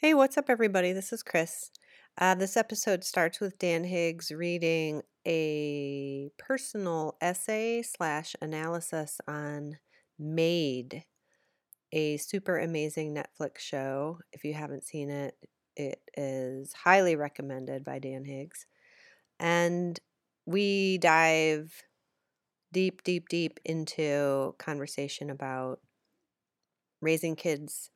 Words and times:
Hey, 0.00 0.14
what's 0.14 0.38
up, 0.38 0.48
everybody? 0.48 0.92
This 0.92 1.12
is 1.12 1.24
Chris. 1.24 1.72
Uh, 2.16 2.36
this 2.36 2.56
episode 2.56 3.02
starts 3.02 3.40
with 3.40 3.58
Dan 3.58 3.82
Higgs 3.82 4.30
reading 4.30 5.02
a 5.26 6.30
personal 6.38 7.16
essay 7.20 7.82
slash 7.82 8.36
analysis 8.40 9.20
on 9.26 9.78
Maid, 10.16 11.02
a 11.90 12.16
super 12.16 12.60
amazing 12.60 13.12
Netflix 13.12 13.58
show. 13.58 14.20
If 14.32 14.44
you 14.44 14.54
haven't 14.54 14.84
seen 14.84 15.10
it, 15.10 15.34
it 15.74 16.00
is 16.16 16.72
highly 16.72 17.16
recommended 17.16 17.82
by 17.82 17.98
Dan 17.98 18.24
Higgs. 18.24 18.66
And 19.40 19.98
we 20.46 20.98
dive 20.98 21.72
deep, 22.72 23.02
deep, 23.02 23.28
deep 23.28 23.58
into 23.64 24.54
conversation 24.58 25.28
about 25.28 25.80
raising 27.00 27.34
kids 27.34 27.90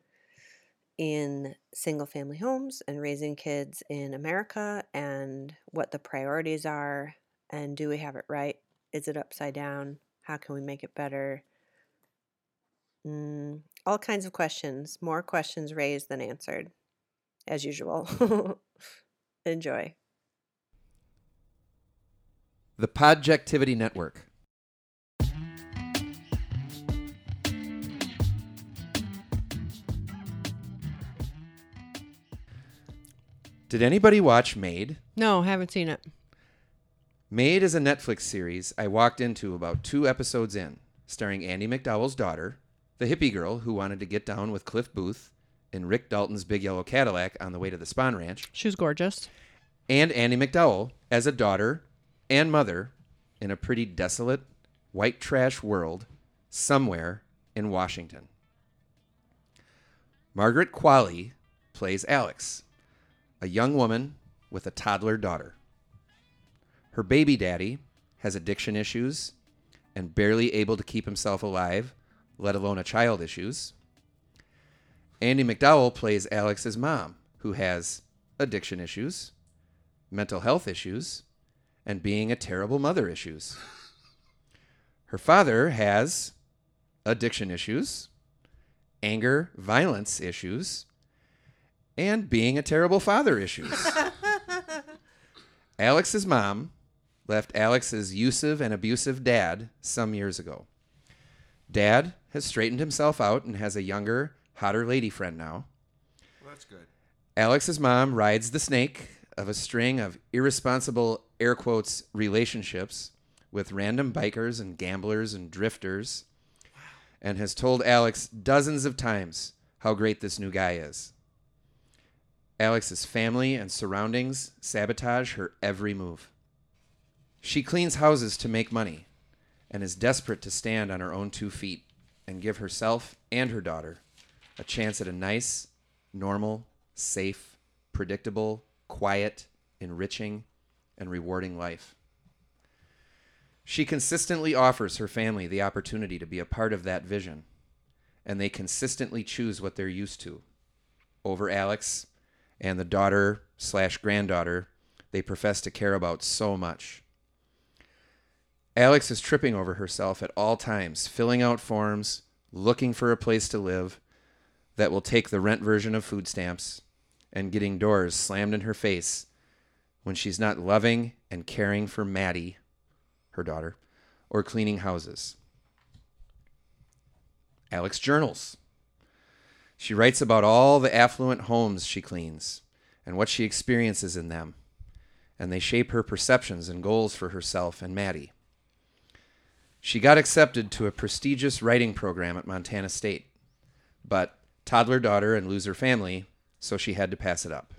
in 0.98 1.54
single 1.74 2.06
family 2.06 2.38
homes 2.38 2.82
and 2.86 3.00
raising 3.00 3.34
kids 3.34 3.82
in 3.88 4.14
America 4.14 4.84
and 4.92 5.54
what 5.70 5.90
the 5.90 5.98
priorities 5.98 6.66
are 6.66 7.14
and 7.52 7.76
do 7.76 7.88
we 7.88 7.98
have 7.98 8.16
it 8.16 8.24
right? 8.28 8.56
Is 8.92 9.08
it 9.08 9.16
upside 9.16 9.54
down? 9.54 9.98
How 10.22 10.38
can 10.38 10.54
we 10.54 10.62
make 10.62 10.82
it 10.82 10.94
better? 10.94 11.44
Mm, 13.06 13.60
all 13.84 13.98
kinds 13.98 14.24
of 14.24 14.32
questions, 14.32 14.98
more 15.00 15.22
questions 15.22 15.74
raised 15.74 16.08
than 16.08 16.20
answered, 16.20 16.70
as 17.46 17.64
usual. 17.64 18.08
Enjoy. 19.46 19.94
The 22.78 22.88
Podjectivity 22.88 23.76
Network. 23.76 24.31
Did 33.72 33.80
anybody 33.80 34.20
watch 34.20 34.54
Maid? 34.54 34.98
No, 35.16 35.40
haven't 35.40 35.70
seen 35.70 35.88
it. 35.88 36.04
Maid 37.30 37.62
is 37.62 37.74
a 37.74 37.80
Netflix 37.80 38.20
series 38.20 38.74
I 38.76 38.86
walked 38.86 39.18
into 39.18 39.54
about 39.54 39.82
two 39.82 40.06
episodes 40.06 40.54
in, 40.54 40.78
starring 41.06 41.42
Andie 41.46 41.66
MacDowell's 41.66 42.14
daughter, 42.14 42.58
the 42.98 43.06
hippie 43.06 43.32
girl 43.32 43.60
who 43.60 43.72
wanted 43.72 43.98
to 44.00 44.04
get 44.04 44.26
down 44.26 44.52
with 44.52 44.66
Cliff 44.66 44.92
Booth 44.92 45.30
in 45.72 45.86
Rick 45.86 46.10
Dalton's 46.10 46.44
Big 46.44 46.62
Yellow 46.62 46.82
Cadillac 46.82 47.38
on 47.40 47.52
the 47.52 47.58
way 47.58 47.70
to 47.70 47.78
the 47.78 47.86
Spahn 47.86 48.14
Ranch, 48.14 48.44
She 48.52 48.68
was 48.68 48.76
gorgeous. 48.76 49.30
and 49.88 50.12
Andy 50.12 50.36
McDowell 50.36 50.90
as 51.10 51.26
a 51.26 51.32
daughter 51.32 51.82
and 52.28 52.52
mother 52.52 52.92
in 53.40 53.50
a 53.50 53.56
pretty 53.56 53.86
desolate, 53.86 54.42
white 54.90 55.18
trash 55.18 55.62
world 55.62 56.04
somewhere 56.50 57.22
in 57.56 57.70
Washington. 57.70 58.28
Margaret 60.34 60.72
Qualley 60.72 61.32
plays 61.72 62.04
Alex, 62.06 62.64
a 63.42 63.48
young 63.48 63.74
woman 63.74 64.14
with 64.50 64.68
a 64.68 64.70
toddler 64.70 65.16
daughter. 65.16 65.56
Her 66.92 67.02
baby 67.02 67.36
daddy 67.36 67.78
has 68.18 68.36
addiction 68.36 68.76
issues 68.76 69.32
and 69.96 70.14
barely 70.14 70.54
able 70.54 70.76
to 70.76 70.84
keep 70.84 71.04
himself 71.06 71.42
alive, 71.42 71.92
let 72.38 72.54
alone 72.54 72.78
a 72.78 72.84
child 72.84 73.20
issues. 73.20 73.72
Andie 75.20 75.42
MacDowell 75.42 75.92
plays 75.92 76.28
Alex's 76.30 76.78
mom, 76.78 77.16
who 77.38 77.54
has 77.54 78.02
addiction 78.38 78.78
issues, 78.78 79.32
mental 80.08 80.40
health 80.40 80.68
issues, 80.68 81.24
and 81.84 82.00
being 82.00 82.30
a 82.30 82.36
terrible 82.36 82.78
mother 82.78 83.08
issues. 83.08 83.58
Her 85.06 85.18
father 85.18 85.70
has 85.70 86.32
addiction 87.04 87.50
issues, 87.50 88.08
anger, 89.02 89.50
violence 89.56 90.20
issues, 90.20 90.86
and 91.96 92.28
being 92.28 92.58
a 92.58 92.62
terrible 92.62 93.00
father 93.00 93.38
issues. 93.38 93.72
Alex's 95.78 96.26
mom 96.26 96.72
left 97.26 97.52
Alex's 97.54 98.12
abusive 98.12 98.60
and 98.60 98.74
abusive 98.74 99.24
dad 99.24 99.70
some 99.80 100.14
years 100.14 100.38
ago. 100.38 100.66
Dad 101.70 102.14
has 102.30 102.44
straightened 102.44 102.80
himself 102.80 103.20
out 103.20 103.44
and 103.44 103.56
has 103.56 103.76
a 103.76 103.82
younger, 103.82 104.36
hotter 104.54 104.86
lady 104.86 105.10
friend 105.10 105.36
now. 105.36 105.66
Well, 106.40 106.50
that's 106.50 106.64
good. 106.64 106.86
Alex's 107.36 107.80
mom 107.80 108.14
rides 108.14 108.50
the 108.50 108.58
snake 108.58 109.08
of 109.38 109.48
a 109.48 109.54
string 109.54 109.98
of 109.98 110.18
irresponsible 110.32 111.24
air 111.40 111.54
quotes 111.54 112.04
relationships 112.12 113.12
with 113.50 113.72
random 113.72 114.12
bikers 114.12 114.60
and 114.60 114.76
gamblers 114.76 115.34
and 115.34 115.50
drifters 115.50 116.24
and 117.20 117.38
has 117.38 117.54
told 117.54 117.82
Alex 117.82 118.26
dozens 118.26 118.84
of 118.84 118.96
times 118.96 119.52
how 119.78 119.94
great 119.94 120.20
this 120.20 120.38
new 120.38 120.50
guy 120.50 120.72
is. 120.72 121.12
Alex's 122.62 123.04
family 123.04 123.56
and 123.56 123.72
surroundings 123.72 124.52
sabotage 124.60 125.34
her 125.34 125.54
every 125.60 125.92
move. 125.92 126.30
She 127.40 127.60
cleans 127.60 127.96
houses 127.96 128.36
to 128.36 128.48
make 128.48 128.70
money 128.70 129.06
and 129.68 129.82
is 129.82 129.96
desperate 129.96 130.40
to 130.42 130.50
stand 130.50 130.92
on 130.92 131.00
her 131.00 131.12
own 131.12 131.30
two 131.30 131.50
feet 131.50 131.82
and 132.24 132.40
give 132.40 132.58
herself 132.58 133.16
and 133.32 133.50
her 133.50 133.60
daughter 133.60 133.98
a 134.60 134.62
chance 134.62 135.00
at 135.00 135.08
a 135.08 135.12
nice, 135.12 135.66
normal, 136.14 136.64
safe, 136.94 137.56
predictable, 137.92 138.62
quiet, 138.86 139.48
enriching, 139.80 140.44
and 140.96 141.10
rewarding 141.10 141.58
life. 141.58 141.96
She 143.64 143.84
consistently 143.84 144.54
offers 144.54 144.98
her 144.98 145.08
family 145.08 145.48
the 145.48 145.62
opportunity 145.62 146.16
to 146.16 146.26
be 146.26 146.38
a 146.38 146.44
part 146.44 146.72
of 146.72 146.84
that 146.84 147.02
vision, 147.02 147.42
and 148.24 148.40
they 148.40 148.48
consistently 148.48 149.24
choose 149.24 149.60
what 149.60 149.74
they're 149.74 149.88
used 149.88 150.20
to 150.20 150.42
over 151.24 151.50
Alex 151.50 152.06
and 152.62 152.78
the 152.78 152.84
daughter 152.84 153.42
slash 153.58 153.98
granddaughter 153.98 154.68
they 155.10 155.20
profess 155.20 155.60
to 155.60 155.70
care 155.70 155.92
about 155.92 156.22
so 156.22 156.56
much. 156.56 157.02
Alex 158.74 159.10
is 159.10 159.20
tripping 159.20 159.54
over 159.54 159.74
herself 159.74 160.22
at 160.22 160.30
all 160.34 160.56
times, 160.56 161.06
filling 161.06 161.42
out 161.42 161.60
forms, 161.60 162.22
looking 162.50 162.94
for 162.94 163.12
a 163.12 163.16
place 163.16 163.46
to 163.48 163.58
live 163.58 164.00
that 164.76 164.90
will 164.90 165.02
take 165.02 165.28
the 165.28 165.40
rent 165.40 165.60
version 165.60 165.94
of 165.94 166.04
food 166.04 166.26
stamps, 166.26 166.80
and 167.30 167.52
getting 167.52 167.78
doors 167.78 168.14
slammed 168.14 168.54
in 168.54 168.62
her 168.62 168.72
face 168.72 169.26
when 170.02 170.14
she's 170.14 170.40
not 170.40 170.58
loving 170.58 171.12
and 171.30 171.46
caring 171.46 171.86
for 171.86 172.04
Maddie, 172.04 172.56
her 173.30 173.42
daughter, 173.42 173.76
or 174.30 174.42
cleaning 174.42 174.78
houses. 174.78 175.36
Alex 177.70 177.98
journals. 177.98 178.56
She 179.82 179.94
writes 179.94 180.20
about 180.20 180.44
all 180.44 180.78
the 180.78 180.94
affluent 180.94 181.40
homes 181.40 181.84
she 181.84 182.00
cleans 182.00 182.62
and 183.04 183.16
what 183.16 183.28
she 183.28 183.42
experiences 183.42 184.16
in 184.16 184.28
them, 184.28 184.54
and 185.40 185.50
they 185.50 185.58
shape 185.58 185.90
her 185.90 186.04
perceptions 186.04 186.68
and 186.68 186.84
goals 186.84 187.16
for 187.16 187.30
herself 187.30 187.82
and 187.82 187.92
Maddie. 187.92 188.30
She 189.80 189.98
got 189.98 190.18
accepted 190.18 190.70
to 190.70 190.86
a 190.86 190.92
prestigious 190.92 191.62
writing 191.62 191.94
program 191.94 192.36
at 192.36 192.46
Montana 192.46 192.88
State, 192.88 193.26
but 194.04 194.38
toddler 194.64 195.00
daughter 195.00 195.34
and 195.34 195.48
loser 195.48 195.74
family, 195.74 196.26
so 196.60 196.76
she 196.76 196.92
had 196.92 197.10
to 197.10 197.16
pass 197.16 197.44
it 197.44 197.50
up. 197.50 197.74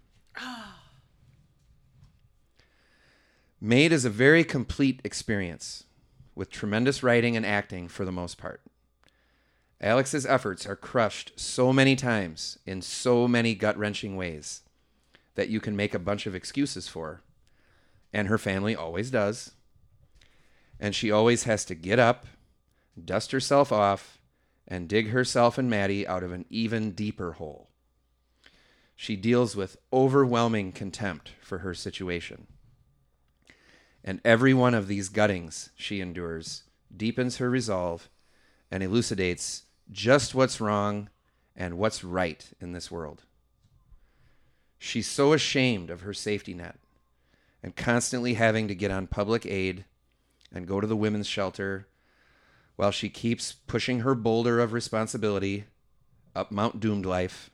Maid 3.61 3.93
is 3.93 4.03
a 4.03 4.09
very 4.09 4.43
complete 4.43 4.99
experience 5.05 5.85
with 6.35 6.51
tremendous 6.51 7.01
writing 7.01 7.37
and 7.37 7.45
acting 7.45 7.87
for 7.87 8.03
the 8.03 8.11
most 8.11 8.37
part. 8.37 8.59
Alex's 9.83 10.25
efforts 10.25 10.65
are 10.65 10.77
crushed 10.77 11.33
so 11.35 11.73
many 11.73 11.93
times 11.97 12.57
in 12.65 12.81
so 12.81 13.27
many 13.27 13.53
gut 13.53 13.77
wrenching 13.77 14.15
ways 14.15 14.61
that 15.35 15.49
you 15.49 15.59
can 15.59 15.75
make 15.75 15.93
a 15.93 15.99
bunch 15.99 16.25
of 16.25 16.33
excuses 16.33 16.87
for. 16.87 17.21
And 18.13 18.29
her 18.29 18.37
family 18.37 18.77
always 18.77 19.11
does. 19.11 19.51
And 20.79 20.95
she 20.95 21.11
always 21.11 21.43
has 21.43 21.65
to 21.65 21.75
get 21.75 21.99
up, 21.99 22.25
dust 23.03 23.33
herself 23.33 23.73
off, 23.73 24.19
and 24.65 24.87
dig 24.87 25.09
herself 25.09 25.57
and 25.57 25.69
Maddie 25.69 26.07
out 26.07 26.23
of 26.23 26.31
an 26.31 26.45
even 26.49 26.91
deeper 26.91 27.33
hole. 27.33 27.69
She 28.95 29.17
deals 29.17 29.53
with 29.53 29.75
overwhelming 29.91 30.71
contempt 30.71 31.31
for 31.41 31.57
her 31.57 31.73
situation. 31.73 32.47
And 34.01 34.21
every 34.23 34.53
one 34.53 34.73
of 34.73 34.87
these 34.87 35.09
guttings 35.09 35.71
she 35.75 35.99
endures 35.99 36.63
deepens 36.95 37.37
her 37.37 37.49
resolve 37.49 38.09
and 38.71 38.81
elucidates 38.81 39.63
just 39.91 40.33
what's 40.35 40.61
wrong 40.61 41.09
and 41.55 41.77
what's 41.77 42.03
right 42.03 42.51
in 42.59 42.71
this 42.71 42.89
world. 42.89 43.23
She's 44.77 45.07
so 45.07 45.33
ashamed 45.33 45.89
of 45.89 46.01
her 46.01 46.13
safety 46.13 46.53
net 46.53 46.77
and 47.61 47.75
constantly 47.75 48.33
having 48.33 48.67
to 48.67 48.75
get 48.75 48.91
on 48.91 49.07
public 49.07 49.45
aid 49.45 49.85
and 50.51 50.67
go 50.67 50.81
to 50.81 50.87
the 50.87 50.95
women's 50.95 51.27
shelter 51.27 51.87
while 52.75 52.91
she 52.91 53.09
keeps 53.09 53.53
pushing 53.53 54.01
her 54.01 54.15
boulder 54.15 54.59
of 54.59 54.73
responsibility 54.73 55.65
up 56.35 56.51
Mount 56.51 56.79
Doomed 56.79 57.05
Life. 57.05 57.49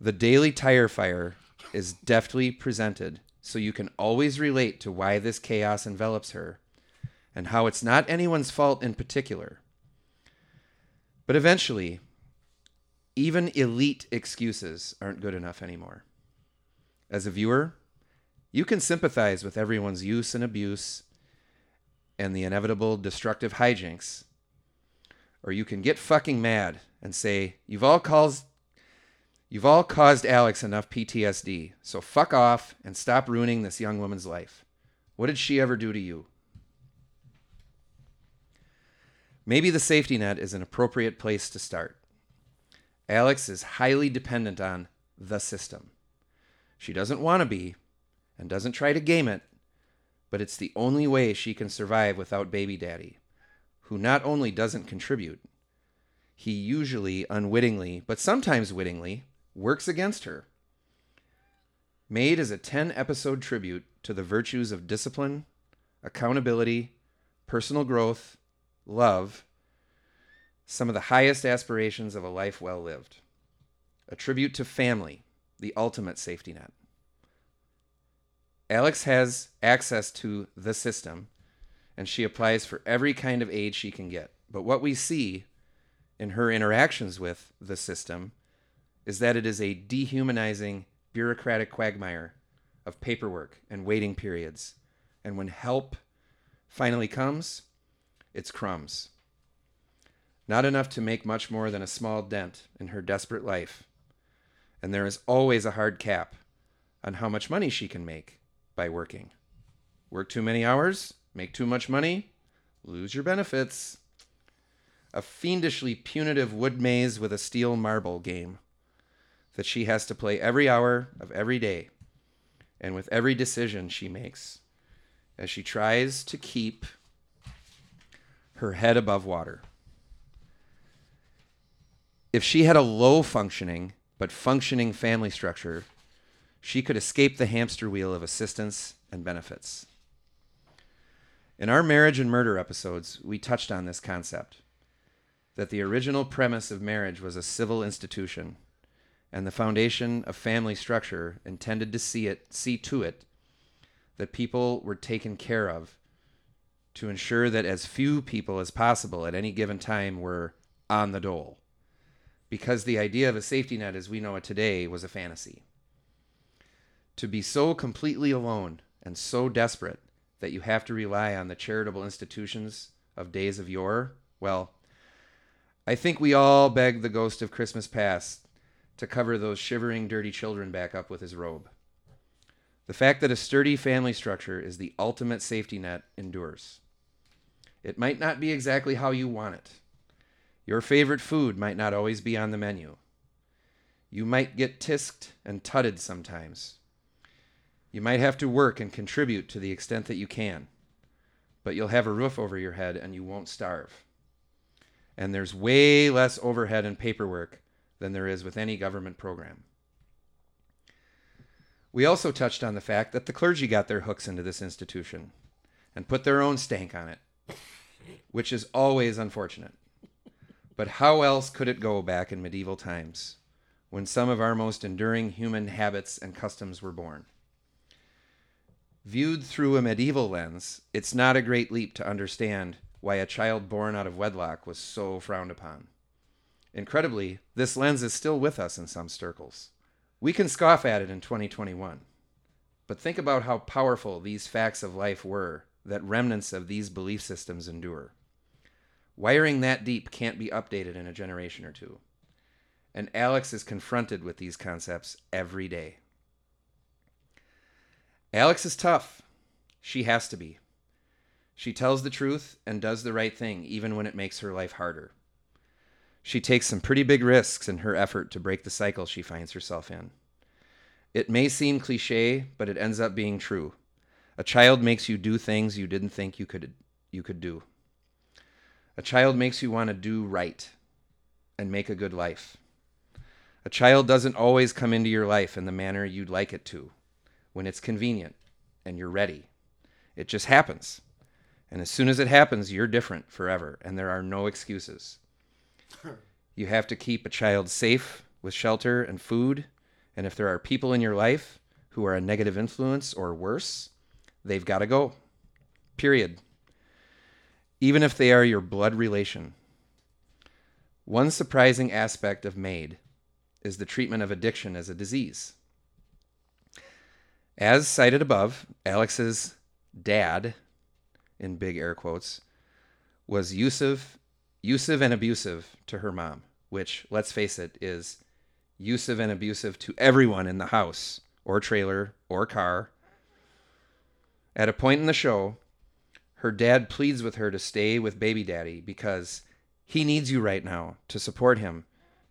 The 0.00 0.12
daily 0.12 0.50
tire 0.50 0.88
fire 0.88 1.36
is 1.72 1.92
deftly 1.92 2.50
presented 2.50 3.20
so 3.40 3.58
you 3.58 3.72
can 3.72 3.90
always 3.98 4.40
relate 4.40 4.80
to 4.80 4.92
why 4.92 5.18
this 5.18 5.38
chaos 5.38 5.86
envelops 5.86 6.32
her 6.32 6.58
and 7.34 7.48
how 7.48 7.66
it's 7.66 7.82
not 7.82 8.08
anyone's 8.08 8.50
fault 8.50 8.82
in 8.82 8.94
particular. 8.94 9.60
But 11.26 11.36
eventually, 11.36 12.00
Even 13.14 13.48
elite 13.48 14.06
excuses 14.10 14.96
aren't 15.00 15.20
good 15.20 15.34
enough 15.34 15.62
anymore. 15.62 16.04
As 17.10 17.26
a 17.26 17.30
viewer, 17.30 17.74
you 18.50 18.64
can 18.64 18.80
sympathize 18.80 19.44
with 19.44 19.58
everyone's 19.58 20.04
use 20.04 20.34
and 20.34 20.42
abuse 20.42 21.02
and 22.18 22.34
the 22.34 22.44
inevitable 22.44 22.96
destructive 22.96 23.54
hijinks. 23.54 24.24
Or 25.42 25.52
you 25.52 25.64
can 25.64 25.82
get 25.82 25.98
fucking 25.98 26.40
mad 26.40 26.80
and 27.02 27.14
say, 27.14 27.56
You've 27.66 27.84
all 27.84 28.00
caused 28.00 28.44
You've 29.50 29.66
all 29.66 29.84
caused 29.84 30.24
Alex 30.24 30.62
enough 30.62 30.88
PTSD, 30.88 31.72
so 31.82 32.00
fuck 32.00 32.32
off 32.32 32.74
and 32.82 32.96
stop 32.96 33.28
ruining 33.28 33.60
this 33.60 33.82
young 33.82 33.98
woman's 33.98 34.24
life. 34.24 34.64
What 35.16 35.26
did 35.26 35.36
she 35.36 35.60
ever 35.60 35.76
do 35.76 35.92
to 35.92 35.98
you? 35.98 36.24
Maybe 39.44 39.70
the 39.70 39.80
safety 39.80 40.18
net 40.18 40.38
is 40.38 40.54
an 40.54 40.62
appropriate 40.62 41.18
place 41.18 41.50
to 41.50 41.58
start. 41.58 41.96
Alex 43.08 43.48
is 43.48 43.62
highly 43.62 44.08
dependent 44.08 44.60
on 44.60 44.88
the 45.18 45.40
system. 45.40 45.90
She 46.78 46.92
doesn't 46.92 47.20
want 47.20 47.40
to 47.40 47.46
be 47.46 47.74
and 48.38 48.48
doesn't 48.48 48.72
try 48.72 48.92
to 48.92 49.00
game 49.00 49.28
it, 49.28 49.42
but 50.30 50.40
it's 50.40 50.56
the 50.56 50.72
only 50.76 51.06
way 51.06 51.34
she 51.34 51.54
can 51.54 51.68
survive 51.68 52.16
without 52.16 52.50
baby 52.50 52.76
daddy, 52.76 53.18
who 53.82 53.98
not 53.98 54.24
only 54.24 54.50
doesn't 54.50 54.86
contribute, 54.86 55.40
he 56.34 56.52
usually 56.52 57.26
unwittingly, 57.28 58.02
but 58.06 58.18
sometimes 58.18 58.72
wittingly, 58.72 59.26
works 59.54 59.86
against 59.86 60.24
her. 60.24 60.46
Maid 62.08 62.38
is 62.38 62.50
a 62.50 62.58
10 62.58 62.92
episode 62.92 63.42
tribute 63.42 63.84
to 64.02 64.14
the 64.14 64.22
virtues 64.22 64.72
of 64.72 64.86
discipline, 64.86 65.44
accountability, 66.02 66.94
personal 67.46 67.84
growth, 67.84 68.36
love, 68.86 69.44
some 70.66 70.88
of 70.88 70.94
the 70.94 71.00
highest 71.00 71.44
aspirations 71.44 72.14
of 72.14 72.24
a 72.24 72.28
life 72.28 72.60
well 72.60 72.82
lived. 72.82 73.16
A 74.08 74.16
tribute 74.16 74.54
to 74.54 74.64
family, 74.64 75.24
the 75.58 75.72
ultimate 75.76 76.18
safety 76.18 76.52
net. 76.52 76.72
Alex 78.68 79.04
has 79.04 79.48
access 79.62 80.10
to 80.10 80.46
the 80.56 80.72
system, 80.72 81.28
and 81.96 82.08
she 82.08 82.24
applies 82.24 82.64
for 82.64 82.82
every 82.86 83.12
kind 83.12 83.42
of 83.42 83.50
aid 83.50 83.74
she 83.74 83.90
can 83.90 84.08
get. 84.08 84.30
But 84.50 84.62
what 84.62 84.80
we 84.80 84.94
see 84.94 85.44
in 86.18 86.30
her 86.30 86.50
interactions 86.50 87.20
with 87.20 87.52
the 87.60 87.76
system 87.76 88.32
is 89.04 89.18
that 89.18 89.36
it 89.36 89.44
is 89.44 89.60
a 89.60 89.74
dehumanizing, 89.74 90.86
bureaucratic 91.12 91.70
quagmire 91.70 92.34
of 92.86 93.00
paperwork 93.00 93.60
and 93.68 93.84
waiting 93.84 94.14
periods. 94.14 94.74
And 95.24 95.36
when 95.36 95.48
help 95.48 95.96
finally 96.66 97.08
comes, 97.08 97.62
it's 98.34 98.50
crumbs. 98.50 99.10
Not 100.48 100.64
enough 100.64 100.88
to 100.90 101.00
make 101.00 101.24
much 101.24 101.50
more 101.50 101.70
than 101.70 101.82
a 101.82 101.86
small 101.86 102.22
dent 102.22 102.64
in 102.78 102.88
her 102.88 103.00
desperate 103.00 103.44
life. 103.44 103.84
And 104.82 104.92
there 104.92 105.06
is 105.06 105.20
always 105.26 105.64
a 105.64 105.72
hard 105.72 105.98
cap 105.98 106.34
on 107.04 107.14
how 107.14 107.28
much 107.28 107.50
money 107.50 107.70
she 107.70 107.88
can 107.88 108.04
make 108.04 108.40
by 108.74 108.88
working. 108.88 109.30
Work 110.10 110.28
too 110.28 110.42
many 110.42 110.64
hours, 110.64 111.14
make 111.34 111.52
too 111.52 111.66
much 111.66 111.88
money, 111.88 112.32
lose 112.84 113.14
your 113.14 113.24
benefits. 113.24 113.98
A 115.14 115.22
fiendishly 115.22 115.94
punitive 115.94 116.52
wood 116.52 116.80
maze 116.80 117.20
with 117.20 117.32
a 117.32 117.38
steel 117.38 117.76
marble 117.76 118.18
game 118.18 118.58
that 119.54 119.66
she 119.66 119.84
has 119.84 120.06
to 120.06 120.14
play 120.14 120.40
every 120.40 120.68
hour 120.68 121.08
of 121.20 121.30
every 121.32 121.58
day 121.58 121.90
and 122.80 122.94
with 122.94 123.08
every 123.12 123.34
decision 123.34 123.88
she 123.88 124.08
makes 124.08 124.60
as 125.38 125.50
she 125.50 125.62
tries 125.62 126.24
to 126.24 126.36
keep 126.36 126.84
her 128.62 128.74
head 128.74 128.96
above 128.96 129.26
water. 129.26 129.60
If 132.32 132.44
she 132.44 132.62
had 132.62 132.76
a 132.76 132.80
low 132.80 133.22
functioning 133.22 133.92
but 134.18 134.30
functioning 134.30 134.92
family 134.92 135.30
structure, 135.30 135.82
she 136.60 136.80
could 136.80 136.96
escape 136.96 137.36
the 137.36 137.46
hamster 137.46 137.90
wheel 137.90 138.14
of 138.14 138.22
assistance 138.22 138.94
and 139.10 139.24
benefits. 139.24 139.86
In 141.58 141.68
our 141.68 141.82
marriage 141.82 142.20
and 142.20 142.30
murder 142.30 142.56
episodes, 142.56 143.18
we 143.24 143.36
touched 143.36 143.72
on 143.72 143.84
this 143.84 143.98
concept 143.98 144.58
that 145.56 145.70
the 145.70 145.82
original 145.82 146.24
premise 146.24 146.70
of 146.70 146.80
marriage 146.80 147.20
was 147.20 147.34
a 147.34 147.42
civil 147.42 147.82
institution 147.82 148.56
and 149.32 149.44
the 149.44 149.50
foundation 149.50 150.22
of 150.22 150.36
family 150.36 150.76
structure 150.76 151.40
intended 151.44 151.90
to 151.92 151.98
see 151.98 152.28
it 152.28 152.46
see 152.54 152.78
to 152.78 153.02
it 153.02 153.24
that 154.18 154.32
people 154.32 154.80
were 154.82 154.94
taken 154.94 155.36
care 155.36 155.68
of 155.68 155.96
to 156.94 157.08
ensure 157.08 157.48
that 157.50 157.64
as 157.64 157.86
few 157.86 158.20
people 158.20 158.58
as 158.58 158.70
possible 158.70 159.26
at 159.26 159.34
any 159.34 159.52
given 159.52 159.78
time 159.78 160.20
were 160.20 160.54
on 160.90 161.12
the 161.12 161.20
dole 161.20 161.58
because 162.48 162.84
the 162.84 162.98
idea 162.98 163.28
of 163.28 163.36
a 163.36 163.42
safety 163.42 163.78
net 163.78 163.96
as 163.96 164.10
we 164.10 164.20
know 164.20 164.36
it 164.36 164.44
today 164.44 164.86
was 164.86 165.02
a 165.02 165.08
fantasy 165.08 165.62
to 167.16 167.26
be 167.26 167.40
so 167.40 167.74
completely 167.74 168.30
alone 168.30 168.80
and 169.02 169.16
so 169.16 169.48
desperate 169.48 170.00
that 170.40 170.52
you 170.52 170.60
have 170.60 170.84
to 170.84 170.94
rely 170.94 171.34
on 171.34 171.48
the 171.48 171.54
charitable 171.54 172.04
institutions 172.04 172.90
of 173.16 173.32
days 173.32 173.58
of 173.58 173.70
yore 173.70 174.12
well 174.38 174.72
i 175.86 175.94
think 175.94 176.20
we 176.20 176.34
all 176.34 176.68
beg 176.68 177.00
the 177.00 177.08
ghost 177.08 177.40
of 177.40 177.50
christmas 177.50 177.86
past 177.86 178.42
to 179.02 179.06
cover 179.08 179.36
those 179.36 179.58
shivering, 179.58 180.06
dirty 180.06 180.30
children 180.30 180.70
back 180.70 180.94
up 180.94 181.10
with 181.10 181.20
his 181.20 181.34
robe. 181.34 181.68
The 182.86 182.94
fact 182.94 183.20
that 183.20 183.30
a 183.30 183.36
sturdy 183.36 183.74
family 183.74 184.12
structure 184.12 184.60
is 184.60 184.78
the 184.78 184.94
ultimate 184.96 185.42
safety 185.42 185.78
net 185.78 186.02
endures. 186.16 186.78
It 187.82 187.98
might 187.98 188.18
not 188.18 188.40
be 188.40 188.52
exactly 188.52 188.94
how 188.94 189.10
you 189.10 189.28
want 189.28 189.56
it. 189.56 189.70
Your 190.66 190.80
favorite 190.80 191.20
food 191.20 191.58
might 191.58 191.76
not 191.76 191.92
always 191.92 192.20
be 192.20 192.36
on 192.36 192.50
the 192.50 192.58
menu. 192.58 192.96
You 194.10 194.24
might 194.24 194.56
get 194.56 194.78
tisked 194.78 195.32
and 195.44 195.64
tutted 195.64 195.98
sometimes. 195.98 196.74
You 197.90 198.00
might 198.00 198.20
have 198.20 198.38
to 198.38 198.48
work 198.48 198.78
and 198.78 198.92
contribute 198.92 199.48
to 199.48 199.58
the 199.58 199.70
extent 199.70 200.06
that 200.06 200.16
you 200.16 200.26
can, 200.26 200.68
but 201.64 201.74
you'll 201.74 201.88
have 201.88 202.06
a 202.06 202.12
roof 202.12 202.38
over 202.38 202.56
your 202.56 202.72
head 202.72 202.96
and 202.96 203.14
you 203.14 203.24
won't 203.24 203.48
starve. 203.48 204.04
And 205.16 205.34
there's 205.34 205.54
way 205.54 206.08
less 206.08 206.38
overhead 206.42 206.84
and 206.84 206.98
paperwork 206.98 207.62
than 207.98 208.12
there 208.12 208.26
is 208.26 208.44
with 208.44 208.56
any 208.56 208.76
government 208.76 209.18
program. 209.18 209.64
We 211.92 212.06
also 212.06 212.32
touched 212.32 212.64
on 212.64 212.74
the 212.74 212.80
fact 212.80 213.12
that 213.12 213.26
the 213.26 213.32
clergy 213.32 213.66
got 213.66 213.88
their 213.88 214.00
hooks 214.00 214.26
into 214.26 214.42
this 214.42 214.62
institution 214.62 215.32
and 215.94 216.08
put 216.08 216.24
their 216.24 216.40
own 216.40 216.56
stank 216.56 216.94
on 216.94 217.08
it, 217.08 217.18
which 218.30 218.52
is 218.52 218.66
always 218.74 219.18
unfortunate. 219.18 219.74
But 220.76 220.88
how 220.88 221.22
else 221.22 221.50
could 221.50 221.68
it 221.68 221.80
go 221.80 222.02
back 222.02 222.32
in 222.32 222.42
medieval 222.42 222.76
times 222.76 223.36
when 223.90 224.06
some 224.06 224.28
of 224.28 224.40
our 224.40 224.54
most 224.54 224.84
enduring 224.84 225.32
human 225.32 225.68
habits 225.68 226.18
and 226.18 226.34
customs 226.34 226.82
were 226.82 226.92
born? 226.92 227.26
Viewed 229.04 229.42
through 229.42 229.76
a 229.76 229.82
medieval 229.82 230.28
lens, 230.28 230.80
it's 230.92 231.14
not 231.14 231.36
a 231.36 231.42
great 231.42 231.70
leap 231.70 231.94
to 231.94 232.08
understand 232.08 232.78
why 233.00 233.16
a 233.16 233.26
child 233.26 233.68
born 233.68 233.96
out 233.96 234.06
of 234.06 234.16
wedlock 234.16 234.66
was 234.66 234.78
so 234.78 235.18
frowned 235.18 235.50
upon. 235.50 235.88
Incredibly, 236.72 237.40
this 237.54 237.76
lens 237.76 238.02
is 238.02 238.14
still 238.14 238.38
with 238.38 238.58
us 238.58 238.78
in 238.78 238.86
some 238.86 239.08
circles. 239.08 239.70
We 240.20 240.32
can 240.32 240.48
scoff 240.48 240.86
at 240.86 241.02
it 241.02 241.10
in 241.10 241.20
2021. 241.20 242.00
But 242.86 243.00
think 243.00 243.18
about 243.18 243.42
how 243.42 243.58
powerful 243.58 244.20
these 244.20 244.46
facts 244.46 244.82
of 244.82 244.94
life 244.94 245.24
were 245.24 245.64
that 245.84 246.02
remnants 246.02 246.52
of 246.52 246.68
these 246.68 246.90
belief 246.90 247.20
systems 247.20 247.68
endure. 247.68 248.12
Wiring 249.16 249.60
that 249.60 249.84
deep 249.84 250.10
can't 250.10 250.38
be 250.38 250.48
updated 250.48 250.96
in 250.96 251.06
a 251.06 251.12
generation 251.12 251.64
or 251.64 251.72
two. 251.72 251.98
And 252.94 253.10
Alex 253.14 253.52
is 253.52 253.64
confronted 253.64 254.22
with 254.22 254.36
these 254.36 254.56
concepts 254.56 255.16
every 255.32 255.68
day. 255.68 255.96
Alex 258.32 258.64
is 258.64 258.76
tough. 258.76 259.22
She 259.80 260.04
has 260.04 260.28
to 260.28 260.36
be. 260.36 260.58
She 261.54 261.72
tells 261.72 262.02
the 262.02 262.10
truth 262.10 262.56
and 262.66 262.80
does 262.80 263.02
the 263.02 263.12
right 263.12 263.36
thing, 263.36 263.64
even 263.64 263.94
when 263.94 264.06
it 264.06 264.14
makes 264.14 264.40
her 264.40 264.52
life 264.52 264.72
harder. 264.72 265.12
She 266.22 266.40
takes 266.40 266.66
some 266.66 266.80
pretty 266.80 267.02
big 267.02 267.22
risks 267.22 267.68
in 267.68 267.78
her 267.78 267.96
effort 267.96 268.30
to 268.30 268.40
break 268.40 268.64
the 268.64 268.70
cycle 268.70 269.06
she 269.06 269.22
finds 269.22 269.52
herself 269.52 269.90
in. 269.90 270.10
It 271.12 271.28
may 271.28 271.48
seem 271.48 271.80
cliche, 271.80 272.46
but 272.56 272.68
it 272.68 272.78
ends 272.78 273.00
up 273.00 273.14
being 273.14 273.38
true. 273.38 273.74
A 274.38 274.44
child 274.44 274.82
makes 274.82 275.08
you 275.08 275.18
do 275.18 275.38
things 275.38 275.78
you 275.78 275.86
didn't 275.86 276.10
think 276.10 276.38
you 276.38 276.46
could 276.46 276.72
you 277.10 277.22
could 277.22 277.40
do. 277.40 277.62
A 278.96 279.02
child 279.02 279.36
makes 279.36 279.62
you 279.62 279.70
want 279.70 279.88
to 279.88 279.94
do 279.94 280.24
right 280.24 280.68
and 281.58 281.70
make 281.70 281.88
a 281.88 281.94
good 281.94 282.12
life. 282.12 282.56
A 283.64 283.70
child 283.70 284.06
doesn't 284.06 284.36
always 284.36 284.72
come 284.72 284.92
into 284.92 285.10
your 285.10 285.26
life 285.26 285.56
in 285.56 285.66
the 285.66 285.72
manner 285.72 286.04
you'd 286.04 286.30
like 286.30 286.52
it 286.52 286.64
to, 286.66 286.90
when 287.52 287.66
it's 287.66 287.80
convenient 287.80 288.34
and 288.84 288.98
you're 288.98 289.08
ready. 289.08 289.44
It 290.16 290.28
just 290.28 290.46
happens. 290.46 291.00
And 291.70 291.80
as 291.80 291.90
soon 291.90 292.08
as 292.08 292.18
it 292.18 292.28
happens, 292.28 292.72
you're 292.72 292.86
different 292.86 293.30
forever, 293.30 293.78
and 293.82 293.98
there 293.98 294.10
are 294.10 294.22
no 294.22 294.46
excuses. 294.46 295.18
You 296.54 296.66
have 296.66 296.86
to 296.88 296.96
keep 296.96 297.24
a 297.24 297.30
child 297.30 297.70
safe 297.70 298.24
with 298.42 298.52
shelter 298.52 299.02
and 299.02 299.18
food. 299.18 299.64
And 300.14 300.26
if 300.26 300.34
there 300.34 300.48
are 300.48 300.58
people 300.58 300.92
in 300.92 301.00
your 301.00 301.14
life 301.14 301.58
who 301.90 302.04
are 302.04 302.14
a 302.14 302.20
negative 302.20 302.58
influence 302.58 303.14
or 303.14 303.32
worse, 303.32 303.88
they've 304.44 304.64
got 304.64 304.78
to 304.78 304.86
go. 304.86 305.12
Period. 305.96 306.38
Even 307.80 308.02
if 308.02 308.16
they 308.16 308.32
are 308.32 308.44
your 308.44 308.60
blood 308.60 308.94
relation. 308.94 309.54
One 311.04 311.30
surprising 311.30 311.90
aspect 311.92 312.44
of 312.44 312.56
MAID 312.56 312.98
is 313.62 313.78
the 313.78 313.84
treatment 313.84 314.22
of 314.22 314.30
addiction 314.30 314.76
as 314.76 314.88
a 314.88 314.94
disease. 314.94 315.54
As 317.58 317.86
cited 317.86 318.22
above, 318.22 318.66
Alex's 318.86 319.54
dad, 320.00 320.54
in 321.38 321.56
big 321.56 321.76
air 321.76 321.94
quotes, 321.94 322.40
was 323.26 323.52
abusive, 323.52 324.18
abusive 324.62 325.02
and 325.02 325.12
abusive 325.12 325.76
to 325.86 325.98
her 325.98 326.12
mom, 326.12 326.42
which, 326.70 327.06
let's 327.10 327.32
face 327.32 327.58
it, 327.58 327.76
is 327.80 328.24
abusive 328.80 329.20
and 329.20 329.30
abusive 329.30 329.78
to 329.80 329.94
everyone 329.98 330.46
in 330.46 330.58
the 330.58 330.66
house 330.66 331.20
or 331.44 331.60
trailer 331.60 332.14
or 332.28 332.46
car. 332.46 332.90
At 334.54 334.68
a 334.68 334.72
point 334.72 335.00
in 335.00 335.06
the 335.06 335.12
show, 335.12 335.56
her 336.36 336.52
dad 336.52 336.90
pleads 336.90 337.22
with 337.22 337.36
her 337.36 337.50
to 337.50 337.58
stay 337.58 337.98
with 337.98 338.18
baby 338.18 338.44
daddy 338.44 338.80
because 338.80 339.42
he 339.84 340.04
needs 340.04 340.30
you 340.30 340.40
right 340.40 340.64
now 340.64 340.96
to 341.08 341.18
support 341.18 341.58
him 341.58 341.84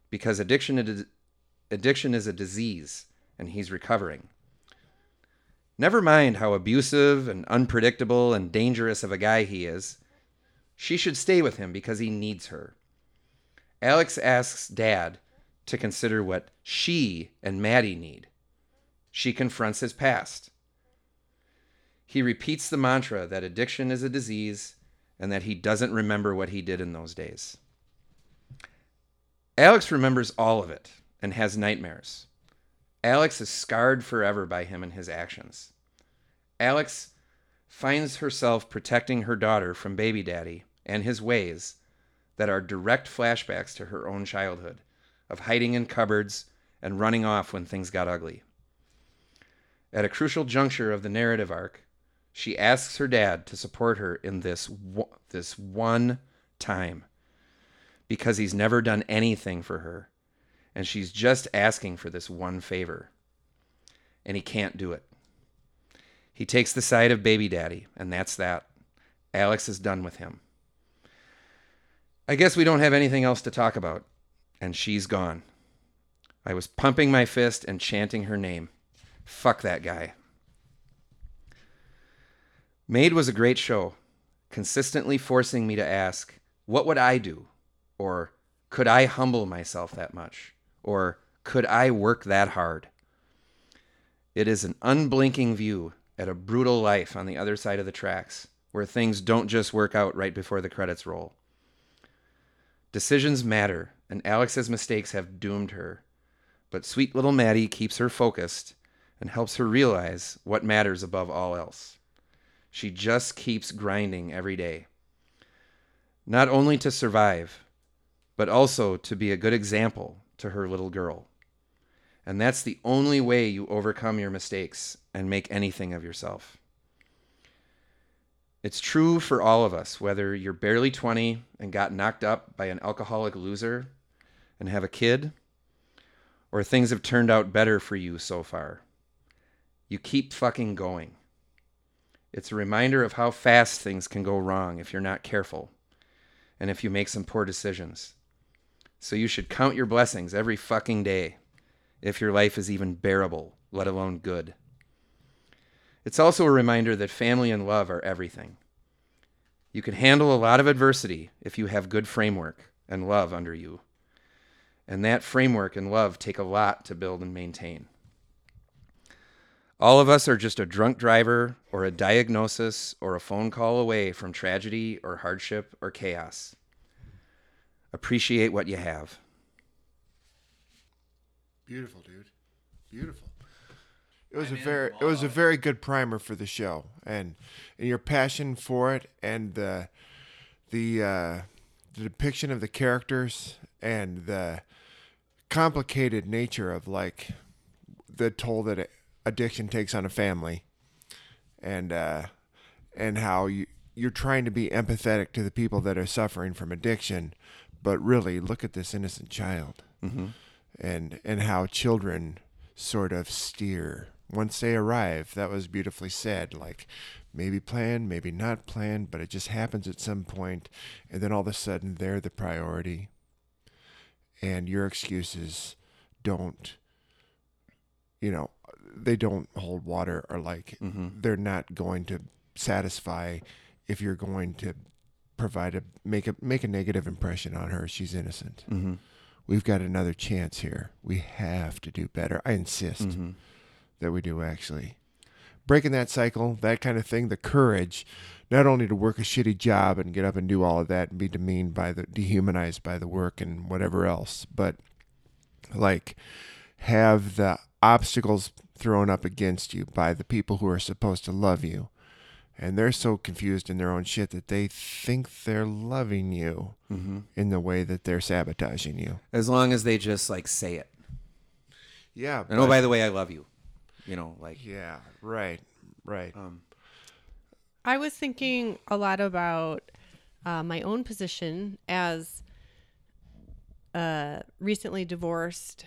because 0.10 0.40
addiction 0.40 0.78
is, 0.78 1.06
addiction 1.72 2.14
is 2.14 2.28
a 2.28 2.34
disease 2.34 3.06
and 3.40 3.50
he's 3.50 3.72
recovering. 3.72 4.28
Never 5.78 6.02
mind 6.02 6.38
how 6.38 6.54
abusive 6.54 7.28
and 7.28 7.44
unpredictable 7.46 8.36
and 8.36 8.52
dangerous 8.52 9.04
of 9.04 9.12
a 9.12 9.18
guy 9.18 9.46
he 9.46 9.66
is. 9.66 9.98
She 10.76 10.96
should 10.96 11.18
stay 11.18 11.42
with 11.42 11.58
him 11.58 11.74
because 11.74 11.98
he 11.98 12.12
needs 12.12 12.48
her. 12.48 12.76
Alex 13.82 14.20
asks 14.20 14.68
Dad 14.68 15.18
to 15.66 15.78
consider 15.80 16.24
what 16.24 16.50
she 16.62 17.32
and 17.42 17.62
Maddie 17.62 17.96
need. 17.96 18.28
She 19.10 19.34
confronts 19.34 19.80
his 19.80 19.94
past. 19.94 20.51
He 22.12 22.22
repeats 22.22 22.70
the 22.70 22.76
mantra 22.76 23.26
that 23.26 23.46
addiction 23.46 23.90
is 23.90 24.04
a 24.04 24.10
disease 24.10 24.76
and 25.18 25.32
that 25.32 25.44
he 25.44 25.56
doesn't 25.56 25.94
remember 25.94 26.36
what 26.36 26.50
he 26.50 26.62
did 26.62 26.82
in 26.82 26.92
those 26.92 27.16
days. 27.16 27.56
Alex 29.58 29.94
remembers 29.94 30.34
all 30.38 30.62
of 30.62 30.70
it 30.70 30.92
and 31.22 31.34
has 31.34 31.58
nightmares. 31.58 32.26
Alex 33.02 33.40
is 33.40 33.48
scarred 33.48 34.04
forever 34.04 34.46
by 34.46 34.66
him 34.66 34.84
and 34.84 34.92
his 34.92 35.08
actions. 35.08 35.72
Alex 36.60 37.12
finds 37.70 38.18
herself 38.18 38.70
protecting 38.70 39.22
her 39.22 39.38
daughter 39.38 39.74
from 39.74 39.96
baby 39.96 40.22
daddy 40.22 40.66
and 40.86 41.06
his 41.06 41.22
ways 41.22 41.76
that 42.36 42.50
are 42.50 42.60
direct 42.60 43.08
flashbacks 43.08 43.74
to 43.76 43.86
her 43.86 44.10
own 44.10 44.26
childhood 44.26 44.80
of 45.30 45.40
hiding 45.40 45.76
in 45.76 45.86
cupboards 45.86 46.48
and 46.82 47.00
running 47.00 47.24
off 47.24 47.54
when 47.54 47.64
things 47.64 47.90
got 47.90 48.10
ugly. 48.10 48.44
At 49.94 50.04
a 50.04 50.10
crucial 50.10 50.44
juncture 50.44 50.92
of 50.92 51.04
the 51.04 51.10
narrative 51.10 51.50
arc, 51.50 51.86
she 52.32 52.58
asks 52.58 52.98
her 52.98 53.08
dad 53.08 53.46
to 53.48 53.58
support 53.58 53.98
her 53.98 54.16
in 54.16 54.42
this 54.42 54.70
this 55.30 55.58
one 55.58 56.20
time 56.60 57.06
because 58.08 58.38
he's 58.38 58.54
never 58.54 58.82
done 58.82 59.04
anything 59.08 59.62
for 59.62 59.80
her 59.80 60.10
and 60.74 60.88
she's 60.88 61.12
just 61.12 61.48
asking 61.54 61.98
for 61.98 62.10
this 62.10 62.30
one 62.30 62.60
favor 62.60 63.10
and 64.26 64.38
he 64.38 64.42
can't 64.42 64.78
do 64.78 64.92
it. 64.92 65.04
He 66.34 66.46
takes 66.46 66.74
the 66.74 66.82
side 66.82 67.12
of 67.12 67.24
baby 67.24 67.50
daddy 67.50 67.88
and 67.98 68.12
that's 68.12 68.36
that. 68.36 68.68
Alex 69.34 69.68
is 69.70 69.80
done 69.80 70.04
with 70.04 70.18
him. 70.18 70.40
I 72.28 72.36
guess 72.36 72.56
we 72.56 72.64
don't 72.64 72.80
have 72.80 72.94
anything 72.94 73.24
else 73.24 73.42
to 73.42 73.52
talk 73.52 73.76
about 73.76 74.06
and 74.60 74.76
she's 74.76 75.08
gone. 75.08 75.44
I 76.46 76.54
was 76.54 76.68
pumping 76.68 77.12
my 77.12 77.26
fist 77.26 77.66
and 77.66 77.80
chanting 77.80 78.24
her 78.24 78.38
name. 78.38 78.70
Fuck 79.26 79.62
that 79.62 79.84
guy. 79.84 80.14
Maid 82.92 83.14
was 83.14 83.30
a 83.30 83.32
great 83.32 83.58
show, 83.58 83.94
consistently 84.50 85.18
forcing 85.18 85.66
me 85.66 85.78
to 85.78 85.88
ask, 85.88 86.38
what 86.66 86.86
would 86.86 86.98
I 86.98 87.20
do? 87.20 87.48
Or 87.98 88.34
could 88.70 88.86
I 88.86 89.06
humble 89.06 89.46
myself 89.46 89.94
that 89.94 90.14
much? 90.14 90.54
Or 90.84 91.18
could 91.46 91.66
I 91.68 91.90
work 91.92 92.26
that 92.26 92.50
hard? 92.50 92.90
It 94.36 94.46
is 94.46 94.66
an 94.66 94.76
unblinking 94.82 95.56
view 95.56 95.94
at 96.20 96.28
a 96.28 96.34
brutal 96.34 96.82
life 96.82 97.16
on 97.16 97.28
the 97.28 97.38
other 97.38 97.56
side 97.56 97.80
of 97.80 97.86
the 97.86 97.94
tracks, 97.94 98.50
where 98.74 98.86
things 98.86 99.22
don't 99.22 99.48
just 99.48 99.72
work 99.72 99.96
out 99.96 100.14
right 100.14 100.36
before 100.36 100.60
the 100.60 100.70
credits 100.70 101.06
roll. 101.06 101.32
Decisions 102.92 103.42
matter, 103.42 103.94
and 104.10 104.22
Alex's 104.26 104.70
mistakes 104.70 105.14
have 105.14 105.40
doomed 105.40 105.72
her. 105.72 106.04
But 106.70 106.84
sweet 106.84 107.16
little 107.16 107.32
Maddie 107.32 107.70
keeps 107.70 108.00
her 108.00 108.10
focused 108.10 108.74
and 109.22 109.30
helps 109.30 109.56
her 109.56 109.66
realize 109.66 110.38
what 110.44 110.66
matters 110.66 111.04
above 111.04 111.30
all 111.30 111.56
else. 111.56 111.98
She 112.72 112.90
just 112.90 113.36
keeps 113.36 113.72
grinding 113.72 114.34
every 114.34 114.56
day. 114.56 114.88
Not 116.26 116.48
only 116.48 116.78
to 116.80 116.90
survive, 116.90 117.66
but 118.38 118.50
also 118.50 118.96
to 118.96 119.16
be 119.16 119.32
a 119.32 119.38
good 119.38 119.54
example 119.54 120.18
to 120.38 120.52
her 120.52 120.68
little 120.68 120.90
girl. 120.90 121.28
And 122.26 122.40
that's 122.40 122.64
the 122.64 122.80
only 122.86 123.20
way 123.20 123.48
you 123.48 123.68
overcome 123.68 124.20
your 124.20 124.30
mistakes 124.30 124.98
and 125.14 125.30
make 125.30 125.52
anything 125.52 125.94
of 125.94 126.04
yourself. 126.04 126.58
It's 128.64 128.80
true 128.80 129.20
for 129.20 129.42
all 129.42 129.66
of 129.66 129.74
us, 129.74 130.00
whether 130.00 130.34
you're 130.34 130.54
barely 130.54 130.92
20 130.92 131.44
and 131.60 131.72
got 131.72 131.92
knocked 131.92 132.24
up 132.24 132.56
by 132.56 132.68
an 132.68 132.80
alcoholic 132.82 133.36
loser 133.36 133.88
and 134.60 134.70
have 134.70 134.84
a 134.84 134.88
kid, 134.88 135.34
or 136.52 136.64
things 136.64 136.92
have 136.92 137.02
turned 137.02 137.32
out 137.32 137.52
better 137.52 137.80
for 137.80 137.96
you 137.96 138.18
so 138.18 138.44
far. 138.44 138.82
You 139.90 140.00
keep 140.00 140.32
fucking 140.32 140.76
going. 140.76 141.16
It's 142.34 142.52
a 142.52 142.56
reminder 142.56 143.04
of 143.04 143.14
how 143.14 143.32
fast 143.32 143.82
things 143.82 144.08
can 144.08 144.24
go 144.24 144.38
wrong 144.38 144.80
if 144.80 144.94
you're 144.94 145.02
not 145.02 145.24
careful 145.24 145.72
and 146.60 146.70
if 146.70 146.84
you 146.84 146.90
make 146.90 147.10
some 147.10 147.26
poor 147.26 147.44
decisions. 147.44 148.14
So 149.00 149.16
you 149.16 149.28
should 149.28 149.50
count 149.50 149.76
your 149.76 149.86
blessings 149.86 150.34
every 150.34 150.56
fucking 150.56 151.04
day 151.04 151.38
if 152.02 152.22
your 152.22 152.32
life 152.32 152.58
is 152.58 152.72
even 152.72 152.94
bearable, 152.94 153.58
let 153.72 153.88
alone 153.88 154.20
good. 154.20 154.54
It's 156.06 156.20
also 156.20 156.46
a 156.46 156.52
reminder 156.52 156.96
that 156.96 157.10
family 157.10 157.52
and 157.52 157.68
love 157.68 157.90
are 157.90 158.04
everything. 158.04 158.58
You 159.72 159.82
can 159.82 159.94
handle 159.94 160.34
a 160.34 160.38
lot 160.38 160.60
of 160.60 160.68
adversity 160.68 161.32
if 161.42 161.58
you 161.58 161.68
have 161.68 161.90
good 161.90 162.08
framework 162.08 162.72
and 162.88 163.08
love 163.08 163.34
under 163.34 163.54
you. 163.54 163.82
And 164.88 165.06
that 165.06 165.24
framework 165.24 165.76
and 165.76 165.92
love 165.92 166.20
take 166.20 166.40
a 166.40 166.44
lot 166.44 166.86
to 166.86 166.96
build 166.96 167.22
and 167.22 167.34
maintain. 167.34 167.88
All 169.82 170.00
of 170.00 170.10
us 170.10 170.28
are 170.28 170.38
just 170.38 170.60
a 170.60 170.66
drunk 170.68 171.00
driver 171.00 171.58
or 171.72 171.86
a 171.86 171.92
diagnosis 171.92 172.94
or 173.02 173.16
a 173.16 173.20
phone 173.20 173.50
call 173.50 173.80
away 173.80 174.12
from 174.12 174.32
tragedy 174.32 175.00
or 175.02 175.18
hardship 175.18 175.76
or 175.82 175.90
chaos. 175.90 176.56
Appreciate 177.92 178.54
what 178.54 178.68
you 178.68 178.78
have. 178.78 179.18
Beautiful, 181.66 182.02
dude. 182.02 182.30
Beautiful. 182.92 183.28
It 184.30 184.38
was 184.38 184.52
a 184.52 184.56
very 184.56 184.92
it 185.02 185.04
was 185.04 185.24
a 185.24 185.28
very 185.28 185.58
good 185.58 185.82
primer 185.82 186.20
for 186.20 186.36
the 186.36 186.46
show, 186.46 186.86
and, 187.04 187.36
and 187.78 187.88
your 187.88 187.98
passion 187.98 188.56
for 188.56 188.94
it, 188.94 189.10
and 189.22 189.56
the 189.56 189.90
the 190.70 191.04
uh, 191.04 191.42
the 191.96 192.04
depiction 192.04 192.50
of 192.50 192.62
the 192.62 192.70
characters, 192.70 193.56
and 193.82 194.26
the 194.28 194.62
complicated 195.50 196.28
nature 196.28 196.72
of 196.72 196.88
like 196.88 197.32
the 198.14 198.30
toll 198.30 198.64
that 198.64 198.90
addiction 199.26 199.68
takes 199.68 199.94
on 199.96 200.06
a 200.06 200.10
family, 200.10 200.64
and 201.62 201.92
uh, 201.94 202.24
and 202.96 203.18
how 203.18 203.48
you 203.48 203.66
you're 203.94 204.10
trying 204.10 204.46
to 204.46 204.52
be 204.52 204.70
empathetic 204.70 205.32
to 205.34 205.44
the 205.44 205.52
people 205.52 205.82
that 205.82 205.98
are 205.98 206.06
suffering 206.06 206.54
from 206.54 206.72
addiction, 206.72 207.34
but 207.84 208.00
really 208.00 208.40
look 208.40 208.64
at 208.64 208.74
this 208.74 208.94
innocent 208.94 209.30
child, 209.30 209.84
Mm-hmm. 210.04 210.28
and 210.80 211.20
and 211.24 211.42
how 211.44 211.66
children 211.66 212.40
sort 212.76 213.12
of 213.12 213.30
steer 213.30 214.08
once 214.32 214.60
they 214.60 214.76
arrive. 214.76 215.34
That 215.36 215.50
was 215.50 215.68
beautifully 215.68 216.10
said. 216.10 216.54
Like 216.54 216.88
maybe 217.34 217.60
planned, 217.60 218.10
maybe 218.10 218.32
not 218.32 218.66
planned, 218.66 219.12
but 219.12 219.22
it 219.22 219.30
just 219.30 219.48
happens 219.50 219.88
at 219.88 220.00
some 220.00 220.24
point, 220.24 220.68
and 221.10 221.22
then 221.22 221.32
all 221.32 221.42
of 221.42 221.48
a 221.48 221.54
sudden 221.54 221.96
they're 221.96 222.20
the 222.22 222.30
priority 222.30 223.10
and 224.42 224.68
your 224.68 224.88
excuses 224.88 225.76
don't 226.24 226.76
you 228.20 228.32
know 228.32 228.50
they 228.96 229.16
don't 229.16 229.50
hold 229.56 229.86
water 229.86 230.26
or 230.30 230.40
like 230.40 230.78
Mm-hmm. 230.82 231.08
they're 231.22 231.38
not 231.38 231.74
going 231.76 232.06
to 232.06 232.20
satisfy 232.56 233.40
if 233.88 234.02
you're 234.02 234.16
going 234.16 234.54
to 234.56 234.74
provide 235.38 235.74
a 235.76 235.84
make 236.06 236.28
a 236.28 236.36
make 236.42 236.64
a 236.64 236.68
negative 236.68 237.08
impression 237.08 237.56
on 237.56 237.70
her 237.72 237.88
she's 237.88 238.14
innocent 238.14 238.64
Mm-hmm. 238.70 238.94
we've 239.48 239.64
got 239.64 239.82
another 239.82 240.14
chance 240.14 240.60
here 240.60 240.92
we 241.02 241.18
have 241.20 241.80
to 241.82 241.92
do 241.92 242.08
better 242.10 242.42
i 242.46 242.52
insist 242.52 243.02
Mm-hmm. 243.10 243.30
that 244.00 244.12
we 244.12 244.22
do 244.22 244.42
actually 244.44 244.98
breaking 245.66 245.92
that 245.94 246.10
cycle 246.10 246.58
that 246.62 246.82
kind 246.82 246.98
of 246.98 247.06
thing 247.06 247.30
the 247.30 247.38
courage 247.38 248.06
not 248.52 248.66
only 248.68 248.86
to 248.88 248.94
work 248.96 249.18
a 249.18 249.22
shitty 249.22 249.58
job 249.58 249.98
and 249.98 250.14
get 250.14 250.26
up 250.26 250.36
and 250.36 250.48
do 250.50 250.62
all 250.64 250.80
of 250.80 250.88
that 250.90 251.10
and 251.12 251.18
be 251.18 251.30
demeaned 251.30 251.74
by 251.74 251.92
the 251.94 252.04
dehumanized 252.04 252.84
by 252.84 252.98
the 253.00 253.08
work 253.08 253.40
and 253.42 253.70
whatever 253.70 254.06
else 254.06 254.46
but 254.54 254.76
like 255.74 256.16
have 256.78 257.36
the 257.36 257.58
obstacles 257.82 258.52
thrown 258.82 259.10
up 259.10 259.24
against 259.24 259.74
you 259.74 259.86
by 259.94 260.14
the 260.14 260.26
people 260.26 260.58
who 260.58 260.68
are 260.68 260.80
supposed 260.80 261.24
to 261.26 261.32
love 261.32 261.64
you 261.64 261.88
and 262.62 262.78
they're 262.78 262.92
so 262.92 263.18
confused 263.18 263.70
in 263.70 263.78
their 263.78 263.92
own 263.92 264.04
shit 264.04 264.30
that 264.30 264.48
they 264.48 264.68
think 264.68 265.44
they're 265.44 265.66
loving 265.66 266.32
you 266.32 266.76
in 267.36 267.50
the 267.50 267.60
way 267.60 267.84
that 267.84 268.04
they're 268.04 268.22
sabotaging 268.22 269.00
you. 269.00 269.20
As 269.34 269.50
long 269.50 269.74
as 269.74 269.84
they 269.84 269.98
just 269.98 270.30
like 270.30 270.48
say 270.48 270.76
it. 270.76 270.88
Yeah. 272.14 272.44
And 272.50 272.60
oh, 272.60 272.68
by 272.68 272.82
the 272.82 272.90
way, 272.90 273.02
I 273.02 273.08
love 273.08 273.32
you. 273.32 273.46
You 274.06 274.16
know, 274.16 274.36
like 274.40 274.64
yeah, 274.66 274.98
right, 275.22 275.60
right. 276.06 276.36
um, 276.36 276.62
I 277.86 277.98
was 277.98 278.14
thinking 278.14 278.80
a 278.88 278.98
lot 278.98 279.20
about 279.20 279.84
uh, 280.46 280.64
my 280.64 280.82
own 280.82 281.04
position 281.04 281.78
as 281.88 282.42
a 283.94 284.42
recently 284.60 285.06
divorced, 285.06 285.86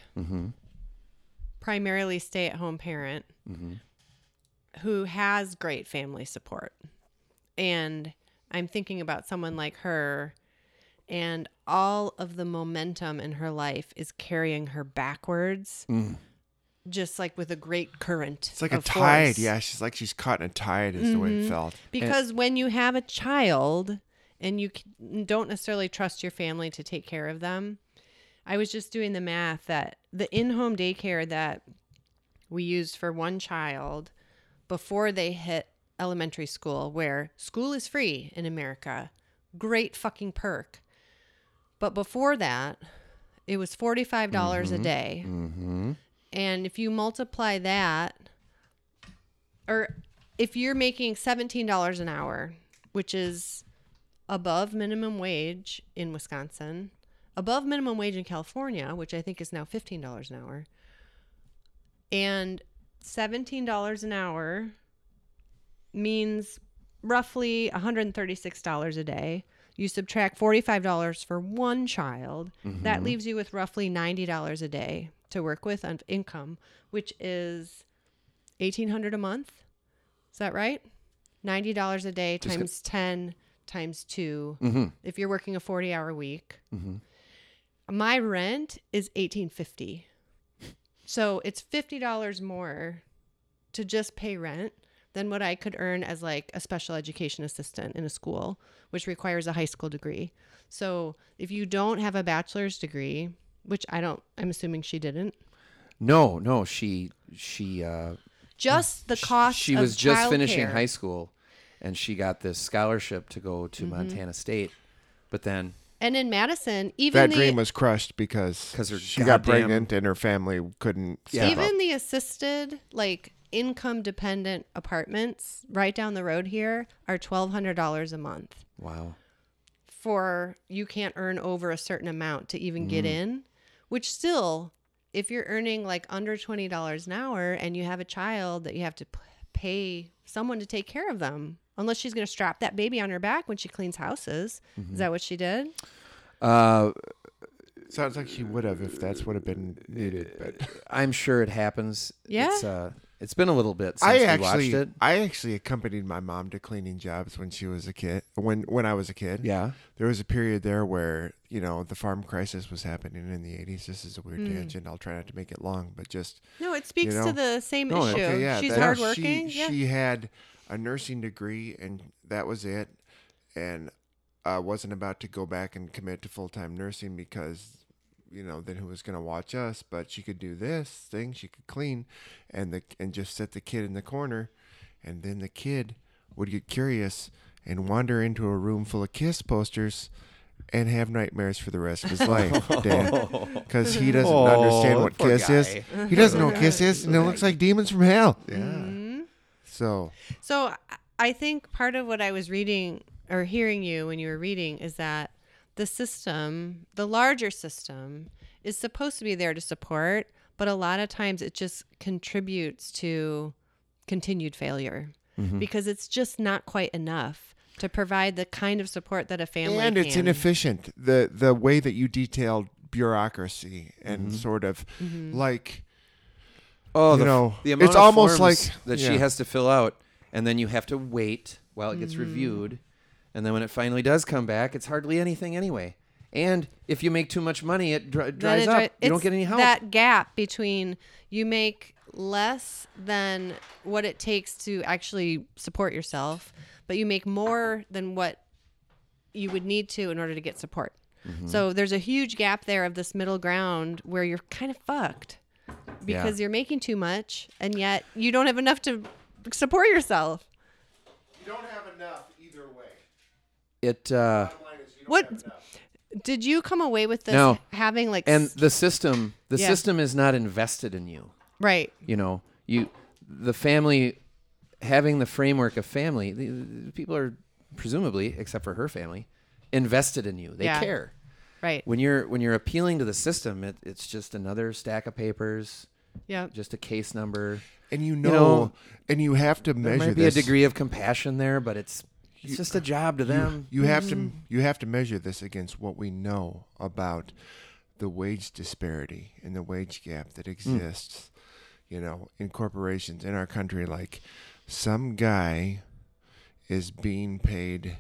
primarily 1.65 2.19
stay 2.19 2.47
at 2.47 2.57
home 2.57 2.77
parent 2.77 3.25
mm-hmm. 3.51 3.73
who 4.81 5.05
has 5.05 5.55
great 5.55 5.89
family 5.89 6.27
support. 6.27 6.75
And 7.57 8.13
I'm 8.51 8.69
thinking 8.69 9.01
about 9.01 9.27
someone 9.27 9.57
like 9.57 9.79
her, 9.79 10.35
and 11.09 11.49
all 11.67 12.13
of 12.19 12.37
the 12.37 12.45
momentum 12.45 13.19
in 13.19 13.33
her 13.33 13.51
life 13.51 13.95
is 13.97 14.13
carrying 14.13 14.69
her 14.69 14.85
backwards. 14.85 15.87
Mm. 15.89 16.17
Just 16.87 17.19
like 17.19 17.39
with 17.39 17.51
a 17.51 17.57
great 17.57 17.99
current. 17.99 18.51
It's 18.53 18.61
like 18.61 18.75
a 18.75 18.83
tide. 18.83 19.37
force. 19.37 19.39
Yeah, 19.39 19.59
she's 19.59 19.81
like 19.81 19.95
she's 19.95 20.13
caught 20.13 20.41
in 20.41 20.47
a 20.47 20.49
tide. 20.51 20.95
Is 20.95 21.13
the 21.13 21.19
way 21.19 21.29
it 21.29 21.41
mm-hmm. 21.41 21.49
felt. 21.49 21.75
Because 21.91 22.31
when 22.31 22.59
you 22.59 22.67
have 22.67 22.95
a 22.95 23.01
child 23.01 24.01
and 24.39 24.61
you 24.61 24.71
don't 25.25 25.49
necessarily 25.49 25.89
trust 25.89 26.23
your 26.23 26.31
family 26.31 26.69
to 26.73 26.83
take 26.83 27.07
care 27.07 27.27
of 27.27 27.41
them, 27.41 27.79
I 28.47 28.57
was 28.57 28.71
just 28.71 28.93
doing 28.93 29.13
the 29.13 29.21
math 29.21 29.67
that 29.67 29.97
the 30.13 30.31
in 30.35 30.51
home 30.51 30.77
daycare 30.77 31.29
that 31.29 31.63
we 32.51 32.63
used 32.63 32.97
for 32.97 33.13
one 33.13 33.39
child 33.39 34.11
before 34.69 35.13
they 35.13 35.33
hit 35.33 35.69
elementary 35.99 36.47
school, 36.47 36.91
where 36.91 37.31
school 37.37 37.73
is 37.73 37.89
free 37.89 38.33
in 38.35 38.47
America, 38.47 39.11
great 39.57 39.97
fucking 39.97 40.33
perk. 40.33 40.83
But 41.79 41.95
before 41.95 42.37
that, 42.37 42.83
it 43.47 43.57
was 43.57 43.77
$45 43.77 44.05
a 44.05 44.29
mm-hmm. 44.35 44.83
day. 44.83 45.25
Mm-hmm. 45.27 45.93
And 46.33 46.67
if 46.67 46.79
you 46.79 46.91
multiply 46.91 47.59
that, 47.59 48.31
or 49.69 49.97
if 50.39 50.57
you're 50.57 50.75
making 50.75 51.15
$17 51.15 52.01
an 52.01 52.09
hour, 52.09 52.55
which 52.93 53.15
is 53.15 53.65
above 54.29 54.75
minimum 54.75 55.19
wage 55.19 55.83
in 55.95 56.13
Wisconsin, 56.13 56.91
above 57.37 57.65
minimum 57.65 57.99
wage 57.99 58.17
in 58.17 58.25
California, 58.25 58.95
which 58.95 59.15
I 59.15 59.23
think 59.23 59.41
is 59.41 59.53
now 59.53 59.65
$15 59.65 60.31
an 60.31 60.37
hour, 60.37 60.67
and 62.13 62.63
$17 63.05 64.03
an 64.03 64.13
hour 64.13 64.71
means 65.93 66.61
roughly 67.03 67.71
$136 67.75 68.97
a 68.97 69.05
day. 69.05 69.45
You 69.77 69.89
subtract 69.89 70.39
$45 70.39 71.25
for 71.25 71.41
one 71.41 71.87
child, 71.87 72.53
that 72.65 72.97
mm-hmm. 72.97 73.05
leaves 73.05 73.27
you 73.27 73.35
with 73.35 73.53
roughly 73.53 73.91
$90 73.91 74.63
a 74.63 74.69
day 74.69 75.11
to 75.31 75.43
work 75.43 75.65
with 75.65 75.85
on 75.85 75.99
income, 76.07 76.59
which 76.91 77.13
is 77.19 77.83
1800 78.59 79.15
a 79.15 79.19
month. 79.19 79.53
Is 80.33 80.39
that 80.39 80.55
right? 80.55 80.81
$90 81.45 82.07
a 82.07 82.13
day 82.13 82.39
Just 82.39 82.57
times 82.57 82.81
10 82.81 83.35
times 83.67 84.05
2 84.05 84.59
mm-hmm. 84.63 84.85
if 85.03 85.19
you're 85.19 85.29
working 85.29 85.57
a 85.57 85.61
40 85.61 85.93
hour 85.93 86.15
week. 86.15 86.61
Mm-hmm. 86.75 86.97
My 87.91 88.19
rent 88.19 88.79
is 88.93 89.11
1850. 89.15 90.07
So 91.05 91.41
it's 91.45 91.63
$50 91.63 92.41
more 92.41 93.03
to 93.73 93.85
just 93.85 94.17
pay 94.17 94.37
rent 94.37 94.73
than 95.13 95.29
what 95.31 95.43
I 95.43 95.55
could 95.55 95.77
earn 95.79 96.03
as 96.03 96.23
like 96.23 96.51
a 96.55 96.61
special 96.61 96.95
education 96.95 97.45
assistant 97.45 97.95
in 97.95 98.05
a 98.05 98.09
school, 98.09 98.59
which 98.91 99.07
requires 99.07 99.47
a 99.47 99.53
high 99.53 99.67
school 99.67 99.89
degree. 99.91 100.33
So 100.71 101.15
if 101.39 101.51
you 101.51 101.67
don't 101.67 101.99
have 101.99 102.15
a 102.15 102.25
bachelor's 102.25 102.79
degree, 102.79 103.29
which 103.65 103.85
I 103.91 104.01
don't, 104.01 104.23
I'm 104.39 104.51
assuming 104.51 104.83
she 104.83 104.99
didn't, 104.99 105.35
no, 106.01 106.39
no, 106.41 106.65
she 106.65 107.13
she 107.37 107.85
uh 107.85 108.17
just 108.57 109.07
the 109.09 109.17
cost. 109.17 109.57
she 109.59 109.75
of 109.75 109.81
was 109.81 109.95
just 109.97 110.29
finishing 110.31 110.67
childcare. 110.67 110.73
high 110.73 110.87
school 110.87 111.33
and 111.81 111.97
she 111.97 112.15
got 112.17 112.41
this 112.41 112.59
scholarship 112.59 113.29
to 113.31 113.41
go 113.41 113.69
to 113.69 113.83
Mm-hmm. 113.85 113.91
Montana 113.95 114.33
State. 114.33 114.73
But 115.31 115.43
then 115.43 115.75
And 116.05 116.17
in 116.17 116.29
Madison, 116.29 116.93
even 116.99 117.19
That 117.19 117.31
the 117.31 117.37
dream 117.37 117.57
was 117.57 117.71
crushed 117.71 118.17
because 118.17 118.73
'Cause 118.77 118.91
her 118.91 118.99
she 118.99 119.21
got 119.23 119.43
goddamn- 119.43 119.51
pregnant 119.69 119.93
and 119.93 120.05
her 120.05 120.15
family 120.15 120.61
couldn't. 120.79 121.19
Yeah. 121.31 121.47
step 121.47 121.59
up. 121.59 121.65
even 121.65 121.79
the 121.79 121.93
assisted 121.93 122.81
like 122.93 123.33
income 123.53 124.03
dependent 124.03 124.67
apartments 124.75 125.65
right 125.71 125.95
down 125.95 126.13
the 126.15 126.23
road 126.25 126.49
here 126.49 126.87
are 127.09 127.17
twelve 127.17 127.53
hundred 127.53 127.75
dollars 127.75 128.13
a 128.13 128.19
month. 128.19 128.65
wow. 128.79 129.15
for 129.87 130.59
you 130.69 130.85
can't 130.85 131.15
earn 131.17 131.39
over 131.39 131.71
a 131.71 131.79
certain 131.79 132.09
amount 132.09 132.51
to 132.51 132.59
even 132.59 132.87
get 132.87 133.07
mm-hmm. 133.07 133.15
in, 133.23 133.45
which 133.89 134.13
still, 134.13 134.75
if 135.15 135.31
you're 135.31 135.47
earning 135.47 135.87
like 135.87 136.05
under 136.11 136.37
$20 136.37 137.07
an 137.07 137.13
hour 137.15 137.53
and 137.53 137.75
you 137.75 137.85
have 137.85 138.01
a 138.01 138.05
child 138.05 138.65
that 138.65 138.75
you 138.75 138.83
have 138.83 138.95
to 138.97 139.07
p- 139.07 139.19
pay 139.55 140.11
someone 140.27 140.59
to 140.61 140.67
take 140.67 140.87
care 140.87 141.09
of 141.09 141.19
them, 141.21 141.57
unless 141.77 141.97
she's 141.99 142.15
going 142.15 142.27
to 142.27 142.31
strap 142.31 142.61
that 142.61 142.77
baby 142.77 143.01
on 143.01 143.11
her 143.11 143.19
back 143.19 143.49
when 143.49 143.57
she 143.57 143.69
cleans 143.69 143.97
houses. 143.97 144.61
Is 144.93 144.99
that 144.99 145.11
what 145.11 145.21
she 145.21 145.37
did? 145.37 145.69
Uh 146.41 146.93
Sounds 147.91 148.17
like 148.17 148.29
she 148.29 148.43
would 148.43 148.65
have 148.65 148.81
if 148.81 148.99
that's 148.99 149.25
would 149.25 149.37
have 149.37 149.45
been 149.45 149.79
needed. 149.89 150.33
But 150.39 150.69
I'm 150.91 151.13
sure 151.13 151.43
it 151.43 151.49
happens. 151.49 152.13
Yeah? 152.27 152.49
It's 152.53 152.65
uh 152.65 152.91
it's 153.21 153.35
been 153.35 153.49
a 153.49 153.55
little 153.55 153.75
bit 153.75 153.99
since 154.01 154.03
I 154.11 154.19
we 154.19 154.25
actually, 154.25 154.73
watched 154.73 154.75
it. 154.75 154.89
I 155.01 155.21
actually 155.21 155.55
accompanied 155.55 156.05
my 156.05 156.21
mom 156.21 156.51
to 156.51 156.59
cleaning 156.59 156.99
jobs 156.99 157.39
when 157.39 157.49
she 157.51 157.67
was 157.67 157.87
a 157.87 157.93
kid. 157.93 158.23
When 158.35 158.63
when 158.63 158.85
I 158.85 158.95
was 158.95 159.09
a 159.09 159.15
kid, 159.15 159.41
Yeah. 159.45 159.71
there 159.97 160.09
was 160.09 160.19
a 160.19 160.25
period 160.25 160.63
there 160.63 160.85
where 160.85 161.33
you 161.49 161.61
know 161.61 161.85
the 161.85 161.95
farm 161.95 162.23
crisis 162.25 162.71
was 162.71 162.83
happening 162.83 163.33
in 163.33 163.43
the 163.43 163.53
'80s. 163.53 163.87
This 163.87 164.05
is 164.05 164.19
a 164.19 164.23
weird 164.23 164.45
tangent. 164.45 164.87
I'll 164.87 164.99
try 164.99 165.15
not 165.15 165.29
to 165.29 165.37
make 165.37 165.53
it 165.53 165.63
long, 165.63 165.93
but 165.97 166.09
just 166.09 166.41
No, 166.61 166.75
it 166.75 166.87
speaks 166.87 167.15
know? 167.15 167.27
to 167.27 167.33
the 167.33 167.61
same 167.61 167.89
No, 167.89 168.05
issue. 168.07 168.15
okay, 168.15 168.41
yeah, 168.41 168.61
She's 168.61 168.75
hardworking. 168.75 169.49
She, 169.49 169.59
yeah. 169.61 169.69
she 169.69 169.87
had 169.87 170.29
a 170.69 170.79
nursing 170.79 171.21
degree, 171.21 171.77
and 171.79 172.03
that 172.27 172.47
was 172.47 172.65
it. 172.65 172.89
And 173.57 173.91
I 174.45 174.59
wasn't 174.59 174.93
about 174.93 175.21
to 175.21 175.29
go 175.29 175.47
back 175.47 175.75
and 175.77 175.93
commit 175.93 176.23
to 176.23 176.29
full 176.29 176.49
time 176.49 176.77
nursing 176.77 177.17
because, 177.17 177.79
you 178.31 178.43
know, 178.43 178.61
then 178.61 178.77
who 178.77 178.87
was 178.87 179.03
going 179.03 179.15
to 179.17 179.23
watch 179.23 179.55
us? 179.55 179.83
But 179.83 180.11
she 180.11 180.23
could 180.23 180.39
do 180.39 180.55
this 180.55 180.89
thing. 181.11 181.33
She 181.33 181.49
could 181.49 181.67
clean, 181.67 182.07
and 182.51 182.73
the 182.73 182.83
and 182.99 183.13
just 183.13 183.35
set 183.37 183.53
the 183.53 183.61
kid 183.61 183.85
in 183.85 183.95
the 183.95 184.03
corner, 184.03 184.51
and 185.03 185.23
then 185.23 185.39
the 185.39 185.49
kid 185.49 185.95
would 186.37 186.51
get 186.51 186.67
curious 186.67 187.31
and 187.65 187.89
wander 187.89 188.23
into 188.23 188.47
a 188.47 188.57
room 188.57 188.85
full 188.85 189.03
of 189.03 189.13
KISS 189.13 189.43
posters. 189.43 190.11
And 190.73 190.89
have 190.89 191.11
nightmares 191.11 191.59
for 191.59 191.71
the 191.71 191.79
rest 191.79 192.05
of 192.05 192.11
his 192.11 192.21
life, 192.29 192.67
Dad, 192.83 193.49
because 193.55 193.95
he 194.01 194.11
doesn't 194.11 194.33
Oh, 194.33 194.47
understand 194.47 195.01
what 195.03 195.17
poor 195.19 195.29
KISS 195.37 195.51
is. 195.51 195.85
He 196.09 196.17
doesn't 196.17 196.39
know 196.41 196.47
what 196.47 196.55
KISS 196.61 196.81
is, 196.81 197.05
and 197.05 197.15
it 197.15 197.21
looks 197.21 197.43
like 197.43 197.59
demons 197.59 197.91
from 197.91 198.01
hell. 198.01 198.39
Yeah. 198.49 198.57
Mm-hmm. 199.79 200.35
So 200.41 200.41
So 200.41 200.75
I- 201.19 201.33
think 201.33 201.71
part 201.73 201.95
of 201.95 202.07
what 202.07 202.21
I 202.21 202.33
was 202.33 202.51
reading 202.51 203.03
or 203.31 203.45
hearing 203.45 203.83
you 203.83 204.07
when 204.09 204.19
you 204.19 204.29
were 204.29 204.39
reading 204.39 204.79
is 204.79 204.95
that 204.95 205.31
the 205.77 205.87
system, 205.87 206.87
the 206.95 207.07
larger 207.07 207.51
system, 207.51 208.31
is 208.63 208.77
supposed 208.77 209.19
to 209.19 209.25
be 209.25 209.35
there 209.35 209.55
to 209.55 209.61
support, 209.61 210.29
but 210.57 210.69
a 210.69 210.75
lot 210.75 211.01
of 211.01 211.09
times 211.09 211.41
it 211.43 211.55
just 211.55 211.85
contributes 212.01 212.91
to 212.93 213.53
continued 214.07 214.55
failure 214.57 215.11
because 215.59 215.87
it's 215.89 216.07
just 216.09 216.39
not 216.39 216.65
quite 216.65 216.91
enough 216.95 217.55
to 217.79 217.89
provide 217.89 218.37
the 218.37 218.45
kind 218.45 218.81
of 218.81 218.89
support 218.89 219.27
that 219.29 219.41
a 219.41 219.47
family 219.47 219.79
and 219.81 219.99
it's 219.99 220.15
can. 220.15 220.21
inefficient. 220.27 220.93
The 220.97 221.29
the 221.33 221.53
way 221.55 221.81
that 221.81 221.93
you 221.95 222.07
detailed 222.07 222.69
bureaucracy 222.91 223.93
and 224.03 224.33
sort 224.33 224.63
of 224.65 224.85
Mm-hmm. 225.03 225.33
like 225.37 225.84
Oh, 226.95 227.13
You 227.13 227.19
the, 227.21 227.25
know, 227.25 227.55
the 227.65 227.73
amount 227.73 227.89
it's 227.91 227.97
of 227.97 228.03
almost 228.03 228.39
forms 228.39 228.67
like- 228.69 228.85
that 228.87 228.99
yeah. 228.99 229.09
she 229.11 229.19
has 229.19 229.37
to 229.37 229.45
fill 229.45 229.69
out, 229.69 229.97
and 230.33 230.47
then 230.47 230.59
you 230.59 230.69
have 230.69 230.87
to 230.87 230.99
wait 230.99 231.59
while 231.75 231.91
it 231.91 231.99
gets 231.99 232.15
reviewed, 232.17 232.79
and 233.35 233.45
then 233.45 233.53
when 233.53 233.63
it 233.63 233.71
finally 233.71 234.03
does 234.03 234.25
come 234.25 234.47
back, 234.47 234.75
it's 234.75 234.87
hardly 234.87 235.19
anything 235.19 235.57
anyway. 235.57 235.97
And 236.33 236.69
if 236.89 237.03
you 237.03 237.11
make 237.11 237.29
too 237.31 237.41
much 237.41 237.63
money, 237.63 237.93
it 237.93 238.11
dri- 238.11 238.25
Then 238.27 238.39
dries 238.39 238.63
it 238.65 238.69
up. 238.69 238.83
you 239.01 239.09
don't 239.09 239.17
it's 239.17 239.23
get 239.25 239.33
any 239.33 239.45
help. 239.45 239.59
That 239.61 239.91
gap 239.91 240.35
between 240.37 240.97
you 241.31 241.45
make 241.47 241.95
less 242.13 242.87
than 242.97 243.55
what 243.83 244.05
it 244.05 244.19
takes 244.19 244.57
to 244.59 244.83
actually 244.85 245.47
support 245.57 245.93
yourself, 245.93 246.53
but 246.87 246.97
you 246.97 247.07
make 247.07 247.27
more 247.27 247.85
than 247.91 248.15
what 248.15 248.41
you 249.33 249.51
would 249.51 249.65
need 249.65 249.89
to 249.91 250.11
in 250.11 250.19
order 250.19 250.35
to 250.35 250.41
get 250.41 250.59
support. 250.59 250.93
Mm-hmm. 251.27 251.47
So 251.49 251.73
there's 251.73 251.93
a 251.93 251.99
huge 251.99 252.37
gap 252.37 252.67
there 252.67 252.85
of 252.85 252.95
this 252.95 253.15
middle 253.15 253.39
ground 253.39 254.01
where 254.05 254.23
you're 254.23 254.39
kind 254.51 254.71
of 254.71 254.77
fucked 254.77 255.39
because 256.05 256.39
you're 256.41 256.51
making 256.51 256.81
too 256.81 256.97
much 256.97 257.49
and 257.61 257.79
yet 257.79 258.05
you 258.15 258.31
don't 258.33 258.47
have 258.47 258.59
enough 258.59 258.81
to 258.83 259.03
support 259.53 259.87
yourself. 259.89 260.45
you 261.41 261.53
don't 261.53 261.65
have 261.67 261.95
enough 261.95 262.25
either 262.41 262.67
way. 262.77 262.85
it 263.83 264.11
uh, 264.13 264.49
What 265.07 265.31
did 266.23 266.45
you 266.45 266.63
come 266.63 266.81
away 266.81 267.07
with 267.07 267.25
this 267.25 267.33
No. 267.33 267.59
having 267.73 268.11
like 268.11 268.25
and 268.29 268.49
the 268.51 268.71
system, 268.71 269.35
the 269.49 269.57
Yeah. 269.57 269.67
system 269.69 269.99
is 269.99 270.15
not 270.15 270.35
invested 270.35 270.95
in 270.95 271.09
you. 271.09 271.31
right? 271.61 271.93
You 272.05 272.17
know, 272.17 272.43
you, 272.67 272.91
the 273.29 273.53
family 273.55 274.21
having 274.83 275.19
the 275.19 275.27
framework 275.27 275.77
of 275.79 275.87
family, 275.87 276.33
the, 276.33 276.49
the 276.49 276.93
people 276.93 277.17
are 277.17 277.35
presumably, 277.77 278.35
except 278.39 278.63
for 278.65 278.75
her 278.75 278.89
family, 278.89 279.27
invested 279.73 280.27
in 280.27 280.37
you. 280.39 280.55
They 280.55 280.67
Yeah. 280.67 280.81
care. 280.81 281.14
Right. 281.65 281.81
When 281.87 281.99
you're 281.99 282.29
when 282.29 282.43
you're 282.43 282.53
appealing 282.53 282.99
to 282.99 283.07
the 283.07 283.15
system, 283.15 283.65
it, 283.65 283.77
it's 283.83 284.07
just 284.07 284.35
another 284.35 284.75
stack 284.75 285.07
of 285.07 285.17
papers, 285.17 285.87
Yeah. 286.27 286.49
just 286.53 286.75
a 286.75 286.77
case 286.77 287.15
number. 287.15 287.63
And 287.91 288.05
you 288.05 288.15
know, 288.17 288.31
know, 288.33 288.73
and 289.09 289.19
you 289.19 289.33
have 289.33 289.63
to 289.63 289.73
measure. 289.73 289.97
There 289.99 290.09
might 290.09 290.15
be 290.17 290.23
this. 290.25 290.37
a 290.37 290.43
degree 290.43 290.65
of 290.65 290.75
compassion 290.75 291.39
there, 291.39 291.61
but 291.61 291.79
it's 291.79 292.05
it's 292.43 292.59
just 292.59 292.75
a 292.75 292.83
job 292.83 293.17
to 293.17 293.25
them. 293.25 293.67
You 293.71 293.85
have 293.85 294.05
Mm-hmm. 294.05 294.29
to 294.29 294.33
you 294.51 294.61
have 294.61 294.79
to 294.81 294.87
measure 294.87 295.19
this 295.19 295.41
against 295.41 295.81
what 295.81 295.97
we 295.97 296.11
know 296.11 296.67
about 296.79 297.33
the 297.97 298.11
wage 298.11 298.51
disparity 298.51 299.33
and 299.43 299.57
the 299.57 299.63
wage 299.63 300.03
gap 300.03 300.35
that 300.35 300.47
exists, 300.47 301.31
you 301.89 301.99
know, 301.99 302.29
in 302.39 302.51
corporations 302.51 303.25
in 303.25 303.33
our 303.35 303.47
country. 303.47 303.87
Like 303.87 304.21
some 304.67 305.15
guy 305.17 305.81
is 306.69 306.91
being 306.91 307.39
paid 307.39 307.97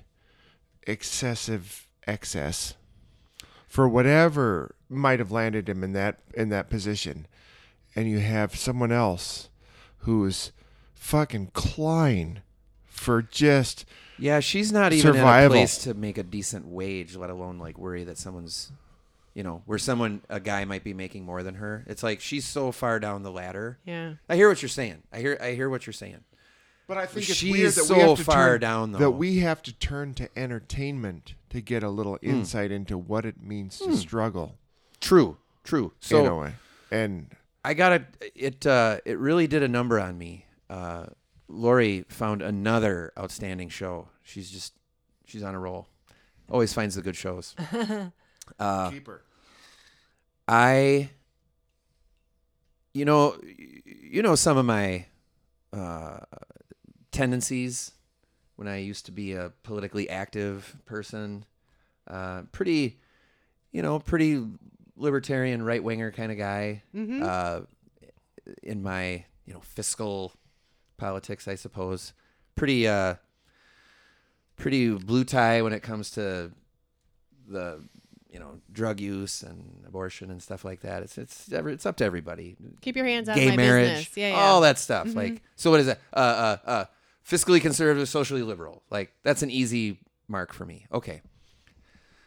excessive 0.87 1.89
excess 2.07 2.75
for 3.75 3.89
whatever 3.89 4.73
might 4.89 5.19
have 5.19 5.33
landed 5.33 5.69
him 5.69 5.83
in 5.83 5.95
that 5.95 6.21
in 6.33 6.49
that 6.49 6.71
position, 6.71 7.27
and 7.97 8.09
you 8.09 8.21
have 8.21 8.55
someone 8.55 8.93
else 8.93 9.49
who's 9.99 10.53
fucking 10.95 11.51
clawing 11.55 12.39
for 12.87 13.21
just 13.21 13.85
Yeah, 14.17 14.39
she's 14.39 14.71
not 14.71 14.93
even 14.93 15.17
in 15.17 15.21
a 15.21 15.49
place 15.49 15.79
to 15.79 15.95
make 15.95 16.19
a 16.19 16.23
decent 16.23 16.69
wage, 16.69 17.17
let 17.17 17.31
alone 17.31 17.59
like 17.59 17.77
worry 17.77 18.05
that 18.05 18.17
someone's, 18.17 18.71
you 19.35 19.43
know, 19.43 19.63
where 19.67 19.79
someone 19.79 20.23
a 20.29 20.39
guy 20.39 20.65
might 20.65 20.85
be 20.85 20.95
making 20.95 21.25
more 21.25 21.43
than 21.43 21.57
her. 21.57 21.85
It's 21.89 22.05
like 22.05 22.21
she's 22.21 22.45
so 22.47 22.71
far 22.71 23.01
down 23.01 23.25
the 23.25 23.33
ladder. 23.33 23.81
Yeah. 23.85 24.15
I 24.29 24.37
hear 24.37 24.49
what 24.49 24.63
you're 24.63 24.69
saying. 24.69 25.03
I 25.13 25.19
hear 25.19 25.37
I 25.41 25.51
hear 25.55 25.69
what 25.69 25.85
you're 25.85 25.95
saying. 25.95 26.23
But 26.87 26.99
I 26.99 27.07
think 27.07 27.29
it's 27.29 27.39
She's 27.39 27.53
weird 27.53 27.73
that 27.75 27.85
so 27.85 27.95
we 27.95 28.01
have 28.01 28.19
to 28.19 28.25
far 28.25 28.49
turn, 28.53 28.61
down, 28.61 28.93
though. 28.93 28.99
that 28.99 29.11
we 29.13 29.39
have 29.39 29.63
to 29.63 29.73
turn 29.73 30.13
to 30.15 30.29
entertainment 30.39 31.35
to 31.51 31.61
get 31.63 31.83
a 31.83 31.89
little 31.89 32.17
Hmm. 32.23 32.29
insight 32.31 32.71
into 32.71 32.99
what 32.99 33.25
it 33.25 33.41
means 33.43 33.79
to 33.79 33.97
struggle 33.97 34.59
True, 35.01 35.39
true. 35.65 35.93
So 36.01 36.21
in 36.21 36.27
a 36.31 36.37
way. 36.37 36.53
And 36.91 37.35
I 37.65 37.75
got 37.75 37.93
it. 37.93 38.33
It 38.35 38.67
uh, 38.67 38.99
it 39.05 39.19
really 39.19 39.47
did 39.47 39.63
a 39.63 39.69
number 39.69 39.99
on 40.01 40.17
me. 40.19 40.47
Uh, 40.71 41.07
Lori 41.49 42.05
found 42.09 42.43
another 42.43 43.13
outstanding 43.19 43.69
show. 43.69 44.09
She's 44.23 44.51
just 44.51 44.75
she's 45.27 45.43
on 45.43 45.55
a 45.55 45.59
roll. 45.59 45.89
Always 46.51 46.73
finds 46.75 46.95
the 46.95 47.03
good 47.03 47.17
shows. 47.17 47.55
Uh, 48.59 48.91
keeper. 48.91 49.23
I, 50.47 51.09
you 52.93 53.07
know, 53.07 53.39
you 53.87 54.23
know 54.23 54.35
some 54.35 54.59
of 54.59 54.67
my 54.67 55.07
uh, 55.73 56.19
tendencies 57.15 57.93
when 58.57 58.69
I 58.69 58.79
used 58.79 59.07
to 59.07 59.13
be 59.13 59.33
a 59.33 59.53
politically 59.63 60.09
active 60.11 60.77
person. 60.85 61.45
Uh, 62.07 62.43
pretty, 62.53 62.99
you 63.73 63.83
know, 63.83 63.99
pretty 63.99 64.45
libertarian, 64.97 65.63
right 65.63 65.83
winger 65.83 66.11
kind 66.11 66.31
of 66.31 66.39
guy. 66.39 66.83
Uh, 67.23 67.61
in 68.63 68.83
my, 68.83 69.25
you 69.47 69.55
know, 69.55 69.61
fiscal 69.61 70.33
politics, 70.99 71.49
I 71.49 71.55
suppose. 71.55 72.13
Pretty, 72.57 72.87
uh, 72.87 73.15
pretty 74.57 74.91
blue 74.91 75.25
tie 75.25 75.63
when 75.63 75.73
it 75.73 75.83
comes 75.83 76.11
to 76.13 76.53
the 77.49 77.83
you 78.31 78.41
know 78.41 78.61
drug 78.73 78.99
use 78.99 79.43
and 79.43 79.85
abortion 79.87 80.31
and 80.31 80.43
stuff 80.43 80.65
like 80.65 80.81
that. 80.81 81.03
It's 81.05 81.17
it's 81.17 81.49
it's 81.49 81.87
up 81.87 81.97
to 81.99 82.05
everybody. 82.05 82.57
Keep 82.81 82.97
your 82.97 83.07
hands 83.07 83.29
out 83.29 83.37
Gay 83.37 83.45
of 83.45 83.51
my 83.51 83.57
marriage, 83.57 83.91
business. 83.91 84.17
Yeah, 84.17 84.29
yeah. 84.31 84.41
all 84.41 84.61
that 84.63 84.79
stuff. 84.79 85.15
Like 85.15 85.41
so, 85.55 85.71
what 85.71 85.81
is 85.81 85.87
that? 85.87 86.01
Uh, 86.13 86.17
uh, 86.17 86.57
uh, 86.69 86.85
fiscally 87.29 87.61
conservative, 87.61 88.09
socially 88.09 88.43
liberal. 88.43 88.83
Like 88.91 89.13
that's 89.23 89.43
an 89.43 89.51
easy 89.51 90.01
mark 90.29 90.53
for 90.53 90.65
me. 90.65 90.87
Okay. 90.93 91.23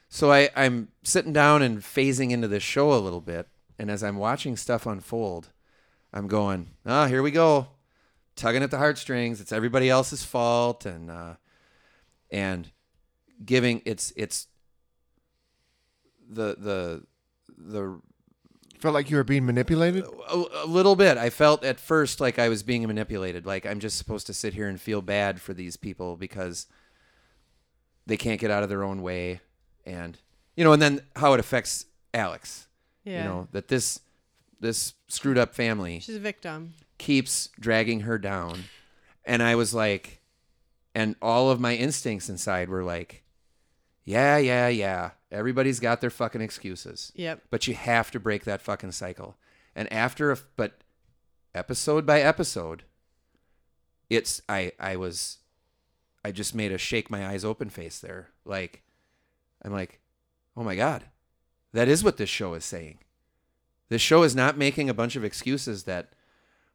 So 0.09 0.31
I 0.31 0.49
I'm 0.55 0.89
sitting 1.03 1.33
down 1.33 1.61
and 1.61 1.79
phasing 1.79 2.31
into 2.31 2.47
this 2.47 2.63
show 2.63 2.93
a 2.93 2.99
little 2.99 3.21
bit, 3.21 3.47
and 3.77 3.91
as 3.91 4.03
I'm 4.03 4.17
watching 4.17 4.55
stuff 4.55 4.85
unfold, 4.85 5.49
I'm 6.13 6.27
going, 6.27 6.69
ah, 6.85 7.07
here 7.07 7.21
we 7.21 7.31
go, 7.31 7.67
tugging 8.35 8.63
at 8.63 8.71
the 8.71 8.77
heartstrings. 8.77 9.41
It's 9.41 9.51
everybody 9.51 9.89
else's 9.89 10.23
fault, 10.23 10.85
and 10.85 11.11
uh, 11.11 11.35
and 12.31 12.71
giving 13.43 13.81
it's 13.85 14.13
it's 14.15 14.47
the 16.29 16.55
the 16.57 17.03
the 17.57 17.99
Felt 18.79 18.93
like 18.93 19.09
you 19.09 19.17
were 19.17 19.23
being 19.23 19.45
manipulated? 19.45 20.03
a, 20.05 20.43
a 20.63 20.65
little 20.67 20.95
bit. 20.95 21.17
I 21.17 21.29
felt 21.31 21.63
at 21.63 21.79
first 21.79 22.19
like 22.19 22.37
I 22.37 22.47
was 22.49 22.61
being 22.63 22.85
manipulated. 22.85 23.45
Like 23.45 23.65
I'm 23.65 23.79
just 23.79 23.97
supposed 23.97 24.27
to 24.27 24.33
sit 24.33 24.53
here 24.53 24.67
and 24.67 24.79
feel 24.79 25.01
bad 25.01 25.41
for 25.41 25.53
these 25.53 25.77
people 25.77 26.15
because 26.15 26.67
they 28.05 28.17
can't 28.17 28.39
get 28.39 28.51
out 28.51 28.63
of 28.63 28.69
their 28.69 28.83
own 28.83 29.01
way, 29.01 29.41
and 29.85 30.17
you 30.55 30.63
know, 30.63 30.73
and 30.73 30.81
then 30.81 31.01
how 31.15 31.33
it 31.33 31.39
affects 31.39 31.85
Alex. 32.13 32.67
Yeah. 33.03 33.23
You 33.23 33.29
know 33.29 33.47
that 33.51 33.67
this 33.67 33.99
this 34.59 34.93
screwed 35.07 35.37
up 35.37 35.53
family 35.55 35.99
She's 35.99 36.15
a 36.15 36.19
victim. 36.19 36.73
keeps 36.97 37.49
dragging 37.59 38.01
her 38.01 38.17
down, 38.17 38.65
and 39.25 39.41
I 39.41 39.55
was 39.55 39.73
like, 39.73 40.21
and 40.93 41.15
all 41.21 41.49
of 41.49 41.59
my 41.59 41.75
instincts 41.75 42.29
inside 42.29 42.69
were 42.69 42.83
like, 42.83 43.23
yeah, 44.03 44.37
yeah, 44.37 44.67
yeah. 44.67 45.11
Everybody's 45.31 45.79
got 45.79 45.99
their 46.01 46.09
fucking 46.09 46.41
excuses 46.41 47.11
Yep. 47.15 47.43
but 47.49 47.67
you 47.67 47.73
have 47.73 48.11
to 48.11 48.19
break 48.19 48.45
that 48.45 48.61
fucking 48.61 48.93
cycle. 48.93 49.35
And 49.75 49.91
after 49.91 50.31
a 50.31 50.37
but 50.55 50.79
episode 51.53 52.05
by 52.05 52.21
episode, 52.21 52.83
it's 54.09 54.41
I 54.47 54.71
I 54.79 54.95
was 54.95 55.37
I 56.23 56.31
just 56.31 56.55
made 56.55 56.71
a 56.71 56.77
shake 56.77 57.09
my 57.11 57.27
eyes 57.27 57.43
open 57.45 57.69
face 57.69 57.99
there. 57.99 58.29
Like 58.45 58.83
I'm 59.63 59.71
like, 59.71 59.99
"Oh 60.55 60.63
my 60.63 60.75
god. 60.75 61.05
That 61.73 61.87
is 61.87 62.03
what 62.03 62.17
this 62.17 62.29
show 62.29 62.53
is 62.53 62.63
saying." 62.65 62.99
This 63.89 64.01
show 64.01 64.23
is 64.23 64.35
not 64.35 64.57
making 64.57 64.89
a 64.89 64.93
bunch 64.93 65.15
of 65.15 65.23
excuses 65.23 65.83
that 65.83 66.13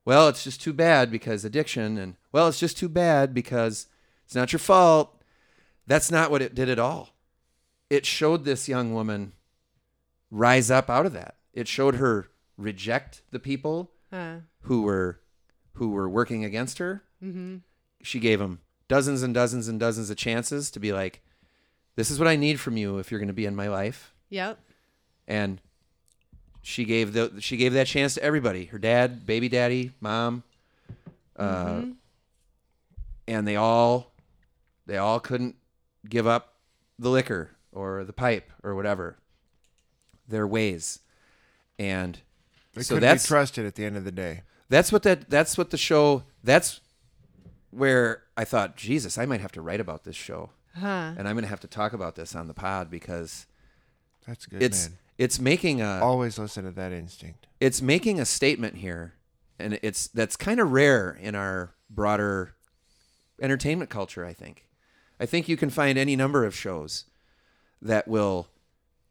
well, 0.04 0.28
it's 0.28 0.42
just 0.44 0.60
too 0.60 0.72
bad 0.72 1.10
because 1.10 1.44
addiction 1.44 1.96
and 1.96 2.16
well, 2.32 2.48
it's 2.48 2.58
just 2.60 2.76
too 2.76 2.88
bad 2.88 3.32
because 3.32 3.86
it's 4.24 4.34
not 4.34 4.52
your 4.52 4.58
fault. 4.58 5.22
That's 5.86 6.10
not 6.10 6.30
what 6.30 6.42
it 6.42 6.54
did 6.54 6.68
at 6.68 6.78
all. 6.78 7.11
It 7.92 8.06
showed 8.06 8.44
this 8.46 8.68
young 8.68 8.94
woman 8.94 9.32
rise 10.30 10.70
up 10.70 10.88
out 10.88 11.04
of 11.04 11.12
that. 11.12 11.34
It 11.52 11.68
showed 11.68 11.96
her 11.96 12.28
reject 12.56 13.20
the 13.30 13.38
people 13.38 13.90
Uh, 14.10 14.36
who 14.62 14.80
were 14.82 15.20
who 15.74 15.90
were 15.90 16.08
working 16.08 16.42
against 16.44 16.78
her. 16.78 17.02
mm-hmm. 17.22 17.56
She 18.02 18.18
gave 18.18 18.38
them 18.38 18.60
dozens 18.88 19.22
and 19.22 19.34
dozens 19.34 19.68
and 19.68 19.78
dozens 19.78 20.08
of 20.10 20.16
chances 20.16 20.70
to 20.70 20.80
be 20.80 20.90
like, 20.92 21.20
"This 21.96 22.10
is 22.10 22.18
what 22.18 22.28
I 22.28 22.36
need 22.36 22.58
from 22.60 22.78
you 22.78 22.98
if 22.98 23.10
you're 23.10 23.20
going 23.20 23.28
to 23.28 23.34
be 23.42 23.46
in 23.46 23.54
my 23.54 23.68
life." 23.68 24.14
Yep. 24.30 24.58
And 25.28 25.60
she 26.62 26.84
gave 26.86 27.12
the 27.12 27.40
she 27.40 27.58
gave 27.58 27.74
that 27.74 27.86
chance 27.86 28.14
to 28.14 28.22
everybody: 28.22 28.66
her 28.66 28.78
dad, 28.78 29.26
baby 29.26 29.48
daddy, 29.50 29.92
mom, 30.00 30.44
uh, 31.36 31.82
and 33.28 33.46
they 33.46 33.56
all 33.56 34.12
they 34.86 34.96
all 34.96 35.20
couldn't 35.20 35.56
give 36.08 36.26
up 36.26 36.54
the 36.98 37.10
liquor 37.10 37.50
or 37.72 38.04
the 38.04 38.12
pipe 38.12 38.50
or 38.62 38.74
whatever 38.74 39.16
their 40.28 40.46
ways, 40.46 41.00
and 41.78 42.20
They 42.74 42.82
so 42.82 42.98
that's 42.98 43.24
be 43.24 43.28
trusted 43.28 43.66
at 43.66 43.74
the 43.74 43.84
end 43.84 43.96
of 43.96 44.04
the 44.04 44.12
day. 44.12 44.42
that's 44.68 44.92
what 44.92 45.02
that 45.02 45.28
that's 45.28 45.58
what 45.58 45.70
the 45.70 45.76
show 45.78 46.22
that's 46.44 46.80
where 47.70 48.22
I 48.36 48.44
thought 48.44 48.76
Jesus 48.76 49.18
I 49.18 49.26
might 49.26 49.40
have 49.40 49.52
to 49.52 49.62
write 49.62 49.80
about 49.80 50.04
this 50.04 50.16
show 50.16 50.50
Huh. 50.78 51.12
and 51.18 51.28
I'm 51.28 51.34
going 51.34 51.42
to 51.44 51.48
have 51.48 51.60
to 51.60 51.66
talk 51.66 51.92
about 51.92 52.14
this 52.16 52.34
on 52.34 52.46
the 52.48 52.54
pod 52.54 52.90
because 52.90 53.46
That's 54.26 54.46
good, 54.46 54.62
it's 54.62 54.88
man. 54.88 54.98
it's 55.18 55.38
making 55.40 55.80
a 55.82 56.00
Always 56.02 56.38
listen 56.38 56.64
to 56.64 56.70
that 56.72 56.92
instinct. 56.92 57.46
it's 57.60 57.82
making 57.82 58.18
a 58.20 58.24
statement 58.24 58.76
here 58.76 59.14
and 59.58 59.78
it's 59.82 60.06
that's 60.08 60.36
kind 60.36 60.60
of 60.60 60.72
rare 60.72 61.18
in 61.20 61.34
our 61.34 61.74
broader 61.90 62.54
entertainment 63.40 63.90
culture 63.90 64.24
i 64.24 64.32
think 64.32 64.66
i 65.20 65.26
think 65.26 65.48
you 65.48 65.56
can 65.56 65.68
find 65.68 65.98
any 65.98 66.16
number 66.16 66.44
of 66.44 66.54
shows 66.54 67.04
that 67.82 68.08
will 68.08 68.48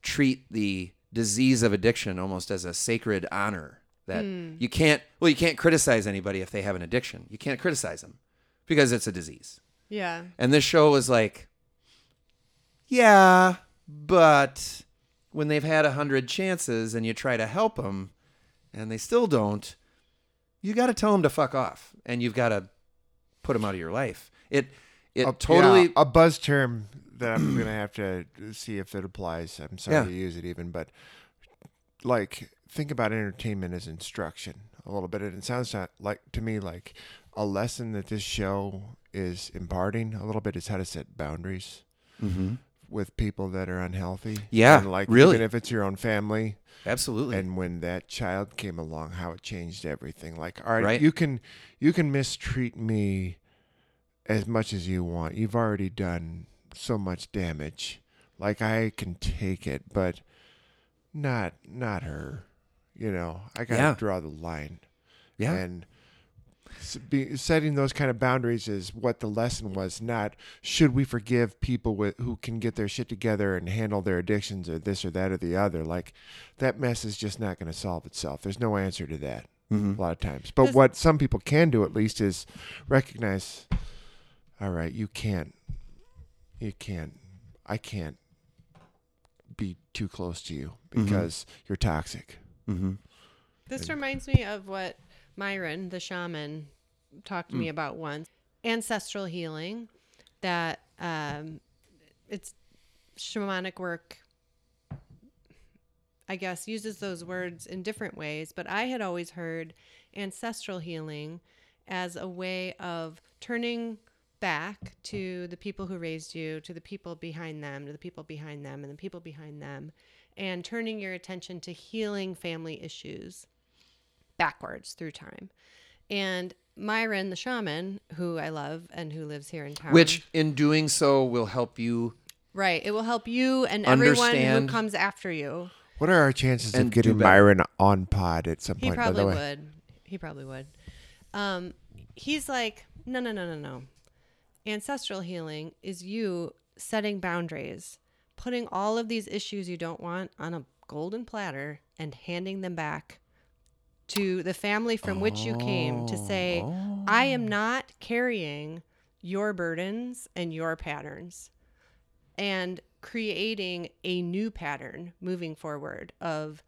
treat 0.01 0.45
the 0.49 0.91
disease 1.13 1.61
of 1.61 1.73
addiction 1.73 2.17
almost 2.17 2.49
as 2.49 2.65
a 2.65 2.73
sacred 2.73 3.27
honor 3.31 3.79
that 4.07 4.23
hmm. 4.23 4.53
you 4.57 4.67
can't 4.69 5.01
well 5.19 5.29
you 5.29 5.35
can't 5.35 5.57
criticize 5.57 6.07
anybody 6.07 6.41
if 6.41 6.49
they 6.49 6.63
have 6.63 6.75
an 6.75 6.81
addiction 6.81 7.27
you 7.29 7.37
can't 7.37 7.59
criticize 7.59 8.01
them 8.01 8.17
because 8.65 8.91
it's 8.91 9.05
a 9.07 9.11
disease 9.11 9.59
Yeah. 9.89 10.23
and 10.37 10.53
this 10.53 10.63
show 10.63 10.91
was 10.91 11.09
like, 11.09 11.49
yeah, 12.87 13.55
but 13.87 14.83
when 15.31 15.47
they've 15.47 15.63
had 15.63 15.85
a 15.85 15.91
hundred 15.91 16.27
chances 16.27 16.93
and 16.93 17.05
you 17.05 17.13
try 17.13 17.37
to 17.37 17.47
help 17.47 17.75
them 17.75 18.11
and 18.73 18.91
they 18.91 18.97
still 18.97 19.27
don't, 19.27 19.75
you 20.61 20.73
got 20.73 20.87
to 20.87 20.93
tell 20.93 21.11
them 21.11 21.23
to 21.23 21.29
fuck 21.29 21.55
off 21.55 21.95
and 22.05 22.21
you've 22.21 22.33
got 22.33 22.49
to 22.49 22.69
put 23.43 23.53
them 23.53 23.65
out 23.65 23.73
of 23.73 23.79
your 23.79 23.91
life. 23.91 24.31
It 24.49 24.67
it 25.15 25.27
A- 25.27 25.33
totally 25.33 25.83
yeah, 25.83 25.89
a 25.97 26.05
buzz 26.05 26.37
term 26.37 26.87
that 27.21 27.35
I'm 27.35 27.57
gonna 27.57 27.71
have 27.83 27.93
to 27.93 28.25
see 28.51 28.77
if 28.77 28.93
it 28.93 29.05
applies. 29.05 29.59
I'm 29.59 29.77
sorry 29.77 29.95
Yeah. 29.97 30.03
to 30.05 30.11
use 30.11 30.35
it 30.37 30.45
even, 30.45 30.71
but 30.71 30.89
like 32.03 32.49
think 32.67 32.91
about 32.91 33.11
entertainment 33.11 33.73
as 33.73 33.87
instruction 33.87 34.55
a 34.85 34.91
little 34.91 35.07
bit. 35.07 35.21
And 35.21 35.37
it 35.37 35.43
sounds 35.43 35.73
not 35.73 35.91
like 35.99 36.21
to 36.33 36.41
me 36.41 36.59
like 36.59 36.93
a 37.33 37.45
lesson 37.45 37.93
that 37.93 38.07
this 38.07 38.21
show 38.21 38.95
is 39.13 39.51
imparting 39.53 40.13
a 40.13 40.25
little 40.25 40.41
bit 40.41 40.55
is 40.55 40.67
how 40.67 40.77
to 40.77 40.85
set 40.85 41.17
boundaries 41.17 41.83
mm-hmm. 42.21 42.55
with 42.89 43.15
people 43.17 43.49
that 43.49 43.69
are 43.69 43.79
unhealthy. 43.79 44.37
Yeah, 44.49 44.79
and 44.79 44.91
like 44.91 45.07
really. 45.09 45.35
even 45.35 45.45
if 45.45 45.53
it's 45.53 45.71
your 45.71 45.83
own 45.83 45.95
family. 45.95 46.55
Absolutely. 46.85 47.37
And 47.37 47.55
when 47.55 47.81
that 47.81 48.07
child 48.07 48.57
came 48.57 48.79
along, 48.79 49.11
how 49.11 49.31
it 49.33 49.43
changed 49.43 49.85
everything. 49.85 50.35
Like, 50.35 50.65
all 50.65 50.73
right, 50.73 50.83
Right. 50.83 51.01
you 51.01 51.11
can 51.11 51.39
you 51.79 51.93
can 51.93 52.11
mistreat 52.11 52.75
me 52.75 53.37
as 54.25 54.47
much 54.47 54.73
as 54.73 54.87
you 54.87 55.03
want. 55.03 55.35
You've 55.35 55.55
already 55.55 55.89
done 55.89 56.47
so 56.73 56.97
much 56.97 57.31
damage. 57.31 58.01
Like 58.39 58.61
I 58.61 58.91
can 58.95 59.15
take 59.15 59.67
it, 59.67 59.83
but 59.93 60.21
not 61.13 61.53
not 61.67 62.03
her. 62.03 62.45
You 62.95 63.11
know, 63.11 63.41
I 63.55 63.65
gotta 63.65 63.81
Yeah. 63.81 63.95
draw 63.97 64.19
the 64.19 64.27
line. 64.27 64.79
yeah. 65.37 65.53
And 65.53 65.85
be, 67.09 67.35
setting 67.35 67.75
those 67.75 67.91
kind 67.91 68.09
of 68.09 68.17
boundaries 68.17 68.67
is 68.69 68.93
what 68.95 69.19
the 69.19 69.27
lesson 69.27 69.73
was. 69.73 70.01
Not 70.01 70.35
should 70.61 70.93
we 70.95 71.03
forgive 71.03 71.59
people 71.59 71.95
with 71.95 72.17
who 72.19 72.37
can 72.37 72.59
get 72.59 72.75
their 72.75 72.87
shit 72.87 73.09
together 73.09 73.57
and 73.57 73.67
handle 73.67 74.01
their 74.01 74.19
addictions 74.19 74.69
or 74.69 74.79
this 74.79 75.03
or 75.03 75.11
that 75.11 75.31
or 75.31 75.37
the 75.37 75.55
other. 75.55 75.83
Like 75.83 76.13
that 76.59 76.79
mess 76.79 77.03
is 77.03 77.17
just 77.17 77.39
not 77.39 77.59
going 77.59 77.71
to 77.71 77.77
solve 77.77 78.05
itself. 78.05 78.41
There's 78.43 78.59
no 78.59 78.77
answer 78.77 79.05
to 79.05 79.17
that 79.17 79.47
Mhm. 79.71 79.97
a 79.97 80.01
lot 80.01 80.11
of 80.13 80.19
times. 80.19 80.51
But 80.51 80.73
what 80.73 80.95
some 80.95 81.17
people 81.17 81.39
can 81.39 81.69
do 81.71 81.83
at 81.83 81.93
least 81.93 82.21
is 82.21 82.45
recognize. 82.87 83.67
All 84.61 84.71
right, 84.71 84.93
you 84.93 85.07
can't. 85.07 85.55
You 86.61 86.71
can't. 86.73 87.19
I 87.65 87.77
can't 87.77 88.17
be 89.57 89.77
too 89.93 90.07
close 90.07 90.41
to 90.43 90.53
you 90.53 90.77
Mhm. 90.91 91.05
because 91.05 91.45
you're 91.67 91.75
toxic. 91.75 92.37
Mhm. 92.67 92.99
This 93.67 93.89
reminds 93.89 94.27
me 94.27 94.43
of 94.43 94.67
what 94.67 94.99
Myron, 95.35 95.89
the 95.89 95.99
shaman, 95.99 96.69
talked 97.25 97.49
to 97.49 97.55
me 97.55 97.67
about 97.67 97.95
once 97.97 98.29
ancestral 98.63 99.25
healing, 99.25 99.89
that 100.41 100.81
um, 100.99 101.59
it's 102.29 102.53
shamanic 103.17 103.79
work, 103.79 104.19
I 106.29 106.35
guess, 106.35 106.67
uses 106.67 106.99
those 106.99 107.25
words 107.25 107.65
in 107.65 107.81
different 107.81 108.15
ways, 108.15 108.51
but 108.51 108.69
I 108.69 108.83
had 108.83 109.01
always 109.01 109.31
heard 109.31 109.73
ancestral 110.15 110.77
healing 110.77 111.41
as 111.87 112.15
a 112.15 112.27
way 112.27 112.73
of 112.73 113.19
turning 113.39 113.97
back 114.41 114.97
to 115.03 115.47
the 115.47 115.55
people 115.55 115.87
who 115.87 115.97
raised 115.97 116.35
you, 116.35 116.59
to 116.61 116.73
the 116.73 116.81
people 116.81 117.15
behind 117.15 117.63
them, 117.63 117.85
to 117.85 117.91
the 117.93 117.97
people 117.97 118.23
behind 118.23 118.65
them, 118.65 118.83
and 118.83 118.91
the 118.91 118.97
people 118.97 119.21
behind 119.21 119.61
them, 119.61 119.91
and 120.35 120.65
turning 120.65 120.99
your 120.99 121.13
attention 121.13 121.59
to 121.61 121.71
healing 121.71 122.35
family 122.35 122.83
issues 122.83 123.47
backwards 124.37 124.93
through 124.93 125.11
time. 125.11 125.49
And 126.09 126.53
Myron, 126.75 127.29
the 127.29 127.35
shaman, 127.35 127.99
who 128.15 128.37
I 128.37 128.49
love 128.49 128.87
and 128.93 129.13
who 129.13 129.25
lives 129.25 129.49
here 129.49 129.65
in 129.65 129.75
town, 129.75 129.93
Which, 129.93 130.27
in 130.33 130.53
doing 130.53 130.89
so, 130.89 131.23
will 131.23 131.45
help 131.45 131.79
you. 131.79 132.15
right, 132.53 132.81
it 132.83 132.91
will 132.91 133.03
help 133.03 133.27
you 133.27 133.65
and 133.65 133.85
everyone 133.85 134.15
who 134.17 134.21
Understand. 134.23 134.69
comes 134.69 134.93
after 134.93 135.31
you. 135.31 135.69
What 135.99 136.09
are 136.09 136.19
our 136.19 136.31
chances 136.31 136.73
And 136.73 136.85
of 136.87 136.91
do 136.91 136.95
getting 137.01 137.17
better. 137.19 137.29
Myron 137.31 137.61
on 137.79 138.07
pod 138.07 138.47
at 138.47 138.61
some 138.61 138.77
He 138.77 138.87
point? 138.87 138.97
by 138.97 139.03
probably 139.03 139.21
the 139.21 139.27
way, 139.27 139.35
would. 139.35 139.69
He 140.03 140.17
probably 140.17 140.45
would. 140.45 140.65
Um, 141.33 141.73
he's 142.15 142.49
like, 142.49 142.85
no, 143.05 143.19
no, 143.19 143.31
no, 143.31 143.45
no, 143.45 143.55
no. 143.55 143.83
Ancestral 144.65 145.21
healing 145.21 145.73
is 145.81 146.03
you 146.03 146.53
setting 146.75 147.19
boundaries, 147.19 147.97
putting 148.35 148.67
all 148.71 148.97
of 148.97 149.07
these 149.07 149.27
issues 149.27 149.69
you 149.69 149.77
don't 149.77 149.99
want 149.99 150.31
on 150.37 150.53
a 150.53 150.65
golden 150.87 151.25
platter 151.25 151.79
and 151.97 152.13
handing 152.13 152.61
them 152.61 152.75
back 152.75 153.19
to 154.07 154.43
the 154.43 154.53
family 154.53 154.97
from 154.97 155.19
which 155.19 155.39
you 155.39 155.55
came 155.55 156.05
to 156.05 156.15
oh, 156.15 156.27
say, 156.27 156.61
I 157.07 157.27
oh. 157.27 157.31
am 157.31 157.47
not 157.47 157.93
carrying 157.99 158.83
your 159.21 159.53
burdens 159.53 160.27
and 160.35 160.53
your 160.53 160.75
patterns 160.75 161.49
and 162.37 162.79
creating 163.01 163.89
a 164.03 164.21
new 164.21 164.51
pattern 164.51 165.13
moving 165.21 165.55
forward 165.55 166.13
of 166.19 166.63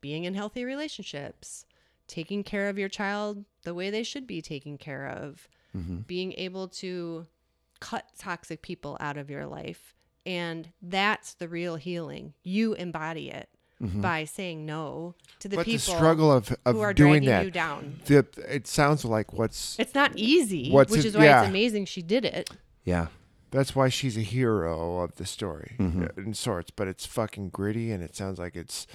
being 0.00 0.24
in 0.24 0.34
healthy 0.34 0.64
relationships, 0.64 1.66
taking 2.06 2.44
care 2.44 2.68
of 2.68 2.78
your 2.78 2.88
child 2.88 3.44
the 3.64 3.74
way 3.74 3.90
they 3.90 4.02
should 4.02 4.26
be 4.26 4.40
taken 4.40 4.78
care 4.78 5.08
of, 5.08 5.48
being 6.06 6.32
able 6.34 6.68
to 6.68 7.26
cut 7.80 8.04
toxic 8.18 8.62
people 8.62 8.96
out 9.00 9.16
of 9.16 9.30
your 9.30 9.46
life. 9.46 9.94
And 10.26 10.68
that's 10.82 11.34
the 11.34 11.48
real 11.48 11.76
healing. 11.76 12.34
You 12.42 12.74
embody 12.74 13.30
it 13.30 13.48
by 13.80 14.24
saying 14.24 14.66
no 14.66 15.14
to 15.38 15.48
the 15.48 15.54
but 15.56 15.64
the 15.66 15.72
people 15.78 15.94
struggle 15.94 16.32
of 16.32 16.48
who 16.66 16.80
are 16.80 16.92
doing 16.92 17.22
dragging 17.22 17.28
that, 17.28 17.44
you 17.44 17.50
down. 17.52 18.00
the, 18.06 18.26
it 18.48 18.66
sounds 18.66 19.04
like 19.04 19.32
what's 19.32 19.78
It's 19.78 19.94
not 19.94 20.16
easy, 20.16 20.70
What's 20.72 20.90
which 20.90 21.04
it- 21.04 21.08
is 21.08 21.16
why 21.16 21.24
yeah. 21.26 21.42
it's 21.42 21.48
amazing 21.48 21.84
she 21.86 22.02
did 22.02 22.24
it. 22.24 22.50
Yeah. 22.84 23.06
that's 23.52 23.76
why 23.76 23.88
she's 23.88 24.16
a 24.18 24.22
hero 24.22 24.98
of 24.98 25.14
the 25.14 25.24
story 25.24 25.76
Mm-hmm. 25.78 26.02
uh, 26.02 26.08
in 26.16 26.34
sorts. 26.34 26.72
But 26.72 26.88
it's 26.88 27.06
fucking 27.06 27.50
gritty, 27.50 27.92
and 27.92 28.02
it 28.02 28.16
sounds 28.16 28.38
like 28.40 28.56
it's 28.56 28.86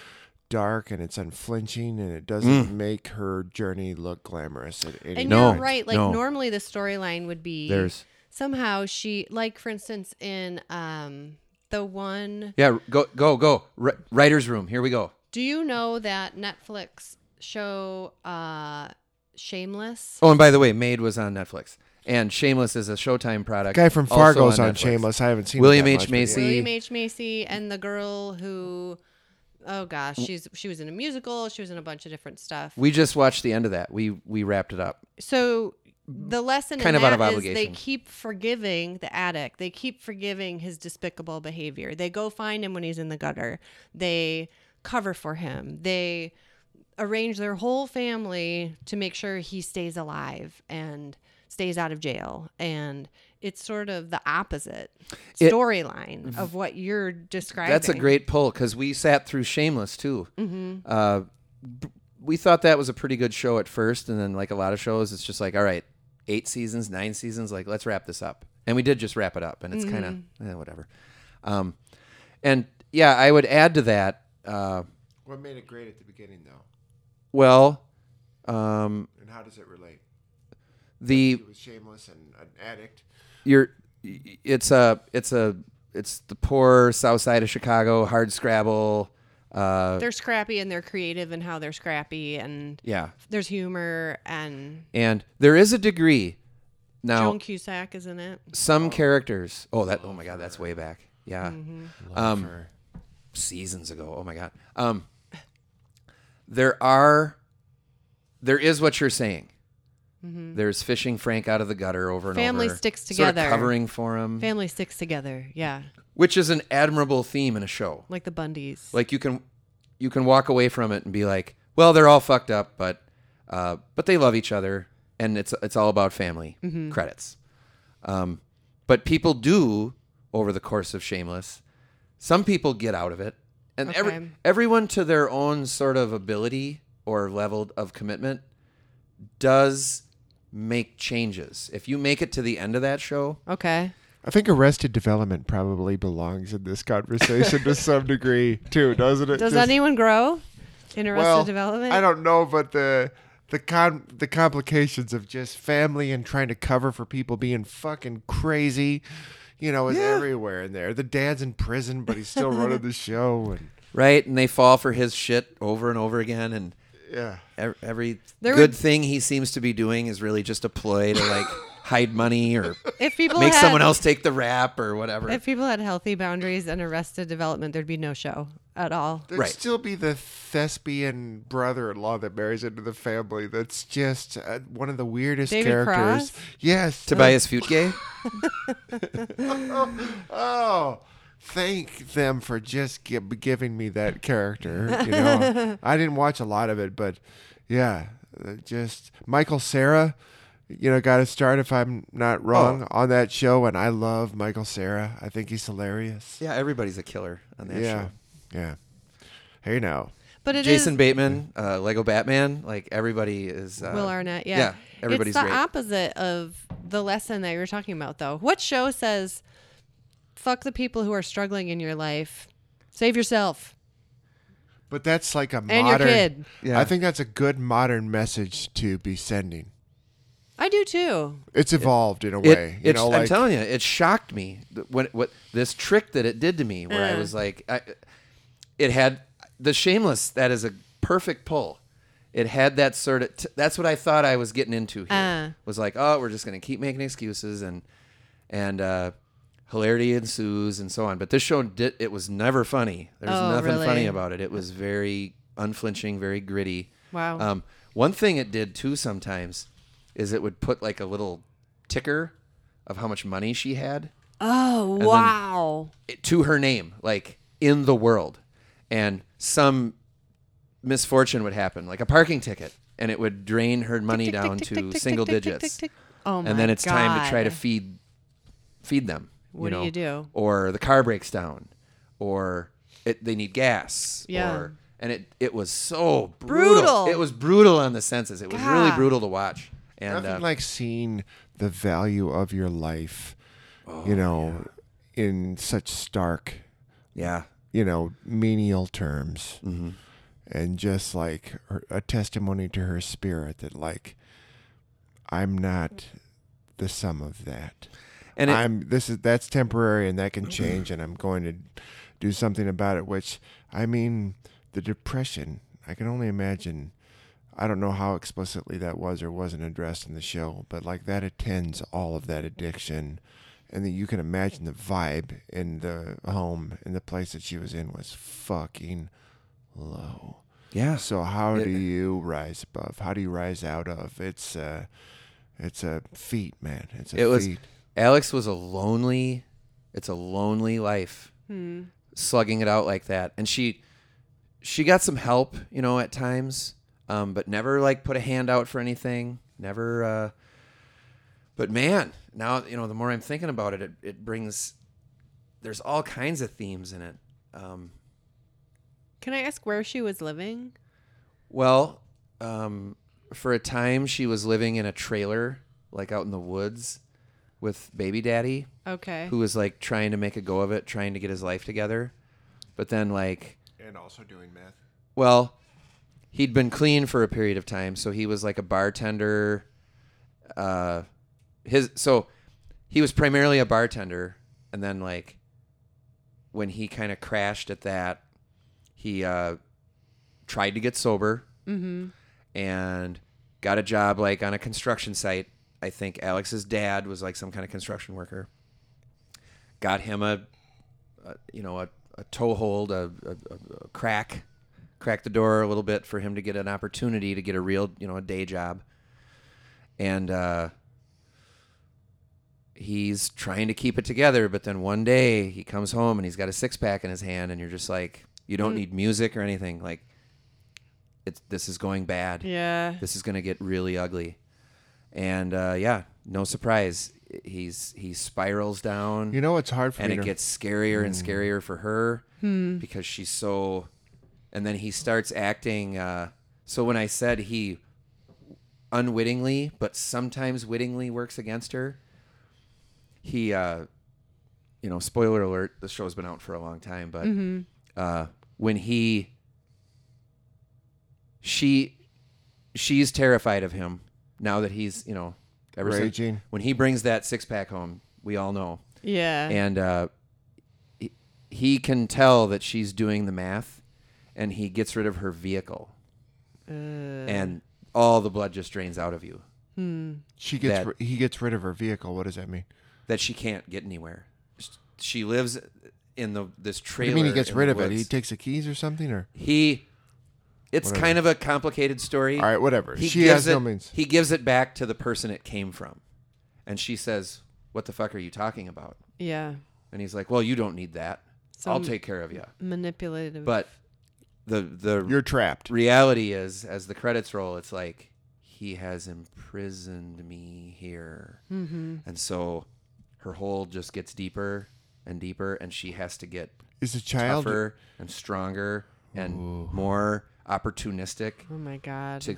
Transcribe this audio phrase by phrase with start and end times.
[0.53, 2.71] dark and it's unflinching, and it doesn't Mm.
[2.71, 5.85] make her journey look glamorous at any And No, you're right.
[5.87, 6.11] Like no.
[6.11, 8.05] normally the storyline would be There's.
[8.29, 11.37] somehow she like for instance in um
[11.69, 12.77] the one Yeah.
[12.89, 13.63] Go, go, go.
[13.77, 14.67] Ri writer's room.
[14.67, 15.11] Here we go.
[15.31, 18.89] do you know that Netflix show uh
[19.35, 20.19] Shameless?
[20.21, 21.77] Oh, and by the way, Maid was on Netflix.
[22.05, 23.75] And Shameless is a Showtime product.
[23.75, 24.77] Guy from also Fargo's on, Netflix.
[24.77, 25.21] Shameless.
[25.21, 25.99] I haven't seen William that H.
[26.01, 26.41] much, Macy.
[26.41, 26.91] William H.
[26.91, 28.99] Macy and the girl who
[29.67, 30.25] oh gosh, mm.
[30.25, 32.73] she's she was in a musical, she was in a bunch of different stuff.
[32.77, 33.91] We just watched the end of that.
[33.91, 35.05] We we wrapped it up.
[35.19, 35.75] So
[36.07, 39.57] the lesson Kind in of out that of is they keep forgiving the addict.
[39.57, 41.95] They keep forgiving his despicable behavior.
[41.95, 43.59] They go find him when he's in the gutter.
[43.95, 44.49] They
[44.83, 45.79] cover for him.
[45.81, 46.33] They
[46.99, 52.49] arrange their whole family to make sure he stays alive and stays out of jail.
[52.59, 53.07] And
[53.43, 54.89] it's sort of the opposite
[55.39, 57.71] storyline of what you're describing.
[57.71, 60.27] That's a great pull because we sat through Shameless too.
[60.37, 60.79] Mm-hmm.
[60.85, 61.21] Uh,
[61.79, 61.89] b-
[62.21, 64.71] we thought that was a pretty good show at first, and then like a lot
[64.73, 65.83] of shows, it's just like, all right,
[66.27, 69.43] eight seasons, nine seasons, like let's wrap this up, and we did just wrap it
[69.43, 70.49] up, and it's kind of Mm-hmm.
[70.49, 70.87] eh, whatever.
[71.43, 71.73] Um,
[72.41, 74.21] and yeah, I would add to that.
[74.45, 74.83] Uh,
[75.25, 76.61] What made it great at the beginning, though?
[77.33, 77.81] well,
[78.47, 79.99] um, And how does it relate?
[81.01, 83.03] the He was shameless and an addict.
[83.43, 83.69] You're
[84.03, 85.55] it's a it's a
[85.93, 89.09] it's the poor south side of Chicago hard scrabble.
[89.51, 94.85] Uh, They're scrappy and they're creative in how they're scrappy and yeah, there's humor and
[94.93, 96.37] and there is a degree
[97.03, 97.19] now.
[97.29, 98.39] Joan Cusack is in it.
[98.51, 99.67] some characters.
[99.71, 99.99] Oh, that.
[100.03, 101.01] Oh my God, that's way back.
[101.25, 101.85] Yeah, Mm-hmm.
[102.17, 102.69] Um, her.
[103.33, 104.15] seasons ago.
[104.17, 104.51] Oh my God.
[104.75, 105.05] Um,
[106.47, 107.37] there are,
[108.41, 109.49] there is what you're saying.
[110.25, 112.45] There's fishing Frank out of the gutter over and Mm-hmm.
[112.47, 112.75] Family over.
[112.75, 113.49] sticks sort of together.
[113.49, 115.47] covering for him, Family sticks together.
[115.53, 115.83] Yeah.
[116.13, 118.05] which is an admirable theme in a show.
[118.07, 118.93] Like the Bundys.
[118.93, 119.41] Like you can,
[119.99, 123.01] you can walk away from it and be like, well, they're all fucked up, but,
[123.49, 124.87] uh, but they love each other,
[125.19, 126.57] and it's it's all about family.
[126.63, 126.91] Mm-hmm.
[126.91, 127.35] Credits.
[128.05, 128.39] Um,
[128.87, 129.93] but people do
[130.33, 131.61] over the course of Shameless.
[132.17, 133.35] Some people get out of it,
[133.77, 133.99] and Okay.
[133.99, 138.41] every everyone to their own sort of ability or level of commitment
[139.39, 140.03] does
[140.53, 141.69] make changes.
[141.73, 143.91] If you make it to the end of that show, Okay.
[144.25, 149.37] I think Arrested Development probably belongs in this conversation to some degree too, doesn't it?
[149.37, 150.39] Does Just- anyone grow
[150.95, 151.91] in Arrested well, Development?
[151.91, 153.11] I don't know, but the
[153.49, 158.23] the con the complications of just family and trying to cover for people being fucking
[158.27, 159.01] crazy,
[159.59, 160.15] you know, is Yeah.
[160.15, 160.93] everywhere in there.
[160.93, 164.25] The dad's in prison, but he's still running the show, and right?
[164.25, 166.73] And they fall for his shit over and over again and
[167.13, 167.37] yeah.
[167.57, 170.69] ev- every There good would- thing he seems to be doing is really just a
[170.69, 171.45] ploy to like
[171.83, 175.29] hide money or If people make had, someone else take the rap or whatever.
[175.29, 179.23] If people had healthy boundaries and Arrested Development, there'd be no show at all.
[179.27, 179.49] There'd Right.
[179.49, 183.47] still be the thespian brother-in-law that marries into the family.
[183.47, 186.31] That's just uh, one of the weirdest David characters.
[186.31, 186.33] Cross?
[186.61, 187.93] Yes, Tobias Fünke?
[190.29, 190.99] Oh,
[191.43, 194.97] thank them for just gi- giving me that character.
[195.05, 197.19] You know, I didn't watch a lot of it, but
[197.67, 198.07] yeah,
[198.43, 200.15] uh, just Michael Cera.
[200.69, 204.33] You know, got to start if I'm not wrong on that show, and I love
[204.33, 205.17] Michael Cera.
[205.21, 206.39] I think he's hilarious.
[206.41, 208.11] Yeah, everybody's a killer on that yeah, show.
[208.53, 208.75] yeah.
[209.61, 210.11] Hey now,
[210.43, 213.83] But it is Jason Bateman, uh, Lego Batman, like everybody is.
[213.83, 214.47] Uh, Will Arnett.
[214.47, 214.57] Yeah.
[214.57, 215.57] yeah, everybody's It's the great.
[215.57, 216.55] opposite of
[216.87, 218.37] the lesson that you're talking about, though.
[218.39, 219.43] What show says,
[220.43, 222.47] fuck the people who are struggling in your life,
[222.91, 223.75] save yourself
[224.89, 226.07] but that's like a and your modern.
[226.07, 226.45] kid?
[226.61, 226.79] Yeah.
[226.79, 229.71] I think that's a good modern message to be sending.
[230.59, 231.39] I do too.
[231.55, 232.79] It's evolved in a It, way.
[232.83, 236.11] you it's, know, I'm like telling you, it shocked me th- when what this trick
[236.11, 237.17] that it did to me, where I Uh.
[237.17, 237.81] was like, I,
[238.77, 239.21] it had
[239.59, 240.29] the shameless.
[240.29, 241.79] That is a perfect pull.
[242.31, 243.35] It had that sort of.
[243.35, 245.07] T- that's what I thought I was getting into here.
[245.09, 245.49] Uh.
[245.65, 247.81] Was like, oh, we're just gonna keep making excuses and
[248.47, 249.11] and uh,
[249.71, 251.17] hilarity ensues and so on.
[251.17, 251.95] But this show did.
[251.99, 253.09] It was never funny.
[253.19, 253.85] There's Oh, nothing really?
[253.85, 254.41] funny about it.
[254.41, 256.91] It was very unflinching, very gritty.
[257.11, 257.39] Wow.
[257.39, 259.67] Um, one thing it did too sometimes
[260.15, 261.43] is it would put like a little
[261.87, 262.33] ticker
[262.85, 264.09] of how much money she had
[264.41, 265.89] oh, wow.
[266.23, 268.39] to her name, like in the world.
[268.89, 269.93] And some
[270.83, 274.57] misfortune would happen, like a parking ticket, and it would drain her money Tick, down
[274.57, 275.79] tick, to tick, tick, single digits.
[276.25, 277.97] Oh my and then it's time to try to feed
[278.83, 279.29] feed them.
[279.53, 279.83] What do know?
[279.83, 280.27] you do?
[280.33, 281.69] Or the car breaks down,
[282.19, 282.71] or
[283.05, 284.25] it, they need gas.
[284.29, 284.53] Yeah.
[284.55, 286.73] Or, and it it was so brutal.
[286.81, 287.07] Brutal.
[287.07, 288.41] It was brutal on the senses.
[288.41, 289.71] It was really brutal to watch.
[289.97, 291.23] And Nothing uh, like seeing
[291.57, 293.35] the value of your life,
[293.87, 294.67] Oh, you know,
[295.13, 296.55] in such stark,
[297.13, 299.89] yeah, you know, menial terms, Mm-hmm.
[300.47, 304.15] and just like her, a testimony to her spirit that, like,
[305.29, 306.05] I'm not
[306.77, 307.87] the sum of that.
[308.37, 311.53] And it, I'm this is that's temporary and that can change, and I'm going to
[312.19, 313.07] do something about it.
[313.07, 313.39] Which
[313.71, 314.35] I mean,
[314.73, 315.59] the depression.
[315.87, 316.91] I can only imagine.
[317.55, 321.05] I don't know how explicitly that was or wasn't addressed in the show, but like
[321.05, 323.19] that attends all of that addiction,
[323.69, 327.57] and that you can imagine the vibe in the home in the place that she
[327.57, 329.09] was in was fucking
[329.75, 330.37] low.
[330.71, 330.95] yeah.
[330.95, 332.99] So how It- do you rise above?
[332.99, 334.19] How do you rise out of?
[334.19, 334.85] It's uh
[335.59, 336.87] it's a feat, man.
[336.93, 337.59] It's a It was feat.
[337.95, 339.45] Alex was a lonely.
[339.93, 341.83] It's a lonely life, Hmm.
[342.15, 343.33] slugging it out like that.
[343.37, 343.81] And she,
[344.61, 346.73] she got some help, you know, at times,
[347.09, 349.39] um, but never like put a hand out for anything.
[349.59, 350.03] Never.
[350.03, 350.29] Uh,
[351.55, 352.87] but man, now you know.
[352.87, 354.73] The more I'm thinking about it, it, it brings.
[355.61, 357.15] There's all kinds of themes in it.
[357.53, 357.91] Um,
[359.21, 360.73] Can I ask where she was living?
[361.49, 362.01] Well,
[362.41, 362.95] um,
[363.33, 365.59] for a time, she was living in a trailer,
[365.91, 366.99] like out in the woods,
[367.63, 369.27] with baby daddy, Okay.
[369.29, 371.63] who was like trying to make a go of it, trying to get his life
[371.63, 372.11] together.
[372.75, 374.75] But then, like, and also doing meth.
[375.15, 375.57] well,
[376.29, 379.63] he'd been clean for a period of time, so he was like a bartender.
[380.57, 381.03] Uh,
[381.63, 382.27] his so
[382.87, 384.35] he was primarily a bartender,
[384.73, 385.37] and then like
[386.51, 388.21] when he kind of crashed at that,
[388.93, 389.55] he uh,
[390.47, 392.07] tried to get sober Mm-hmm.
[392.53, 393.19] and
[393.61, 395.47] got a job like on a construction site.
[395.83, 398.47] I think Alex's dad was like some kind of construction worker.
[399.79, 400.41] Got him a,
[401.25, 404.43] a you know, a, a toe hold, a, a, a- a crack,
[404.99, 407.61] cracked the door a little bit for him to get an opportunity to get a
[407.61, 408.81] real, you know, a day job.
[409.99, 410.69] And uh,
[412.75, 416.35] he's trying to keep it together, but then one day he comes home and he's
[416.35, 418.77] got a six pack in his hand, and you're just like, you don't Mm.
[418.77, 419.81] need music or anything.
[419.81, 420.05] Like,
[421.25, 422.95] it's this is going bad Yeah.
[422.99, 424.37] this is going to get really ugly.
[425.13, 430.09] And uh, yeah, no surprise, he's he spirals down, You know, it's hard for and
[430.09, 432.77] me it to gets scarier and scarier for her Hmm.
[432.79, 433.87] because she's so.
[434.51, 435.97] And then he starts acting.
[435.97, 436.29] Uh,
[436.65, 437.77] so when I said he,
[438.91, 441.99] unwittingly, but sometimes wittingly works against her.
[443.21, 443.85] He, uh,
[444.81, 447.25] you know, spoiler alert: the show's been out for a long time, but
[447.95, 449.29] uh, when he,
[451.41, 451.97] she,
[452.75, 454.01] she's terrified of him
[454.39, 455.35] now that he's, you know,
[455.77, 456.41] ever since Raging.
[456.49, 458.01] when he brings that six pack home.
[458.23, 459.49] We all know Yeah.
[459.49, 460.07] and uh,
[460.99, 461.11] he,
[461.51, 463.81] he can tell that she's doing the math,
[464.35, 465.93] and he gets rid of her vehicle,
[466.67, 467.61] and
[467.93, 469.41] all the blood just drains out of you.
[470.37, 472.15] She gets That- ri- he gets rid of her vehicle.
[472.15, 472.65] What does that mean?
[473.07, 474.27] That she can't get anywhere.
[474.99, 475.59] She lives
[476.15, 477.09] in the this What do trailer.
[477.09, 477.89] you mean he gets in rid the of it?
[477.91, 478.07] He woods.
[478.09, 479.87] takes the keys or something, or He,
[480.73, 481.05] it's Whatever.
[481.05, 482.39] kind of a complicated story.
[482.39, 482.95] all right, whatever.
[482.95, 483.91] He she gives has it, no means.
[483.93, 486.01] He gives it back to the person it came from,
[486.65, 489.55] and she says, "What the fuck are you talking about?" yeah.
[489.91, 491.21] And he's like, "Well, you don't need that.
[491.65, 493.45] I'll Some- take care of you." Manipulative.
[493.45, 493.67] But
[494.47, 495.69] the the You're trapped.
[495.69, 498.11] reality is, as the credits roll, it's like
[498.41, 501.97] he has imprisoned me here, mm-hmm.
[502.05, 502.65] and so
[503.17, 504.69] her hold just gets deeper
[505.05, 506.49] and deeper, and she has to get
[506.81, 512.21] Is a child tougher and stronger and more opportunistic oh my god.
[512.21, 512.35] to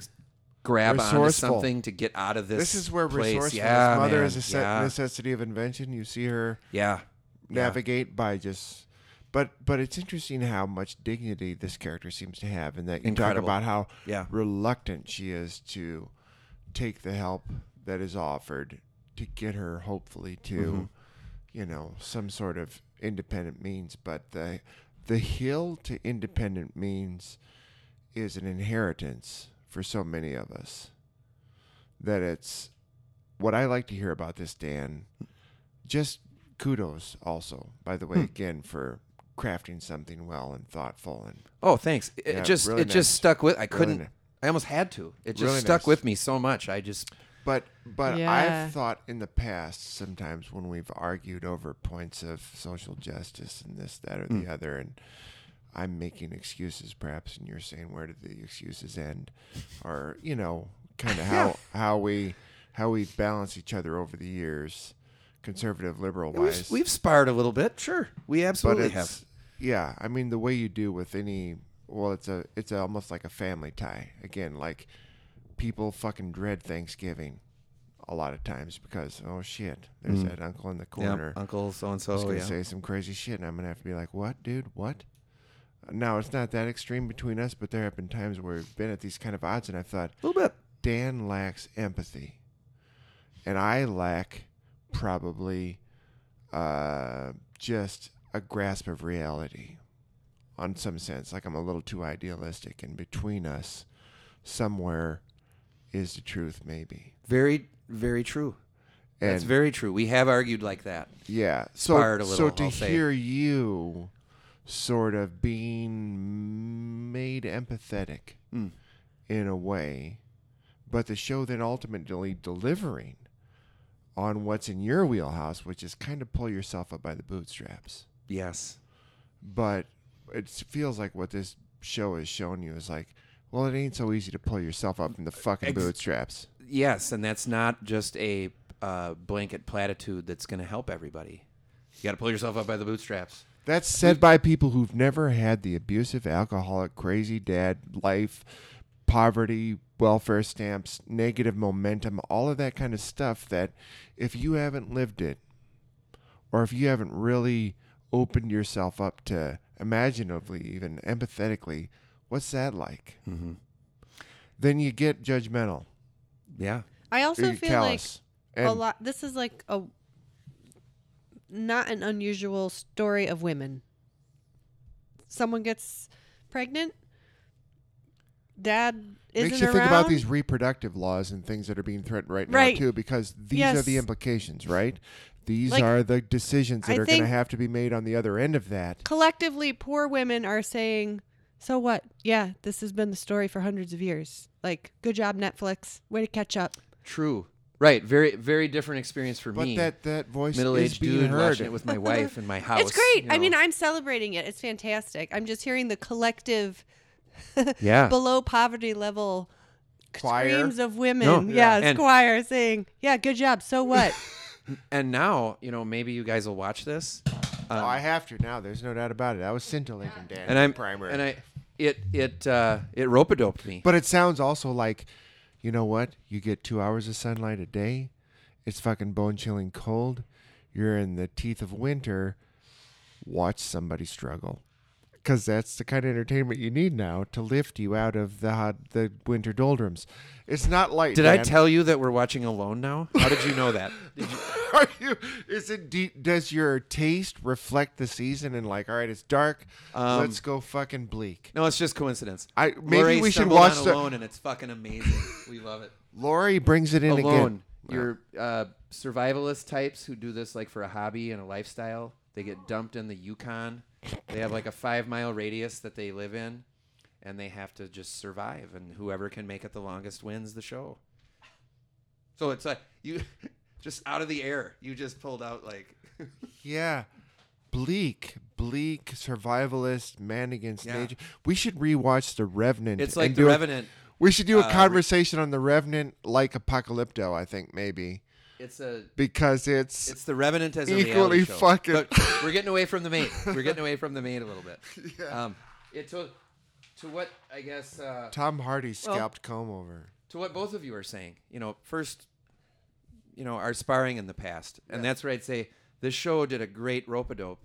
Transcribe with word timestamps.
grab 0.64 1.00
onto 1.00 1.04
Resourceful. 1.18 1.50
something 1.56 1.82
to 1.84 1.92
get 1.92 2.12
out 2.16 2.38
of 2.38 2.48
this. 2.48 2.60
This 2.60 2.76
is 2.76 2.92
where 2.92 3.08
place. 3.08 3.36
resourcefulness. 3.36 3.54
Yeah, 3.66 3.96
Mother 4.00 4.18
man. 4.18 4.26
is 4.26 4.36
a 4.36 4.42
se- 4.42 4.60
yeah. 4.62 4.82
necessity 4.82 5.32
of 5.32 5.42
invention. 5.42 5.92
You 5.94 6.04
see 6.04 6.26
her 6.26 6.60
yeah, 6.72 7.02
navigate 7.50 8.16
by 8.16 8.38
just. 8.38 8.84
But 9.32 9.52
but 9.66 9.80
it's 9.80 9.98
interesting 9.98 10.42
how 10.42 10.66
much 10.66 11.04
dignity 11.04 11.54
this 11.54 11.76
character 11.78 12.10
seems 12.10 12.40
to 12.40 12.46
have, 12.48 12.78
and 12.78 12.88
that 12.88 13.02
you 13.04 13.10
Incredible. 13.10 13.48
talk 13.48 13.62
about 13.62 13.64
how 13.64 13.88
Yeah. 14.06 14.26
reluctant 14.30 15.10
she 15.10 15.32
is 15.32 15.60
to 15.72 16.10
take 16.74 17.02
the 17.02 17.14
help 17.14 17.48
that 17.86 18.00
is 18.02 18.16
offered 18.16 18.80
to 19.18 19.26
get 19.26 19.54
her 19.56 19.80
hopefully 19.82 20.38
to, 20.44 20.56
Mm-hmm. 20.56 20.84
you 21.54 21.66
know, 21.66 21.96
some 22.00 22.30
sort 22.30 22.58
of 22.58 22.82
independent 23.02 23.62
means. 23.62 23.96
But 23.98 24.32
the 24.32 24.62
the 25.08 25.18
hill 25.20 25.76
to 25.84 26.00
independent 26.04 26.76
means 26.76 27.38
is 28.16 28.38
an 28.38 28.48
inheritance 28.48 29.48
for 29.70 29.84
so 29.84 30.04
many 30.04 30.34
of 30.34 30.52
us 30.52 30.90
that 32.02 32.22
it's 32.22 32.70
what 33.38 33.54
I 33.54 33.66
like 33.66 33.88
to 33.88 33.96
hear 33.96 34.12
about 34.12 34.36
this, 34.38 34.54
Dan. 34.54 35.06
Just 35.86 36.20
kudos, 36.58 37.18
also, 37.24 37.72
by 37.84 37.98
the 37.98 38.08
way, 38.08 38.18
Hmm. 38.18 38.24
again 38.24 38.62
for 38.62 39.00
crafting 39.38 39.82
something 39.82 40.28
well 40.28 40.54
and 40.54 40.68
thoughtful 40.68 41.26
and 41.28 41.44
Oh, 41.62 41.76
thanks. 41.78 42.12
It 42.18 42.36
Yeah, 42.36 42.42
just 42.44 42.68
really 42.68 42.84
it 42.84 42.86
just 42.90 43.14
stuck 43.16 43.44
with. 43.44 43.58
I 43.58 43.68
couldn't. 43.68 43.98
nice. 44.00 44.08
I 44.42 44.48
almost 44.48 44.66
had 44.66 44.92
to. 44.94 45.14
It 45.26 45.34
just 45.34 45.44
Really 45.50 45.60
stuck 45.60 45.82
nice. 45.82 45.88
with 45.88 46.04
me 46.06 46.16
so 46.16 46.40
much. 46.40 46.70
I 46.70 46.80
just 46.82 47.12
But 47.44 47.66
but 47.86 48.18
Yeah. 48.18 48.32
I've 48.32 48.72
thought 48.72 49.02
in 49.08 49.20
the 49.20 49.28
past 49.28 49.94
sometimes 49.94 50.52
when 50.52 50.68
we've 50.68 50.90
argued 50.96 51.44
over 51.46 51.74
points 51.76 52.24
of 52.24 52.42
social 52.56 52.96
justice 52.96 53.62
and 53.62 53.78
this, 53.78 53.98
that, 54.00 54.20
or 54.20 54.26
Hmm. 54.26 54.42
the 54.42 54.48
other, 54.52 54.78
and 54.78 55.00
I'm 55.76 56.00
making 56.00 56.32
excuses 56.32 56.94
perhaps, 56.94 57.38
and 57.38 57.48
you're 57.48 57.60
saying 57.60 57.92
where 57.92 58.08
did 58.08 58.22
the 58.22 58.44
excuses 58.44 58.98
end, 58.98 59.32
or 59.84 60.18
you 60.22 60.36
know, 60.36 60.70
kind 60.98 61.20
of 61.20 61.26
how 61.28 61.56
how 61.74 61.98
we 61.98 62.36
how 62.74 62.90
we 62.90 63.06
balance 63.06 63.58
each 63.58 63.74
other 63.74 63.98
over 63.98 64.18
the 64.18 64.28
years, 64.28 64.94
conservative 65.42 66.00
liberal 66.00 66.34
wise. 66.34 66.70
we've, 66.70 66.80
we've 66.80 66.90
sparred 66.90 67.28
a 67.28 67.34
little 67.34 67.54
bit. 67.54 67.80
Sure, 67.80 68.10
we 68.28 68.42
but 68.42 68.48
absolutely 68.48 68.90
have. 68.90 69.26
yeah. 69.60 69.96
I 70.00 70.08
mean 70.08 70.30
the 70.30 70.40
way 70.40 70.54
you 70.54 70.70
do 70.70 70.92
with 70.92 71.16
any 71.16 71.56
well, 71.88 72.12
it's 72.12 72.28
a 72.28 72.46
it's 72.56 72.72
almost 72.72 73.12
like 73.12 73.24
a 73.24 73.30
family 73.30 73.72
tie 73.72 74.12
again, 74.24 74.56
like 74.56 74.88
people 75.58 75.92
fucking 75.92 76.32
dread 76.32 76.62
Thanksgiving 76.62 77.40
a 78.08 78.16
lot 78.16 78.34
of 78.34 78.44
times 78.44 78.78
because 78.78 79.22
oh 79.28 79.42
shit, 79.42 79.88
there's 80.02 80.24
mm. 80.24 80.30
that 80.30 80.42
uncle 80.42 80.70
in 80.70 80.78
the 80.78 80.86
corner. 80.86 81.34
Yeah, 81.36 81.42
Uncle 81.42 81.72
so 81.72 81.92
and 81.92 82.02
so. 82.02 82.22
gonna 82.22 82.36
Yeah. 82.36 82.44
say 82.44 82.64
some 82.64 82.82
crazy 82.82 83.14
shit, 83.14 83.40
and 83.40 83.48
I'm 83.48 83.56
gonna 83.56 83.68
have 83.68 83.80
to 83.80 83.84
be 83.84 83.94
like, 83.94 84.14
"What, 84.14 84.42
dude? 84.44 84.68
What?" 84.74 85.04
Now 85.92 86.18
it's 86.18 86.34
not 86.34 86.52
that 86.52 86.68
extreme 86.68 87.08
between 87.08 87.40
us, 87.40 87.54
but 87.54 87.72
there 87.72 87.84
have 87.84 87.96
been 87.96 88.08
times 88.08 88.40
where 88.42 88.56
we've 88.56 88.76
been 88.76 88.90
at 88.90 89.02
these 89.02 89.18
kind 89.18 89.36
of 89.36 89.44
odds, 89.44 89.70
and 89.70 89.78
I 89.78 89.84
thought 89.84 90.12
A 90.24 90.28
little 90.28 90.42
bit. 90.42 90.54
Dan 90.82 91.28
lacks 91.28 91.68
empathy, 91.78 92.40
and 93.46 93.58
I 93.58 93.86
lack 93.86 94.46
probably 94.92 95.80
uh, 96.54 97.34
just 97.60 98.10
a 98.34 98.42
grasp 98.42 98.88
of 98.88 99.04
reality, 99.04 99.78
on 100.58 100.76
some 100.76 100.98
sense. 101.00 101.32
Like 101.34 101.46
I'm 101.46 101.56
a 101.56 101.62
little 101.62 101.82
too 101.82 102.04
idealistic, 102.04 102.82
and 102.84 102.96
between 102.98 103.46
us, 103.46 103.86
somewhere 104.44 105.22
is 105.92 106.14
the 106.16 106.22
truth, 106.22 106.62
maybe. 106.66 107.14
Very, 107.28 107.70
very 107.90 108.24
true. 108.24 108.56
That's 109.20 109.44
very 109.44 109.72
true. 109.72 109.92
We 109.94 110.08
have 110.08 110.28
argued 110.28 110.62
like 110.62 110.84
that. 110.84 111.08
Yeah. 111.26 111.66
So, 111.74 111.96
Sparred 111.96 112.22
a 112.22 112.26
so 112.26 112.50
to 112.50 112.64
I'll 112.66 112.72
say. 112.72 112.90
hear 112.90 113.10
you 113.10 114.10
sort 114.66 115.14
of 115.16 115.42
being 115.42 117.12
made 117.12 117.44
empathetic 117.44 118.36
Mm. 118.54 118.72
in 119.30 119.48
a 119.48 119.56
way, 119.56 120.20
but 120.90 121.08
the 121.08 121.16
show 121.16 121.46
then 121.46 121.62
ultimately 121.62 122.34
delivering 122.34 123.16
on 124.18 124.46
what's 124.46 124.70
in 124.70 124.82
your 124.82 125.06
wheelhouse, 125.06 125.66
which 125.66 125.84
is 125.84 125.94
kind 125.94 126.22
of 126.22 126.32
pull 126.32 126.50
yourself 126.50 126.94
up 126.94 127.02
by 127.04 127.14
the 127.14 127.24
bootstraps. 127.24 128.06
Yes. 128.28 128.80
But 129.44 129.88
it 130.34 130.48
feels 130.50 130.98
like 130.98 131.14
what 131.14 131.32
this 131.32 131.56
show 131.82 132.16
has 132.18 132.28
shown 132.30 132.64
you 132.64 132.74
is 132.76 132.90
like, 132.90 133.14
well, 133.52 133.66
it 133.66 133.78
ain't 133.78 133.96
so 133.96 134.12
easy 134.14 134.32
to 134.32 134.40
pull 134.40 134.60
yourself 134.60 135.00
up 135.00 135.18
in 135.18 135.26
the 135.26 135.32
fucking 135.32 135.70
Ex- 135.70 135.78
bootstraps. 135.78 136.48
Yes, 136.68 137.12
and 137.12 137.24
that's 137.24 137.46
not 137.46 137.84
just 137.84 138.16
a 138.18 138.50
uh, 138.82 139.14
blanket 139.16 139.66
platitude 139.66 140.26
that's 140.26 140.46
going 140.46 140.60
to 140.60 140.66
help 140.66 140.90
everybody. 140.90 141.44
You 141.98 142.04
got 142.04 142.12
to 142.12 142.18
pull 142.18 142.32
yourself 142.32 142.58
up 142.58 142.66
by 142.68 142.78
the 142.78 142.86
bootstraps. 142.86 143.46
That's 143.66 143.88
said 143.88 144.20
by 144.20 144.38
people 144.38 144.70
who've 144.70 144.94
never 144.94 145.30
had 145.30 145.64
the 145.64 145.76
abusive, 145.76 146.28
alcoholic, 146.28 146.96
crazy 146.96 147.40
dad 147.40 147.80
life, 148.02 148.46
poverty, 149.08 149.78
welfare 150.00 150.44
stamps, 150.44 151.02
negative 151.08 151.56
momentum, 151.56 152.20
all 152.30 152.50
of 152.50 152.58
that 152.58 152.76
kind 152.76 152.94
of 152.94 153.02
stuff. 153.02 153.50
That 153.50 153.72
if 154.18 154.36
you 154.36 154.54
haven't 154.54 154.94
lived 154.94 155.22
it, 155.22 155.40
or 156.52 156.64
if 156.64 156.72
you 156.72 156.88
haven't 156.88 157.12
really 157.12 157.76
opened 158.14 158.52
yourself 158.52 159.02
up 159.02 159.26
to 159.26 159.60
imaginatively, 159.80 160.62
even 160.74 161.00
empathetically, 161.00 161.90
what's 162.30 162.52
that 162.52 162.74
like? 162.74 163.20
Mm-hmm. 163.28 163.54
Then 164.60 164.80
you 164.80 164.92
get 164.92 165.24
judgmental. 165.24 165.86
Yeah. 166.58 166.84
I 167.12 167.24
also 167.24 167.54
feel 167.54 167.70
callous. 167.70 168.22
like 168.56 168.66
a 168.68 168.72
lot. 168.72 168.98
This 169.02 169.24
is 169.24 169.36
like 169.36 169.64
a 169.68 169.82
not 171.56 171.90
an 171.90 172.04
unusual 172.04 172.70
story 172.70 173.28
of 173.28 173.42
women. 173.42 173.82
Someone 175.28 175.64
gets 175.64 176.10
pregnant. 176.50 176.94
Dad 178.62 179.18
isn't 179.34 179.50
makes 179.50 179.60
you 179.62 179.68
around. 179.68 179.74
think 179.76 179.86
about 179.88 180.08
these 180.08 180.26
reproductive 180.26 180.96
laws 180.96 181.32
and 181.32 181.46
things 181.46 181.68
that 181.68 181.78
are 181.78 181.84
being 181.84 182.04
threatened 182.04 182.34
right, 182.34 182.50
Right. 182.50 182.74
now 182.76 182.80
too 182.80 182.94
because 182.94 183.36
these 183.38 183.62
are 183.66 183.82
the 183.82 183.98
implications 183.98 184.66
right 184.66 184.98
these 185.46 185.72
Like, 185.72 185.84
are 185.84 186.04
the 186.04 186.22
decisions 186.22 186.88
that 186.88 186.94
I 186.94 187.02
are 187.02 187.06
going 187.06 187.20
to 187.20 187.28
have 187.28 187.50
to 187.50 187.58
be 187.58 187.68
made 187.68 187.92
on 187.92 188.06
the 188.06 188.16
other 188.16 188.38
end 188.40 188.56
of 188.56 188.70
that 188.70 189.04
Collectively, 189.04 189.74
poor 189.74 190.08
women 190.08 190.46
are 190.46 190.62
saying, 190.64 191.22
"So 191.60 191.78
what? 191.78 192.04
Yeah, 192.24 192.54
this 192.64 192.80
has 192.82 192.92
been 192.94 193.10
the 193.12 193.16
story 193.16 193.48
for 193.50 193.60
hundreds 193.60 193.92
of 193.94 194.02
years. 194.02 194.48
Like, 194.64 194.94
good 195.04 195.16
job, 195.18 195.38
Netflix. 195.38 196.00
Way 196.10 196.22
to 196.22 196.28
catch 196.28 196.56
up." 196.58 196.78
True. 197.04 197.46
Right. 197.80 198.04
Very, 198.04 198.36
very 198.36 198.68
different 198.68 199.00
experience 199.00 199.40
for 199.40 199.52
but 199.52 199.66
me. 199.66 199.76
But 199.76 199.82
that 199.82 200.04
that 200.04 200.28
voice 200.30 200.54
is 200.54 200.58
Middle-aged 200.60 201.02
being 201.02 201.20
dude 201.22 201.30
heard 201.30 201.50
watching 201.50 201.66
it 201.66 201.72
with 201.72 201.86
my 201.86 201.98
wife 201.98 202.38
in 202.38 202.48
my 202.48 202.60
house. 202.70 202.82
it's 202.82 202.92
great. 202.92 203.26
you 203.26 203.32
I 203.32 203.38
mean. 203.38 203.54
I'm 203.54 203.72
celebrating 203.72 204.34
it. 204.34 204.46
It's 204.46 204.62
fantastic. 204.62 205.30
I'm 205.34 205.46
just 205.46 205.64
hearing 205.64 205.88
the 205.90 205.98
collective 205.98 206.86
yeah. 207.82 208.08
below 208.08 208.42
poverty 208.42 208.94
level 208.94 209.50
Choir? 210.14 210.50
screams 210.50 210.80
of 210.80 210.96
women. 210.98 211.28
No. 211.28 211.54
Yeah, 211.54 211.78
And- 211.78 211.98
choir 211.98 212.44
saying, 212.44 212.86
"Yeah, 213.02 213.18
good 213.18 213.36
job. 213.36 213.62
So 213.62 213.84
what?" 213.84 214.14
And 214.92 215.12
now, 215.12 215.58
you 215.62 215.70
know, 215.70 215.86
maybe 215.86 216.14
you 216.14 216.24
guys 216.24 216.48
will 216.48 216.56
watch 216.56 216.86
this. 216.86 217.22
oh, 217.70 217.86
i 217.86 218.00
have 218.00 218.26
to 218.28 218.42
now 218.42 218.60
there's 218.60 218.82
no 218.82 218.94
doubt 218.96 219.12
about 219.12 219.36
it 219.36 219.42
i 219.44 219.52
was 219.52 219.64
scintillating 219.64 220.12
dan 220.28 220.46
and 220.48 220.58
I'm 220.58 220.72
primary 220.74 221.12
and 221.14 221.22
I 221.22 221.36
it 221.80 221.98
it 222.14 222.48
uh 222.48 222.80
it 222.94 223.10
rope 223.10 223.30
a 223.32 223.36
doped 223.36 223.66
me. 223.66 223.82
but 223.84 223.94
it 223.96 224.06
sounds 224.06 224.40
also 224.40 224.72
like 224.72 225.06
you 225.66 225.72
know 225.72 225.84
what? 225.84 226.12
You 226.30 226.42
get 226.42 226.64
two 226.64 226.80
hours 226.80 227.08
of 227.08 227.16
sunlight 227.16 227.60
a 227.60 227.66
day. 227.66 228.12
It's 228.68 228.80
fucking 228.80 229.14
bone 229.14 229.36
chilling 229.36 229.72
cold. 229.72 230.22
You're 230.76 230.96
in 230.96 231.16
the 231.16 231.28
teeth 231.28 231.60
of 231.60 231.74
winter. 231.74 232.36
Watch 233.26 233.58
somebody 233.58 234.06
struggle. 234.06 234.62
Because 235.26 235.44
that's 235.46 235.76
the 235.76 235.84
kind 235.84 236.06
of 236.06 236.12
entertainment 236.12 236.60
you 236.60 236.70
need 236.70 236.94
now 236.94 237.26
to 237.32 237.42
lift 237.42 237.80
you 237.80 237.96
out 237.96 238.16
of 238.16 238.42
the 238.42 238.54
hot, 238.54 238.76
the 238.92 239.12
winter 239.26 239.54
doldrums. 239.54 240.06
It's 240.46 240.68
not 240.68 240.92
light. 240.92 241.16
Did 241.16 241.26
I 241.26 241.38
tell 241.38 241.68
you 241.68 241.82
that 241.82 242.00
we're 242.00 242.12
watching 242.12 242.46
Alone 242.46 242.80
now? 242.80 243.10
How 243.18 243.30
did 243.30 243.44
you 243.44 243.56
know 243.56 243.72
that? 243.72 243.92
Did 244.16 244.30
you, 244.30 244.38
Are 244.76 244.88
you? 245.00 245.18
Is 245.48 245.72
it? 245.72 245.90
De- 245.90 246.12
does 246.22 246.52
your 246.52 246.80
taste 246.80 247.38
reflect 247.42 247.98
the 247.98 248.06
season 248.06 248.54
and 248.54 248.70
like, 248.70 248.88
all 248.88 248.98
right, 248.98 249.10
it's 249.10 249.24
dark. 249.24 249.66
Um, 249.96 250.20
let's 250.20 250.42
go 250.42 250.60
fucking 250.60 251.08
bleak. 251.08 251.52
no, 251.56 251.66
it's 251.66 251.80
just 251.80 251.96
coincidence. 251.96 252.48
I 252.56 252.74
maybe 252.84 253.20
we 253.20 253.32
should 253.32 253.48
watch 253.48 253.82
the. 253.82 253.96
Alone, 253.96 254.14
and 254.14 254.24
it's 254.24 254.38
fucking 254.38 254.70
amazing. 254.70 255.24
we 255.50 255.60
love 255.60 255.82
it. 255.82 255.92
Lori 256.16 256.60
brings 256.60 256.94
it 256.94 257.04
in 257.04 257.12
Alone. 257.12 257.36
again. 257.36 257.64
You're 257.90 258.22
uh, 258.40 258.66
survivalist 258.92 259.68
types 259.68 260.06
who 260.06 260.16
do 260.16 260.32
this 260.32 260.54
like 260.54 260.70
for 260.70 260.84
a 260.84 260.88
hobby 260.88 261.32
and 261.32 261.42
a 261.42 261.46
lifestyle. 261.46 262.14
They 262.36 262.44
get 262.44 262.68
dumped 262.68 262.96
in 262.96 263.08
the 263.08 263.16
Yukon. 263.16 263.82
They 264.28 264.40
have 264.40 264.52
like 264.52 264.66
a 264.66 264.72
five 264.72 265.08
mile 265.08 265.34
radius 265.34 265.80
that 265.80 265.96
they 265.96 266.12
live 266.12 266.34
in, 266.36 266.64
and 267.24 267.40
they 267.40 267.50
have 267.50 267.74
to 267.76 267.88
just 267.88 268.20
survive. 268.20 268.72
And 268.76 268.94
whoever 268.94 269.30
can 269.30 269.48
make 269.48 269.64
it 269.64 269.74
the 269.74 269.82
longest 269.82 270.24
wins 270.24 270.54
the 270.54 270.62
show. 270.62 270.98
So 272.38 272.52
it's 272.52 272.66
like 272.66 272.80
you 273.04 273.22
just 273.82 274.02
out 274.06 274.22
of 274.22 274.28
the 274.28 274.44
air. 274.44 274.76
You 274.82 274.96
just 274.96 275.20
pulled 275.22 275.42
out 275.44 275.64
like 275.64 275.96
Yeah. 276.62 277.04
Bleak, 277.72 278.36
bleak, 278.56 279.06
survivalist, 279.16 280.20
man 280.20 280.54
against 280.54 280.86
Yeah. 280.86 281.00
nature. 281.00 281.16
We 281.46 281.56
should 281.56 281.76
rewatch 281.76 282.36
The 282.36 282.46
Revenant. 282.46 283.02
it's 283.02 283.18
like 283.18 283.36
the 283.36 283.42
do 283.42 283.48
a- 283.48 283.52
Revenant. 283.52 283.88
we 284.18 284.32
should 284.32 284.48
do 284.48 284.60
a 284.60 284.62
uh, 284.62 284.68
re- 284.68 284.72
conversation 284.74 285.40
on 285.40 285.50
The 285.52 285.60
Revenant 285.60 286.16
like 286.24 286.54
Apocalypto, 286.54 287.34
I 287.34 287.44
think, 287.44 287.74
maybe. 287.74 288.22
It's 288.60 288.80
a 288.80 289.04
Because 289.16 289.68
it's, 289.68 290.10
It's 290.10 290.24
the 290.24 290.36
Revenant 290.36 290.78
as 290.78 290.90
a 290.90 290.98
Equally 290.98 291.44
show. 291.46 291.54
fucking- 291.56 291.94
But 291.94 292.08
we're 292.44 292.52
getting 292.52 292.70
away 292.70 292.86
from 292.86 293.04
the 293.04 293.10
main. 293.10 293.28
We're 293.46 293.62
getting 293.64 293.82
away 293.82 293.96
from 293.98 294.14
the 294.14 294.22
main 294.22 294.42
a 294.42 294.46
little 294.46 294.64
bit. 294.64 294.80
Yeah. 295.20 295.46
Um, 295.46 295.56
it 295.94 296.08
to 296.10 296.30
to 297.02 297.08
what 297.10 297.28
I 297.54 297.62
guess 297.62 298.00
uh, 298.00 298.30
Tom 298.32 298.60
Hardy's 298.60 299.04
Well- 299.06 299.16
scalped 299.16 299.42
comb 299.42 299.70
over. 299.70 300.10
to 300.30 300.38
what 300.38 300.54
both 300.54 300.74
of 300.74 300.84
you 300.86 300.96
are 300.96 301.04
saying. 301.04 301.36
You 301.50 301.60
know, 301.60 301.76
first, 301.84 302.28
you 303.36 303.44
know, 303.44 303.56
our 303.56 303.74
sparring 303.74 304.18
in 304.18 304.28
the 304.28 304.34
past, 304.34 304.80
and 304.90 305.04
that's 305.04 305.24
where 305.24 305.34
I'd 305.34 305.44
say 305.44 305.70
this 306.02 306.14
show 306.14 306.46
did 306.46 306.62
a 306.62 306.68
great 306.68 307.08
rope 307.10 307.30
a 307.32 307.36
dope 307.36 307.64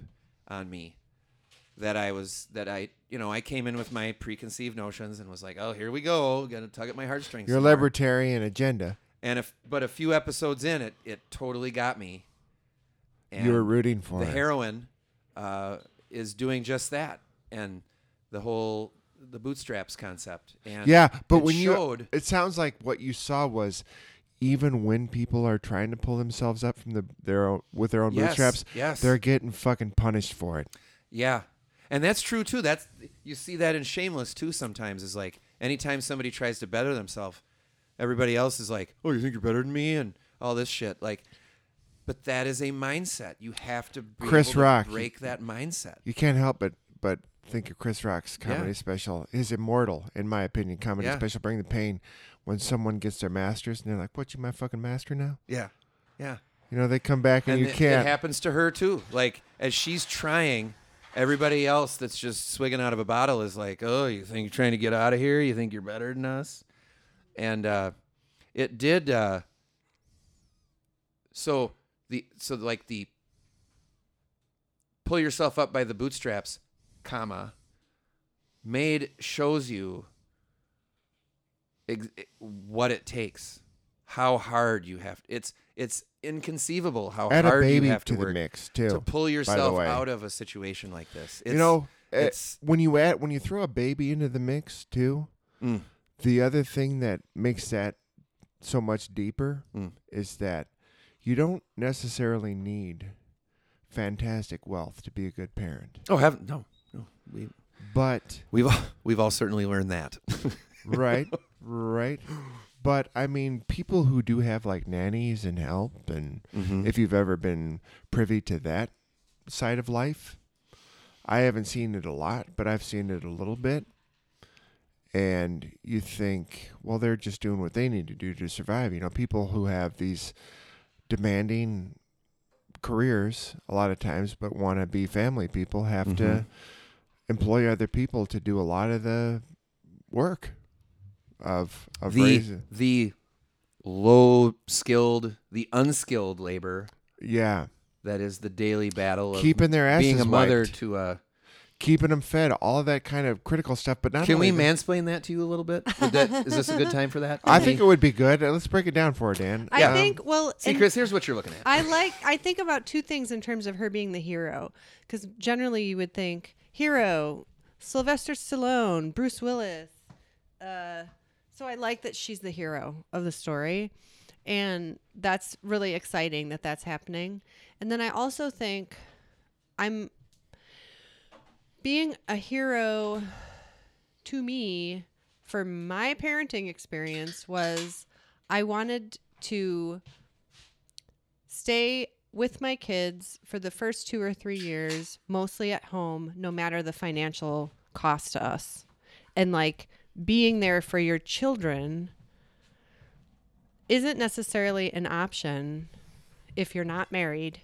on 0.48 0.68
me. 0.70 0.96
That 1.76 1.96
I 1.96 2.12
was 2.12 2.46
that 2.52 2.68
I 2.68 2.90
you 3.08 3.18
know 3.18 3.32
I 3.32 3.40
came 3.40 3.66
in 3.66 3.76
with 3.78 3.90
my 3.92 4.12
preconceived 4.12 4.76
notions 4.76 5.18
and 5.20 5.30
was 5.30 5.42
like, 5.42 5.56
oh 5.58 5.72
here 5.72 5.90
we 5.90 6.00
go, 6.02 6.46
gonna 6.46 6.66
tug 6.68 6.88
at 6.88 6.96
my 6.96 7.06
heartstrings. 7.06 7.48
Your 7.48 7.60
libertarian 7.60 8.42
agenda. 8.42 8.98
And 9.22 9.38
if 9.38 9.54
but 9.68 9.82
a 9.82 9.88
few 9.88 10.14
episodes 10.14 10.64
in 10.64 10.82
it, 10.82 10.94
it 11.04 11.20
totally 11.30 11.70
got 11.70 11.98
me. 11.98 12.24
And 13.32 13.46
you 13.46 13.52
were 13.52 13.62
rooting 13.62 14.00
for 14.00 14.20
the 14.20 14.30
it. 14.30 14.34
heroine 14.34 14.88
uh, 15.36 15.78
is 16.10 16.34
doing 16.34 16.64
just 16.64 16.90
that, 16.90 17.20
and 17.52 17.82
the 18.30 18.40
whole 18.40 18.92
the 19.30 19.38
bootstraps 19.38 19.96
concept. 19.96 20.56
And 20.64 20.86
Yeah, 20.86 21.08
but 21.28 21.38
when 21.38 21.54
showed, 21.54 22.00
you, 22.00 22.08
it 22.12 22.24
sounds 22.24 22.58
like 22.58 22.76
what 22.82 23.00
you 23.00 23.12
saw 23.12 23.46
was, 23.46 23.84
even 24.40 24.84
when 24.84 25.06
people 25.06 25.46
are 25.46 25.58
trying 25.58 25.90
to 25.90 25.96
pull 25.96 26.16
themselves 26.16 26.64
up 26.64 26.78
from 26.78 26.92
the 26.92 27.04
their 27.22 27.46
own 27.48 27.60
with 27.72 27.90
their 27.90 28.02
own 28.02 28.12
yes, 28.12 28.30
bootstraps, 28.30 28.64
yes, 28.74 29.00
they're 29.00 29.18
getting 29.18 29.50
fucking 29.50 29.92
punished 29.92 30.32
for 30.32 30.58
it. 30.58 30.68
yeah, 31.10 31.42
and 31.90 32.02
that's 32.02 32.22
true 32.22 32.42
too. 32.42 32.62
That's 32.62 32.88
you 33.22 33.34
see 33.34 33.56
that 33.56 33.74
in 33.74 33.82
Shameless 33.82 34.34
too. 34.34 34.50
Sometimes 34.50 35.02
is 35.02 35.14
like 35.14 35.40
anytime 35.60 36.00
somebody 36.00 36.30
tries 36.30 36.58
to 36.60 36.66
better 36.66 36.94
themselves, 36.94 37.42
everybody 38.00 38.34
else 38.34 38.58
is 38.58 38.70
like, 38.70 38.96
"Oh, 39.04 39.12
you 39.12 39.20
think 39.20 39.32
you're 39.32 39.40
better 39.40 39.62
than 39.62 39.72
me?" 39.72 39.94
and 39.94 40.14
all 40.40 40.54
this 40.56 40.68
shit. 40.68 41.00
Like, 41.00 41.22
but 42.06 42.24
that 42.24 42.46
is 42.48 42.60
a 42.60 42.72
mindset. 42.72 43.34
You 43.38 43.52
have 43.60 43.92
to 43.92 44.04
Chris 44.18 44.48
able 44.48 44.54
to 44.54 44.60
Rock, 44.60 44.88
break 44.88 45.20
that 45.20 45.40
mindset. 45.40 45.98
You 46.04 46.14
can't 46.14 46.36
help 46.38 46.58
but 46.58 46.72
but 47.00 47.20
think 47.46 47.70
of 47.70 47.78
Chris 47.78 48.04
Rock's 48.04 48.36
comedy 48.36 48.68
Yeah. 48.68 48.72
special. 48.74 49.26
His 49.32 49.52
immortal, 49.52 50.06
in 50.16 50.26
my 50.28 50.42
opinion, 50.42 50.78
comedy 50.78 51.06
Yeah. 51.08 51.16
special. 51.16 51.40
Bring 51.40 51.58
the 51.58 51.64
pain. 51.64 52.00
When 52.44 52.58
someone 52.58 52.98
gets 52.98 53.20
their 53.20 53.30
masters 53.30 53.82
and 53.82 53.90
they're 53.92 53.98
like, 54.00 54.16
"What, 54.16 54.32
you 54.34 54.40
my 54.40 54.50
fucking 54.50 54.80
master 54.80 55.14
now?" 55.14 55.38
Yeah, 55.46 55.68
yeah. 56.18 56.38
You 56.70 56.78
know, 56.78 56.88
they 56.88 56.98
come 56.98 57.20
back 57.20 57.46
and, 57.46 57.54
and 57.54 57.60
you 57.60 57.66
it, 57.68 57.74
can't. 57.74 58.06
it 58.06 58.08
happens 58.08 58.40
to 58.40 58.52
her 58.52 58.70
too. 58.70 59.02
Like 59.12 59.42
as 59.58 59.74
she's 59.74 60.04
trying, 60.06 60.74
everybody 61.14 61.66
else 61.66 61.96
that's 61.96 62.18
just 62.18 62.50
swigging 62.52 62.80
out 62.80 62.92
of 62.92 62.98
a 62.98 63.04
bottle 63.04 63.42
is 63.42 63.56
like, 63.56 63.82
"Oh, 63.82 64.06
you 64.06 64.24
think 64.24 64.44
you're 64.46 64.50
trying 64.54 64.70
to 64.70 64.78
get 64.78 64.92
out 64.94 65.12
of 65.12 65.20
here? 65.20 65.40
You 65.40 65.54
think 65.54 65.72
you're 65.72 65.82
better 65.82 66.14
than 66.14 66.24
us?" 66.24 66.64
And 67.36 67.64
uh, 67.66 67.90
it 68.54 68.78
did. 68.78 69.08
Uh, 69.10 69.40
so 71.32 71.72
the 72.08 72.26
so 72.36 72.54
like 72.56 72.86
the 72.86 73.06
pull 75.04 75.18
yourself 75.18 75.58
up 75.58 75.72
by 75.72 75.84
the 75.84 75.94
bootstraps, 75.94 76.58
comma, 77.02 77.54
made 78.64 79.10
shows 79.18 79.70
you 79.70 80.06
ex- 81.88 82.08
what 82.38 82.90
it 82.90 83.06
takes, 83.06 83.60
how 84.06 84.38
hard 84.38 84.84
you 84.86 84.98
have. 84.98 85.22
It's 85.28 85.52
it's 85.76 86.04
inconceivable 86.22 87.10
how 87.10 87.30
Add 87.30 87.44
a 87.46 87.48
hard 87.48 87.62
baby 87.62 87.86
you 87.86 87.92
have 87.92 88.04
to 88.04 88.12
to, 88.12 88.18
the 88.18 88.24
work 88.26 88.34
mix 88.34 88.68
too. 88.68 88.90
to 88.90 89.00
pull 89.00 89.28
yourself 89.28 89.78
out 89.80 90.08
of 90.08 90.22
a 90.22 90.28
situation 90.30 90.92
like 90.92 91.10
this. 91.12 91.42
It's, 91.46 91.52
you 91.54 91.58
know, 91.58 91.88
eh, 92.12 92.26
it's 92.26 92.58
when 92.60 92.80
you 92.80 92.98
add 92.98 93.20
when 93.20 93.30
you 93.30 93.38
throw 93.40 93.62
a 93.62 93.68
baby 93.68 94.12
into 94.12 94.28
the 94.28 94.40
mix 94.40 94.84
too, 94.84 95.28
Mm. 95.62 95.80
The 96.22 96.40
other 96.40 96.64
thing 96.64 97.00
that 97.00 97.20
makes 97.34 97.68
that 97.70 97.96
so 98.60 98.80
much 98.80 99.12
deeper 99.14 99.64
Mm. 99.74 99.92
is 100.12 100.36
that 100.36 100.68
you 101.22 101.34
don't 101.34 101.62
necessarily 101.76 102.54
need 102.54 103.12
fantastic 103.88 104.66
wealth 104.66 105.02
to 105.02 105.10
be 105.10 105.26
a 105.26 105.30
good 105.30 105.54
parent, 105.54 105.98
oh, 106.08 106.16
haven't 106.16 106.48
no 106.48 106.64
no 106.92 107.06
we 107.32 107.48
but 107.94 108.42
we've 108.50 108.66
all, 108.66 108.82
we've 109.04 109.18
all 109.20 109.30
certainly 109.30 109.66
learned 109.66 109.90
that. 109.90 110.18
right, 110.84 111.26
right. 111.60 112.20
But 112.82 113.08
I 113.16 113.26
mean, 113.26 113.64
people 113.68 114.04
who 114.04 114.22
do 114.22 114.40
have 114.40 114.64
like 114.64 114.86
nannies 114.86 115.44
and 115.44 115.58
help, 115.58 116.08
and 116.10 116.42
Mhm. 116.56 116.86
if 116.86 116.96
you've 116.98 117.14
ever 117.14 117.36
been 117.36 117.80
privy 118.10 118.40
to 118.42 118.60
that 118.60 118.90
side 119.48 119.78
of 119.78 119.88
life, 119.88 120.36
I 121.26 121.40
haven't 121.40 121.64
seen 121.66 121.94
it 121.94 122.04
a 122.06 122.12
lot, 122.12 122.48
but 122.56 122.66
I've 122.66 122.82
seen 122.84 123.10
it 123.10 123.24
a 123.24 123.28
little 123.30 123.56
bit. 123.56 123.86
And 125.12 125.72
you 125.82 126.00
think, 126.00 126.70
well, 126.82 126.98
they're 126.98 127.16
just 127.16 127.40
doing 127.40 127.60
what 127.60 127.72
they 127.74 127.88
need 127.88 128.06
to 128.08 128.14
do 128.14 128.32
to 128.34 128.48
survive. 128.48 128.92
You 128.94 129.00
know, 129.00 129.10
people 129.10 129.48
who 129.48 129.66
have 129.66 129.96
these 129.96 130.32
demanding 131.08 131.96
careers 132.82 133.56
a 133.68 133.74
lot 133.74 133.90
of 133.90 133.98
times, 133.98 134.36
but 134.38 134.54
want 134.56 134.78
to 134.80 134.86
be 134.86 135.06
family 135.06 135.48
people, 135.48 135.84
have 135.84 136.14
to 136.16 136.22
Mhm. 136.22 136.46
employ 137.28 137.66
other 137.66 137.88
people 137.88 138.24
to 138.26 138.38
do 138.40 138.58
a 138.58 138.62
lot 138.62 138.90
of 138.90 139.02
the 139.02 139.42
work 140.10 140.52
of 141.40 141.88
of 142.00 142.14
the 142.14 142.22
raising. 142.22 142.62
the 142.70 143.12
low 143.84 144.54
skilled, 144.68 145.36
the 145.50 145.68
unskilled 145.72 146.38
labor 146.38 146.86
Yeah, 147.20 147.66
that 148.04 148.20
is 148.20 148.38
the 148.38 148.48
daily 148.50 148.90
battle 148.90 149.34
of 149.34 149.42
keeping 149.42 149.70
their 149.70 149.88
asses 149.88 150.06
being 150.06 150.20
a 150.20 150.24
mother 150.24 150.60
wiped, 150.60 150.74
to 150.76 150.96
a. 150.96 151.20
keeping 151.80 152.10
them 152.10 152.20
fed, 152.20 152.52
all 152.52 152.78
of 152.78 152.86
that 152.86 153.02
kind 153.02 153.26
of 153.26 153.42
critical 153.42 153.74
stuff. 153.74 153.98
But 154.00 154.12
not 154.12 154.26
Can 154.26 154.38
we 154.38 154.50
that- 154.52 154.62
mansplain 154.62 155.06
that 155.06 155.24
to 155.24 155.32
you 155.32 155.42
a 155.42 155.48
little 155.48 155.64
bit? 155.64 155.82
Would 156.00 156.12
that, 156.12 156.46
is 156.46 156.54
this 156.54 156.68
a 156.68 156.76
good 156.78 156.90
time 156.92 157.10
for 157.10 157.18
that? 157.20 157.40
I 157.42 157.58
think 157.58 157.80
it 157.80 157.84
would 157.84 157.98
be 158.00 158.12
good. 158.12 158.42
Uh, 158.42 158.52
Let's 158.52 158.68
break 158.68 158.86
it 158.86 158.94
down 158.94 159.14
for 159.14 159.28
her, 159.28 159.34
Dan. 159.34 159.68
I 159.72 159.82
Um, 159.82 159.94
think 159.94 160.24
well, 160.24 160.52
See, 160.58 160.74
Chris, 160.74 160.94
here's 160.94 161.12
what 161.12 161.26
you're 161.26 161.34
looking 161.36 161.54
at. 161.54 161.62
I 161.66 161.80
like 161.80 162.14
I 162.24 162.36
think 162.36 162.58
about 162.60 162.86
two 162.86 163.02
things 163.02 163.32
in 163.32 163.40
terms 163.40 163.66
of 163.66 163.76
her 163.76 163.90
being 163.90 164.12
the 164.12 164.20
hero 164.20 164.72
because 165.02 165.26
generally 165.38 165.82
you 165.84 165.96
would 165.96 166.14
think 166.14 166.54
hero, 166.70 167.46
Sylvester 167.80 168.34
Stallone, 168.34 169.12
Bruce 169.14 169.42
Willis. 169.42 169.90
Uh, 170.60 171.04
so 171.52 171.66
I 171.66 171.74
like 171.74 172.02
that 172.02 172.14
she's 172.14 172.40
the 172.40 172.50
hero 172.50 173.04
of 173.12 173.24
the 173.24 173.32
story, 173.32 173.90
and 174.46 174.98
that's 175.14 175.56
really 175.62 175.94
exciting 175.94 176.50
that 176.50 176.62
that's 176.62 176.84
happening. 176.84 177.40
And 177.80 177.90
then 177.90 178.00
I 178.00 178.08
also 178.10 178.50
think 178.50 178.96
I'm 179.78 180.10
being 181.82 182.16
a 182.28 182.36
hero 182.36 183.22
to 184.24 184.42
me 184.42 185.04
for 185.42 185.64
my 185.64 186.14
parenting 186.14 186.68
experience 186.68 187.48
was 187.48 188.06
I 188.48 188.62
wanted 188.62 189.18
to 189.42 190.00
stay 191.46 192.08
with 192.32 192.60
my 192.60 192.76
kids 192.76 193.40
for 193.44 193.58
the 193.58 193.70
first 193.70 194.06
two 194.06 194.22
or 194.22 194.32
three 194.32 194.58
years, 194.58 195.18
mostly 195.26 195.72
at 195.72 195.86
home, 195.86 196.32
no 196.36 196.52
matter 196.52 196.82
the 196.82 196.92
financial 196.92 197.72
cost 197.92 198.32
to 198.32 198.44
us. 198.44 198.86
And 199.34 199.50
like 199.50 199.88
being 200.24 200.60
there 200.60 200.80
for 200.80 200.98
your 200.98 201.18
children 201.18 202.10
isn't 203.88 204.18
necessarily 204.18 204.92
an 204.92 205.06
option 205.06 205.88
if 206.54 206.74
you're 206.74 206.84
not 206.84 207.10
married 207.10 207.62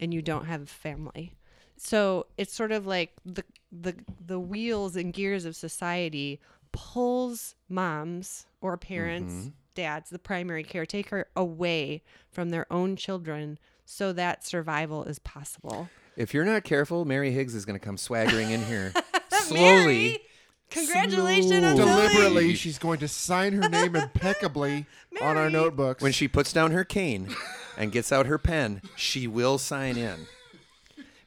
and 0.00 0.14
you 0.14 0.22
don't 0.22 0.46
have 0.46 0.62
a 0.62 0.66
family. 0.66 1.34
So 1.78 2.26
it's 2.36 2.52
sort 2.54 2.72
of 2.72 2.86
like 2.86 3.12
the 3.24 3.44
the 3.70 3.94
the 4.24 4.40
wheels 4.40 4.96
and 4.96 5.12
gears 5.12 5.44
of 5.44 5.54
society 5.56 6.40
pulls 6.72 7.54
moms 7.68 8.46
or 8.60 8.76
parents 8.76 9.32
mm-hmm. 9.32 9.48
dads, 9.74 10.10
the 10.10 10.18
primary 10.18 10.64
caretaker, 10.64 11.28
away 11.36 12.02
from 12.30 12.50
their 12.50 12.70
own 12.72 12.96
children 12.96 13.58
so 13.84 14.12
that 14.12 14.44
survival 14.44 15.04
is 15.04 15.18
possible. 15.18 15.88
If 16.16 16.34
you're 16.34 16.44
not 16.44 16.64
careful, 16.64 17.04
Mary 17.04 17.30
Higgs 17.30 17.54
is 17.54 17.64
going 17.64 17.78
to 17.78 17.84
come 17.84 17.96
swaggering 17.96 18.50
in 18.50 18.64
here 18.64 18.92
slowly. 19.30 19.62
Mary, 19.64 20.18
congratulations 20.68 21.64
on 21.64 21.76
Deliberately, 21.76 22.54
she's 22.54 22.78
going 22.78 22.98
to 22.98 23.08
sign 23.08 23.52
her 23.54 23.68
name 23.68 23.96
impeccably 23.96 24.84
on 25.22 25.36
our 25.36 25.48
Mary. 25.48 25.52
notebooks. 25.52 26.02
When 26.02 26.12
she 26.12 26.28
puts 26.28 26.52
down 26.52 26.72
her 26.72 26.84
cane 26.84 27.34
and 27.78 27.92
gets 27.92 28.12
out 28.12 28.26
her 28.26 28.36
pen, 28.36 28.82
she 28.96 29.26
will 29.26 29.58
sign 29.58 29.96
in. 29.96 30.26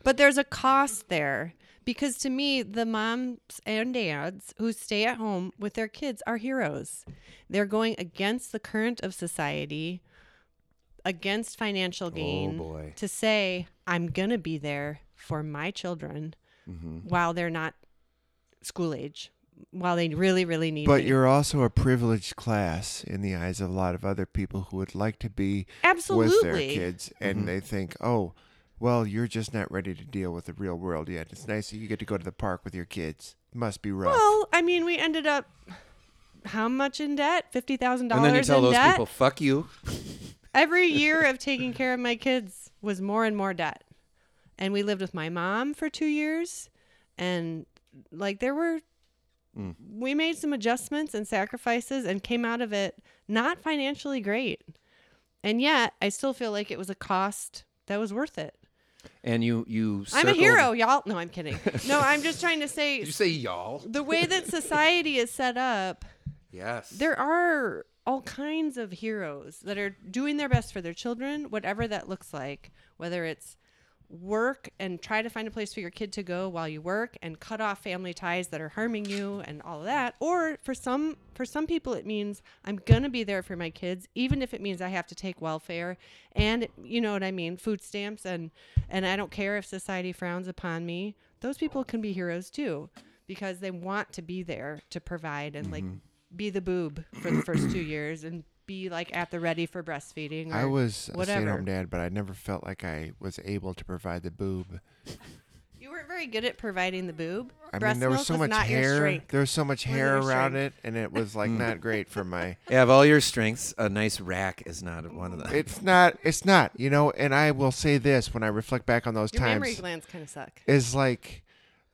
But 0.03 0.17
there's 0.17 0.37
a 0.37 0.43
cost 0.43 1.09
there 1.09 1.53
because 1.85 2.17
to 2.19 2.29
me, 2.29 2.61
the 2.61 2.85
moms 2.85 3.61
and 3.65 3.93
dads 3.93 4.53
who 4.57 4.71
stay 4.71 5.05
at 5.05 5.17
home 5.17 5.51
with 5.57 5.73
their 5.73 5.87
kids 5.87 6.21
are 6.27 6.37
heroes. 6.37 7.05
They're 7.49 7.65
going 7.65 7.95
against 7.97 8.51
the 8.51 8.59
current 8.59 9.01
of 9.01 9.13
society, 9.13 10.01
against 11.03 11.57
financial 11.57 12.07
oh, 12.07 12.11
gain, 12.11 12.57
boy. 12.57 12.93
to 12.95 13.07
say, 13.07 13.67
I'm 13.87 14.07
going 14.07 14.29
to 14.29 14.37
be 14.37 14.57
there 14.57 15.01
for 15.15 15.43
my 15.43 15.71
children 15.71 16.35
mm-hmm. 16.69 16.99
while 16.99 17.33
they're 17.33 17.49
not 17.49 17.73
school 18.61 18.93
age, 18.93 19.31
while 19.71 19.95
they 19.95 20.09
really, 20.09 20.45
really 20.45 20.71
need 20.71 20.85
but 20.85 21.01
me. 21.01 21.07
you're 21.07 21.27
also 21.27 21.61
a 21.63 21.69
privileged 21.69 22.35
class 22.35 23.03
in 23.03 23.21
the 23.21 23.35
eyes 23.35 23.59
of 23.59 23.69
a 23.69 23.73
lot 23.73 23.95
of 23.95 24.05
other 24.05 24.25
people 24.25 24.67
who 24.69 24.77
would 24.77 24.95
like 24.95 25.17
to 25.19 25.29
be 25.29 25.65
Absolutely. 25.83 26.27
with 26.27 26.41
their 26.43 26.57
kids, 26.57 27.11
and 27.19 27.39
mm-hmm. 27.39 27.47
they 27.47 27.59
think, 27.59 27.95
oh, 28.01 28.33
well, 28.81 29.05
you're 29.07 29.27
just 29.27 29.53
not 29.53 29.71
ready 29.71 29.93
to 29.93 30.03
deal 30.03 30.33
with 30.33 30.45
the 30.45 30.53
real 30.53 30.75
world 30.75 31.07
yet. 31.07 31.27
It's 31.31 31.47
nice 31.47 31.69
that 31.69 31.77
you 31.77 31.87
get 31.87 31.99
to 31.99 32.05
go 32.05 32.17
to 32.17 32.23
the 32.25 32.31
park 32.31 32.61
with 32.65 32.73
your 32.75 32.85
kids. 32.85 33.35
Must 33.53 33.81
be 33.81 33.91
rough. 33.91 34.13
Well, 34.15 34.49
I 34.51 34.61
mean, 34.61 34.83
we 34.85 34.97
ended 34.97 35.27
up 35.27 35.49
how 36.45 36.67
much 36.67 36.99
in 36.99 37.15
debt? 37.15 37.45
Fifty 37.51 37.77
thousand 37.77 38.07
dollars. 38.09 38.25
And 38.25 38.35
then 38.35 38.43
you 38.43 38.43
dollars 38.43 38.47
tell 38.47 38.61
those 38.61 38.73
debt. 38.73 38.93
people, 38.95 39.05
fuck 39.05 39.39
you. 39.39 39.67
Every 40.55 40.87
year 40.87 41.23
of 41.25 41.37
taking 41.37 41.73
care 41.73 41.93
of 41.93 41.99
my 41.99 42.15
kids 42.15 42.71
was 42.81 42.99
more 42.99 43.23
and 43.25 43.37
more 43.37 43.53
debt, 43.53 43.83
and 44.57 44.73
we 44.73 44.83
lived 44.83 44.99
with 45.01 45.13
my 45.13 45.29
mom 45.29 45.73
for 45.73 45.89
two 45.89 46.07
years, 46.07 46.69
and 47.17 47.65
like 48.11 48.39
there 48.39 48.55
were, 48.55 48.79
Mm. 49.57 49.75
we 49.99 50.13
made 50.13 50.37
some 50.37 50.53
adjustments 50.53 51.13
and 51.13 51.27
sacrifices, 51.27 52.05
and 52.05 52.23
came 52.23 52.45
out 52.45 52.61
of 52.61 52.71
it 52.71 53.03
not 53.27 53.61
financially 53.61 54.21
great, 54.21 54.61
and 55.43 55.61
yet 55.61 55.93
I 56.01 56.07
still 56.07 56.31
feel 56.33 56.51
like 56.51 56.71
it 56.71 56.77
was 56.77 56.89
a 56.89 56.95
cost 56.95 57.65
that 57.87 57.99
was 57.99 58.13
worth 58.13 58.37
it. 58.37 58.55
And 59.23 59.43
you, 59.43 59.65
you. 59.67 60.05
I'm 60.13 60.27
a 60.27 60.33
hero, 60.33 60.71
y'all. 60.71 61.03
No, 61.05 61.17
I'm 61.17 61.29
kidding. 61.29 61.59
No, 61.87 61.99
I'm 61.99 62.23
just 62.23 62.41
trying 62.41 62.59
to 62.61 62.67
say 62.67 62.99
Did 62.99 63.07
you 63.07 63.13
say 63.13 63.27
y'all? 63.27 63.79
the 63.85 64.03
way 64.03 64.25
that 64.25 64.47
society 64.47 65.17
is 65.17 65.29
set 65.31 65.57
up. 65.57 66.05
Yes. 66.51 66.89
there 66.89 67.17
are 67.17 67.85
all 68.05 68.21
kinds 68.23 68.77
of 68.77 68.91
heroes 68.91 69.59
that 69.59 69.77
are 69.77 69.91
doing 69.91 70.37
their 70.37 70.49
best 70.49 70.73
for 70.73 70.81
their 70.81 70.93
children, 70.93 71.45
whatever 71.45 71.87
that 71.87 72.09
looks 72.09 72.33
like, 72.33 72.71
whether 72.97 73.23
it's 73.25 73.57
work 74.11 74.69
and 74.79 75.01
try 75.01 75.21
to 75.21 75.29
find 75.29 75.47
a 75.47 75.51
place 75.51 75.73
for 75.73 75.79
your 75.79 75.89
kid 75.89 76.11
to 76.13 76.23
go 76.23 76.49
while 76.49 76.67
you 76.67 76.81
work 76.81 77.17
and 77.21 77.39
cut 77.39 77.61
off 77.61 77.83
family 77.83 78.13
ties 78.13 78.49
that 78.49 78.61
are 78.61 78.69
harming 78.69 79.05
you 79.05 79.41
and 79.45 79.61
all 79.61 79.79
of 79.79 79.85
that. 79.85 80.15
Or 80.19 80.57
for 80.63 80.73
some 80.73 81.17
for 81.33 81.45
some 81.45 81.65
people 81.65 81.93
it 81.93 82.05
means 82.05 82.41
I'm 82.65 82.75
going 82.85 83.03
to 83.03 83.09
be 83.09 83.23
there 83.23 83.41
for 83.41 83.55
my 83.55 83.69
kids 83.69 84.07
even 84.15 84.41
if 84.41 84.53
it 84.53 84.61
means 84.61 84.81
I 84.81 84.89
have 84.89 85.07
to 85.07 85.15
take 85.15 85.41
welfare 85.41 85.97
and 86.33 86.67
you 86.83 87.01
know 87.01 87.13
what 87.13 87.23
I 87.23 87.31
mean 87.31 87.57
food 87.57 87.81
stamps 87.81 88.25
and 88.25 88.51
and 88.89 89.05
I 89.05 89.15
don't 89.15 89.31
care 89.31 89.57
if 89.57 89.65
society 89.65 90.11
frowns 90.11 90.47
upon 90.47 90.85
me. 90.85 91.15
Those 91.39 91.57
people 91.57 91.83
can 91.83 92.01
be 92.01 92.13
heroes 92.13 92.49
too 92.49 92.89
because 93.27 93.59
they 93.59 93.71
want 93.71 94.11
to 94.13 94.21
be 94.21 94.43
there 94.43 94.81
to 94.89 94.99
provide 94.99 95.55
and 95.55 95.71
like 95.71 95.83
mm-hmm. 95.83 95.95
be 96.35 96.49
the 96.49 96.61
boob 96.61 97.03
for 97.21 97.31
the 97.31 97.41
first 97.41 97.71
2 97.71 97.79
years 97.79 98.23
and 98.23 98.43
be 98.71 98.89
like 98.89 99.15
at 99.15 99.31
the 99.31 99.39
ready 99.39 99.65
for 99.65 99.83
breastfeeding 99.83 100.53
I 100.53 100.61
or 100.61 100.69
was 100.69 101.09
a 101.13 101.17
whatever. 101.17 101.41
stay-at-home 101.41 101.65
dad, 101.65 101.89
but 101.89 101.99
I 101.99 102.09
never 102.09 102.33
felt 102.33 102.63
like 102.65 102.83
I 102.83 103.11
was 103.19 103.39
able 103.43 103.73
to 103.73 103.83
provide 103.83 104.23
the 104.23 104.31
boob. 104.31 104.79
You 105.79 105.89
weren't 105.89 106.07
very 106.07 106.27
good 106.27 106.45
at 106.45 106.57
providing 106.57 107.07
the 107.07 107.13
boob. 107.13 107.51
I 107.73 107.79
Breast 107.79 107.95
mean, 107.95 107.99
there 108.01 108.09
was 108.11 108.27
so 108.27 108.37
much 108.37 108.53
hair. 108.53 109.19
There 109.27 109.39
was 109.39 109.49
so 109.49 109.65
much 109.65 109.83
hair 109.83 110.17
around 110.17 110.51
strength. 110.51 110.75
it, 110.77 110.87
and 110.87 110.95
it 110.95 111.11
was 111.11 111.35
like 111.35 111.49
mm. 111.49 111.57
not 111.57 111.81
great 111.81 112.07
for 112.07 112.23
my. 112.23 112.57
Yeah, 112.69 112.83
of 112.83 112.89
all 112.89 113.05
your 113.05 113.19
strengths, 113.19 113.73
a 113.77 113.89
nice 113.89 114.21
rack 114.21 114.63
is 114.65 114.83
not 114.83 115.11
one 115.11 115.33
of 115.33 115.39
them. 115.39 115.53
It's 115.53 115.81
not. 115.81 116.17
It's 116.23 116.45
not. 116.45 116.71
You 116.77 116.89
know. 116.89 117.11
And 117.11 117.33
I 117.33 117.51
will 117.51 117.71
say 117.71 117.97
this 117.97 118.33
when 118.33 118.43
I 118.43 118.47
reflect 118.47 118.85
back 118.85 119.07
on 119.07 119.15
those 119.15 119.33
Your 119.33 119.39
times. 119.39 119.61
mammary 119.61 119.75
glands 119.75 120.05
kind 120.05 120.23
of 120.23 120.29
suck. 120.29 120.61
is 120.67 120.93
like 120.93 121.43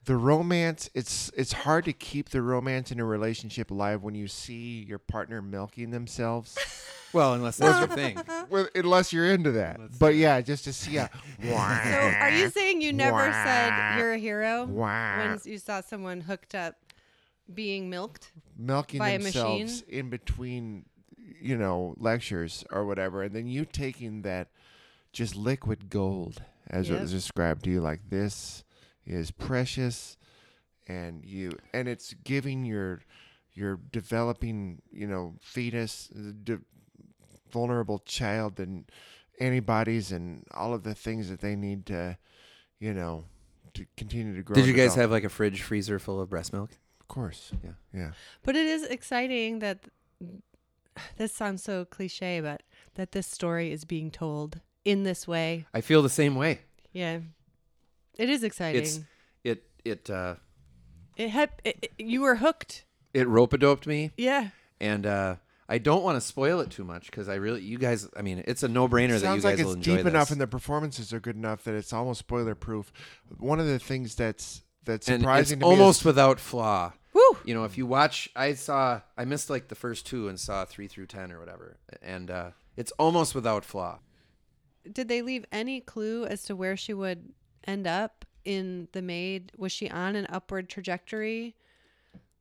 the 0.07 0.15
romance 0.15 0.89
it's 0.93 1.29
it's 1.35 1.51
hard 1.51 1.83
to 1.83 1.91
keep 1.91 2.29
the 2.29 2.41
romance 2.41 2.93
in 2.93 2.99
a 2.99 3.03
relationship 3.03 3.71
alive 3.71 4.01
when 4.03 4.15
you 4.15 4.25
see 4.25 4.85
your 4.87 4.97
partner 4.97 5.41
milking 5.41 5.91
themselves 5.91 6.57
well, 7.13 7.33
unless 7.33 7.57
that's 7.57 7.79
your 7.79 7.87
thing. 7.89 8.17
well, 8.49 8.67
unless 8.73 9.11
you're 9.11 9.29
into 9.29 9.51
that 9.51 9.77
but 9.99 10.15
yeah 10.15 10.39
just 10.39 10.63
to 10.63 10.71
see 10.71 10.95
a 10.95 11.09
So, 11.43 11.51
are 11.51 12.31
you 12.31 12.49
saying 12.49 12.81
you 12.81 12.93
never 12.93 13.31
said 13.33 13.97
you're 13.97 14.13
a 14.13 14.17
hero 14.17 14.65
Wah. 14.65 15.17
when 15.17 15.39
you 15.43 15.57
saw 15.57 15.81
someone 15.81 16.21
hooked 16.21 16.55
up 16.55 16.75
being 17.53 17.89
milked? 17.89 18.31
milking 18.57 18.99
by 18.99 19.09
a 19.09 19.19
themselves 19.19 19.83
machine? 19.83 19.99
in 19.99 20.09
between 20.09 20.85
you 21.41 21.57
know 21.57 21.95
lectures 21.97 22.63
or 22.71 22.85
whatever 22.85 23.23
and 23.23 23.35
then 23.35 23.45
you 23.45 23.65
taking 23.65 24.21
that 24.21 24.47
just 25.11 25.35
liquid 25.35 25.89
gold 25.89 26.41
as 26.69 26.89
it 26.89 26.99
was 26.99 27.11
described 27.11 27.65
to 27.65 27.69
you 27.69 27.81
like 27.81 28.09
this 28.09 28.63
is 29.07 29.31
precious 29.31 30.17
and 30.87 31.25
you 31.25 31.51
and 31.73 31.87
it's 31.87 32.13
giving 32.23 32.65
your 32.65 33.01
your 33.53 33.79
developing 33.91 34.81
you 34.91 35.07
know 35.07 35.35
fetus 35.41 36.09
de- 36.43 36.59
vulnerable 37.51 37.99
child 37.99 38.59
and 38.59 38.85
antibodies 39.39 40.11
and 40.11 40.43
all 40.53 40.73
of 40.73 40.83
the 40.83 40.93
things 40.95 41.29
that 41.29 41.39
they 41.41 41.55
need 41.55 41.85
to 41.85 42.17
you 42.79 42.93
know 42.93 43.23
to 43.73 43.85
continue 43.95 44.35
to 44.35 44.43
grow 44.43 44.55
Did 44.55 44.65
you 44.65 44.73
guys 44.73 44.91
develop. 44.91 44.99
have 45.01 45.11
like 45.11 45.23
a 45.23 45.29
fridge 45.29 45.61
freezer 45.61 45.99
full 45.99 46.19
of 46.21 46.29
breast 46.29 46.51
milk? 46.53 46.71
of 46.99 47.07
course 47.07 47.51
Yeah. 47.63 47.71
yeah 47.93 48.11
But 48.43 48.55
it 48.55 48.65
is 48.65 48.83
exciting 48.83 49.59
that 49.59 49.79
this 51.17 51.31
sounds 51.31 51.61
so 51.63 51.85
cliche, 51.85 52.41
but 52.41 52.63
that 52.95 53.11
this 53.11 53.27
story 53.27 53.71
is 53.71 53.85
being 53.85 54.09
told 54.09 54.61
in 54.83 55.03
this 55.03 55.27
way. 55.27 55.67
I 55.71 55.81
feel 55.81 56.01
the 56.01 56.09
same 56.09 56.33
way. 56.35 56.61
Yeah, 56.91 57.19
it 58.17 58.29
is 58.29 58.43
exciting. 58.43 58.81
It's 58.83 58.99
it 59.43 59.63
it 59.85 60.09
uh 60.09 60.35
it 61.15 61.29
had 61.29 61.49
it, 61.63 61.77
it- 61.81 61.91
you 62.05 62.21
were 62.21 62.35
hooked. 62.35 62.85
it 63.13 63.27
rope 63.27 63.53
a 63.53 63.57
doped 63.57 63.87
me, 63.87 64.11
Yeah. 64.17 64.49
and 64.79 65.05
uh 65.05 65.35
I 65.69 65.79
don't 65.79 66.01
want 66.01 66.15
to 66.15 66.21
spoil 66.21 66.61
it 66.61 66.69
too 66.69 66.85
much 66.85 67.07
because 67.07 67.27
I 67.27 67.35
really, 67.35 67.61
you 67.61 67.77
guys, 67.77 68.07
I 68.15 68.21
mean, 68.21 68.41
it's 68.47 68.63
a 68.63 68.69
no 68.69 68.87
brainer 68.87 69.19
that 69.19 69.35
you 69.35 69.41
guys 69.41 69.43
like 69.43 69.57
will 69.57 69.65
it's 69.71 69.75
enjoy 69.75 69.97
deep 69.97 70.05
enough 70.05 70.31
and 70.31 70.39
the 70.39 70.47
performances 70.47 71.11
are 71.11 71.19
good 71.19 71.35
enough 71.35 71.65
that 71.65 71.73
it's 71.75 71.91
almost 71.91 72.19
spoiler 72.19 72.55
proof. 72.55 72.93
One 73.37 73.59
of 73.59 73.65
the 73.67 73.77
things 73.79 74.15
that's 74.15 74.63
that's 74.85 75.07
and 75.09 75.15
it's 75.15 75.21
surprising 75.23 75.59
to 75.59 75.65
me 75.65 75.69
almost 75.71 76.01
is, 76.01 76.05
without 76.05 76.39
flaw. 76.39 76.93
Woo. 77.11 77.21
You 77.43 77.53
know, 77.53 77.65
if 77.65 77.77
you 77.77 77.85
watch, 77.85 78.29
I 78.33 78.53
saw, 78.53 79.01
I 79.17 79.25
missed 79.25 79.49
like 79.49 79.67
the 79.67 79.75
first 79.75 80.05
two 80.05 80.29
and 80.29 80.39
saw 80.39 80.63
three 80.63 80.87
through 80.87 81.07
ten 81.07 81.33
or 81.33 81.39
whatever, 81.39 81.75
and 82.01 82.31
uh 82.31 82.51
it's 82.77 82.93
almost 82.93 83.35
without 83.35 83.65
flaw. 83.65 83.99
Did 84.89 85.09
they 85.09 85.21
leave 85.21 85.43
any 85.51 85.81
clue 85.81 86.25
as 86.25 86.43
to 86.43 86.55
where 86.55 86.77
she 86.77 86.93
would 86.93 87.33
end 87.67 87.85
up 87.87 88.25
in 88.45 88.87
the 88.93 89.01
maid? 89.01 89.51
Was 89.57 89.71
she 89.71 89.89
on 89.89 90.15
an 90.15 90.25
upward 90.29 90.69
trajectory 90.69 91.55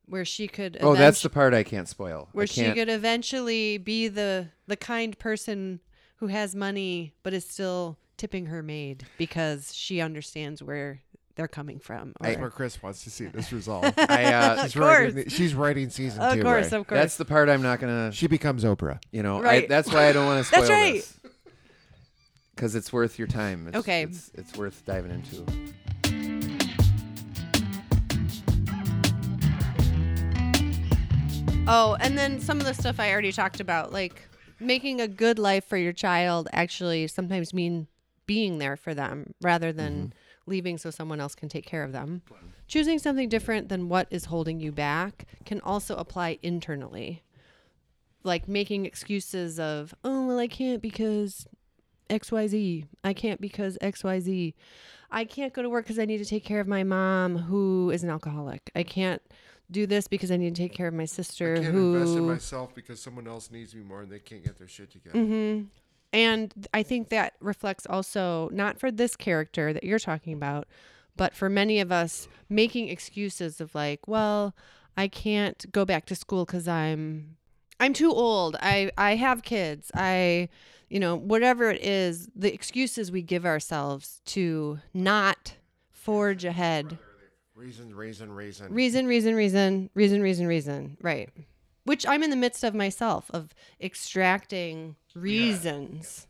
where 0.07 0.25
she 0.25 0.47
could 0.47 0.79
Oh, 0.81 0.95
that's 0.95 1.23
the 1.23 1.29
part 1.31 1.53
I 1.53 1.63
can't 1.65 1.89
spoil. 1.89 2.29
I 2.29 2.37
where 2.37 2.47
she 2.47 2.63
can't- 2.63 2.77
could 2.77 2.89
eventually 2.89 3.79
be 3.79 4.09
the 4.09 4.49
the 4.67 4.77
kind 4.77 5.19
person 5.19 5.81
who 6.17 6.29
has 6.29 6.55
money 6.55 7.13
but 7.23 7.35
is 7.35 7.45
still 7.49 7.99
tipping 8.17 8.47
her 8.47 8.63
maid 8.63 9.05
because 9.19 9.75
she 9.75 10.01
understands 10.01 10.63
where 10.63 11.03
they're 11.35 11.47
coming 11.49 11.79
from. 11.79 12.15
that's 12.21 12.39
where 12.39 12.49
Chris 12.49 12.83
wants 12.83 13.05
to 13.05 13.11
see 13.11 13.27
this 13.27 13.53
resolve. 13.53 13.93
I, 13.99 14.25
uh, 14.33 14.63
she's, 14.63 14.75
writing, 14.77 15.13
course. 15.13 15.25
the- 15.25 15.31
she's 15.31 15.55
writing 15.55 15.91
season 15.91 16.23
of 16.23 16.33
two. 16.35 16.43
course, 16.43 16.73
right? 16.73 16.81
of 16.81 16.87
course. 16.87 16.99
That's 16.99 17.17
the 17.19 17.27
part 17.27 17.51
I'm 17.51 17.61
not 17.61 17.79
gonna. 17.79 18.11
She 18.13 18.27
becomes 18.27 18.65
Oprah. 18.65 19.01
You 19.13 19.23
know, 19.23 19.39
I, 19.39 19.43
Right. 19.43 19.69
that's 19.69 19.93
why 19.93 20.09
I 20.09 20.13
don't 20.13 20.25
want 20.25 20.39
to 20.41 20.45
spoil 20.45 20.61
That's 20.61 20.71
right. 20.71 20.95
this. 20.95 21.19
Because 22.57 22.75
it's 22.75 22.91
worth 22.91 23.19
your 23.19 23.29
time. 23.29 23.69
It's, 23.69 23.77
Okay. 23.77 24.05
It's, 24.05 24.31
it's 24.35 24.57
worth 24.57 24.83
diving 24.87 25.11
into. 25.11 25.45
Oh, 31.69 31.97
and 32.01 32.17
then 32.17 32.41
some 32.41 32.59
of 32.59 32.65
the 32.65 32.73
stuff 32.73 32.99
I 32.99 33.13
already 33.13 33.33
talked 33.33 33.61
about, 33.61 33.93
like 33.93 34.23
making 34.59 35.03
a 35.03 35.09
good 35.09 35.39
life 35.39 35.67
for 35.67 35.77
your 35.77 35.93
child 35.93 36.49
actually 36.53 37.07
sometimes 37.09 37.53
mean 37.53 37.89
being 38.25 38.59
there 38.59 38.77
for 38.77 38.95
them 38.95 39.35
rather 39.43 39.71
than 39.71 39.95
mm-hmm. 39.95 40.51
leaving 40.51 40.79
so 40.79 40.91
someone 40.91 41.21
else 41.21 41.35
can 41.35 41.51
take 41.51 41.67
care 41.67 41.85
of 41.85 41.93
them. 41.93 42.23
Choosing 42.69 42.99
something 42.99 43.29
different 43.29 43.69
than 43.69 43.91
what 43.91 44.09
is 44.11 44.25
holding 44.27 44.61
you 44.61 44.73
back 44.73 45.27
can 45.45 45.61
also 45.61 45.95
apply 45.97 46.39
internally. 46.43 47.23
Like 48.25 48.49
making 48.49 48.87
excuses 48.87 49.61
of, 49.61 49.95
oh, 50.05 50.27
well, 50.27 50.39
I 50.39 50.49
can't 50.49 50.81
because 50.81 51.47
XYZ. 52.09 52.87
I 53.05 53.13
can't 53.13 53.41
because 53.41 53.79
XYZ. 53.83 54.55
I 55.11 55.25
can't 55.25 55.53
go 55.53 55.63
to 55.63 55.71
work 55.71 55.85
because 55.85 55.99
I 55.99 56.05
need 56.05 56.19
to 56.19 56.25
take 56.25 56.45
care 56.45 56.61
of 56.61 56.67
my 56.67 56.83
mom 56.83 57.37
who 57.37 57.91
is 57.91 58.03
an 58.03 58.11
alcoholic. 58.11 58.71
I 58.75 58.83
can't 58.83 59.23
do 59.71 59.87
this 59.87 60.09
because 60.09 60.31
I 60.31 60.37
need 60.37 60.55
to 60.55 60.63
take 60.63 60.73
care 60.73 60.89
of 60.89 60.95
my 60.95 61.05
sister 61.05 61.57
I 61.57 61.63
can't 61.63 61.75
who 61.75 61.95
invest 61.95 62.17
in 62.17 62.27
myself 62.27 62.75
because 62.75 63.01
someone 63.01 63.27
else 63.27 63.51
needs 63.51 63.75
me 63.75 63.83
more 63.83 64.03
and 64.03 64.11
they 64.11 64.19
can't 64.19 64.45
get 64.45 64.59
their 64.59 64.69
shit 64.69 64.91
together. 64.91 65.19
hmm 65.19 65.63
And 66.13 66.69
I 66.73 66.83
think 66.83 67.09
that 67.09 67.35
reflects 67.41 67.87
also 67.89 68.49
not 68.53 68.79
for 68.79 68.91
this 68.91 69.17
character 69.17 69.73
that 69.73 69.85
you're 69.85 69.99
talking 69.99 70.33
about, 70.33 70.69
but 71.17 71.35
for 71.35 71.49
many 71.49 71.81
of 71.81 71.91
us 71.91 72.29
making 72.49 72.89
excuses 72.89 73.61
of 73.61 73.75
like, 73.75 74.07
well, 74.07 74.55
I 74.97 75.09
can't 75.09 75.71
go 75.73 75.85
back 75.85 76.07
to 76.07 76.15
school 76.15 76.45
because 76.45 76.69
I'm 76.69 77.37
I'm 77.79 77.93
too 77.93 78.13
old. 78.13 78.57
I 78.61 78.91
I 78.97 79.17
have 79.17 79.43
kids. 79.43 79.91
I 79.95 80.49
you 80.89 81.01
know 81.01 81.17
whatever 81.17 81.71
it 81.71 81.83
is, 81.83 82.29
the 82.35 82.53
excuses 82.53 83.11
we 83.11 83.23
give 83.23 83.45
ourselves 83.45 84.21
to 84.27 84.79
not 84.95 85.55
forge 85.91 86.45
ahead. 86.45 86.99
Reason, 87.55 87.95
reason, 87.95 88.31
reason. 88.33 88.73
Reason, 88.73 89.07
reason, 89.07 89.35
reason, 89.35 89.91
reason, 89.95 90.23
reason, 90.23 90.47
reason. 90.47 90.97
Right. 91.01 91.31
Which 91.85 92.07
I'm 92.07 92.23
in 92.23 92.31
the 92.31 92.37
midst 92.37 92.65
of 92.65 92.75
myself 92.75 93.31
of 93.33 93.55
extracting 93.81 94.97
reasons. 95.15 96.27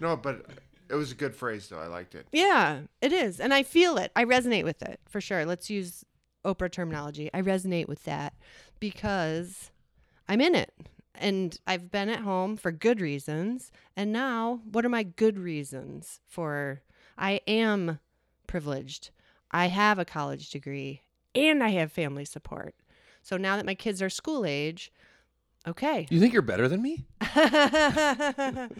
no, 0.00 0.16
but 0.16 0.46
it 0.88 0.94
was 0.94 1.12
a 1.12 1.14
good 1.14 1.34
phrase 1.34 1.68
though. 1.68 1.78
I 1.78 1.86
liked 1.86 2.14
it. 2.14 2.26
Yeah, 2.32 2.80
it 3.00 3.12
is. 3.12 3.40
And 3.40 3.54
I 3.54 3.62
feel 3.62 3.96
it. 3.98 4.12
I 4.16 4.24
resonate 4.24 4.64
with 4.64 4.82
it 4.82 5.00
for 5.08 5.20
sure. 5.20 5.44
Let's 5.44 5.70
use 5.70 6.04
Oprah 6.44 6.70
terminology. 6.70 7.30
I 7.34 7.42
resonate 7.42 7.88
with 7.88 8.04
that 8.04 8.34
because 8.80 9.70
I'm 10.28 10.40
in 10.40 10.54
it. 10.54 10.72
And 11.18 11.58
I've 11.66 11.90
been 11.90 12.08
at 12.08 12.20
home 12.20 12.56
for 12.56 12.70
good 12.72 13.00
reasons. 13.00 13.72
And 13.96 14.12
now, 14.12 14.60
what 14.70 14.84
are 14.84 14.88
my 14.90 15.02
good 15.02 15.38
reasons 15.38 16.20
for 16.26 16.82
I 17.18 17.40
am 17.46 17.98
privileged? 18.46 19.10
I 19.50 19.66
have 19.66 19.98
a 19.98 20.04
college 20.04 20.50
degree 20.50 21.02
and 21.34 21.62
I 21.62 21.68
have 21.70 21.90
family 21.92 22.24
support. 22.24 22.74
So 23.22 23.36
now 23.36 23.56
that 23.56 23.66
my 23.66 23.74
kids 23.74 24.02
are 24.02 24.10
school 24.10 24.44
age, 24.44 24.92
okay. 25.66 26.06
You 26.10 26.20
think 26.20 26.32
you're 26.32 26.42
better 26.42 26.68
than 26.68 26.82
me? 26.82 27.06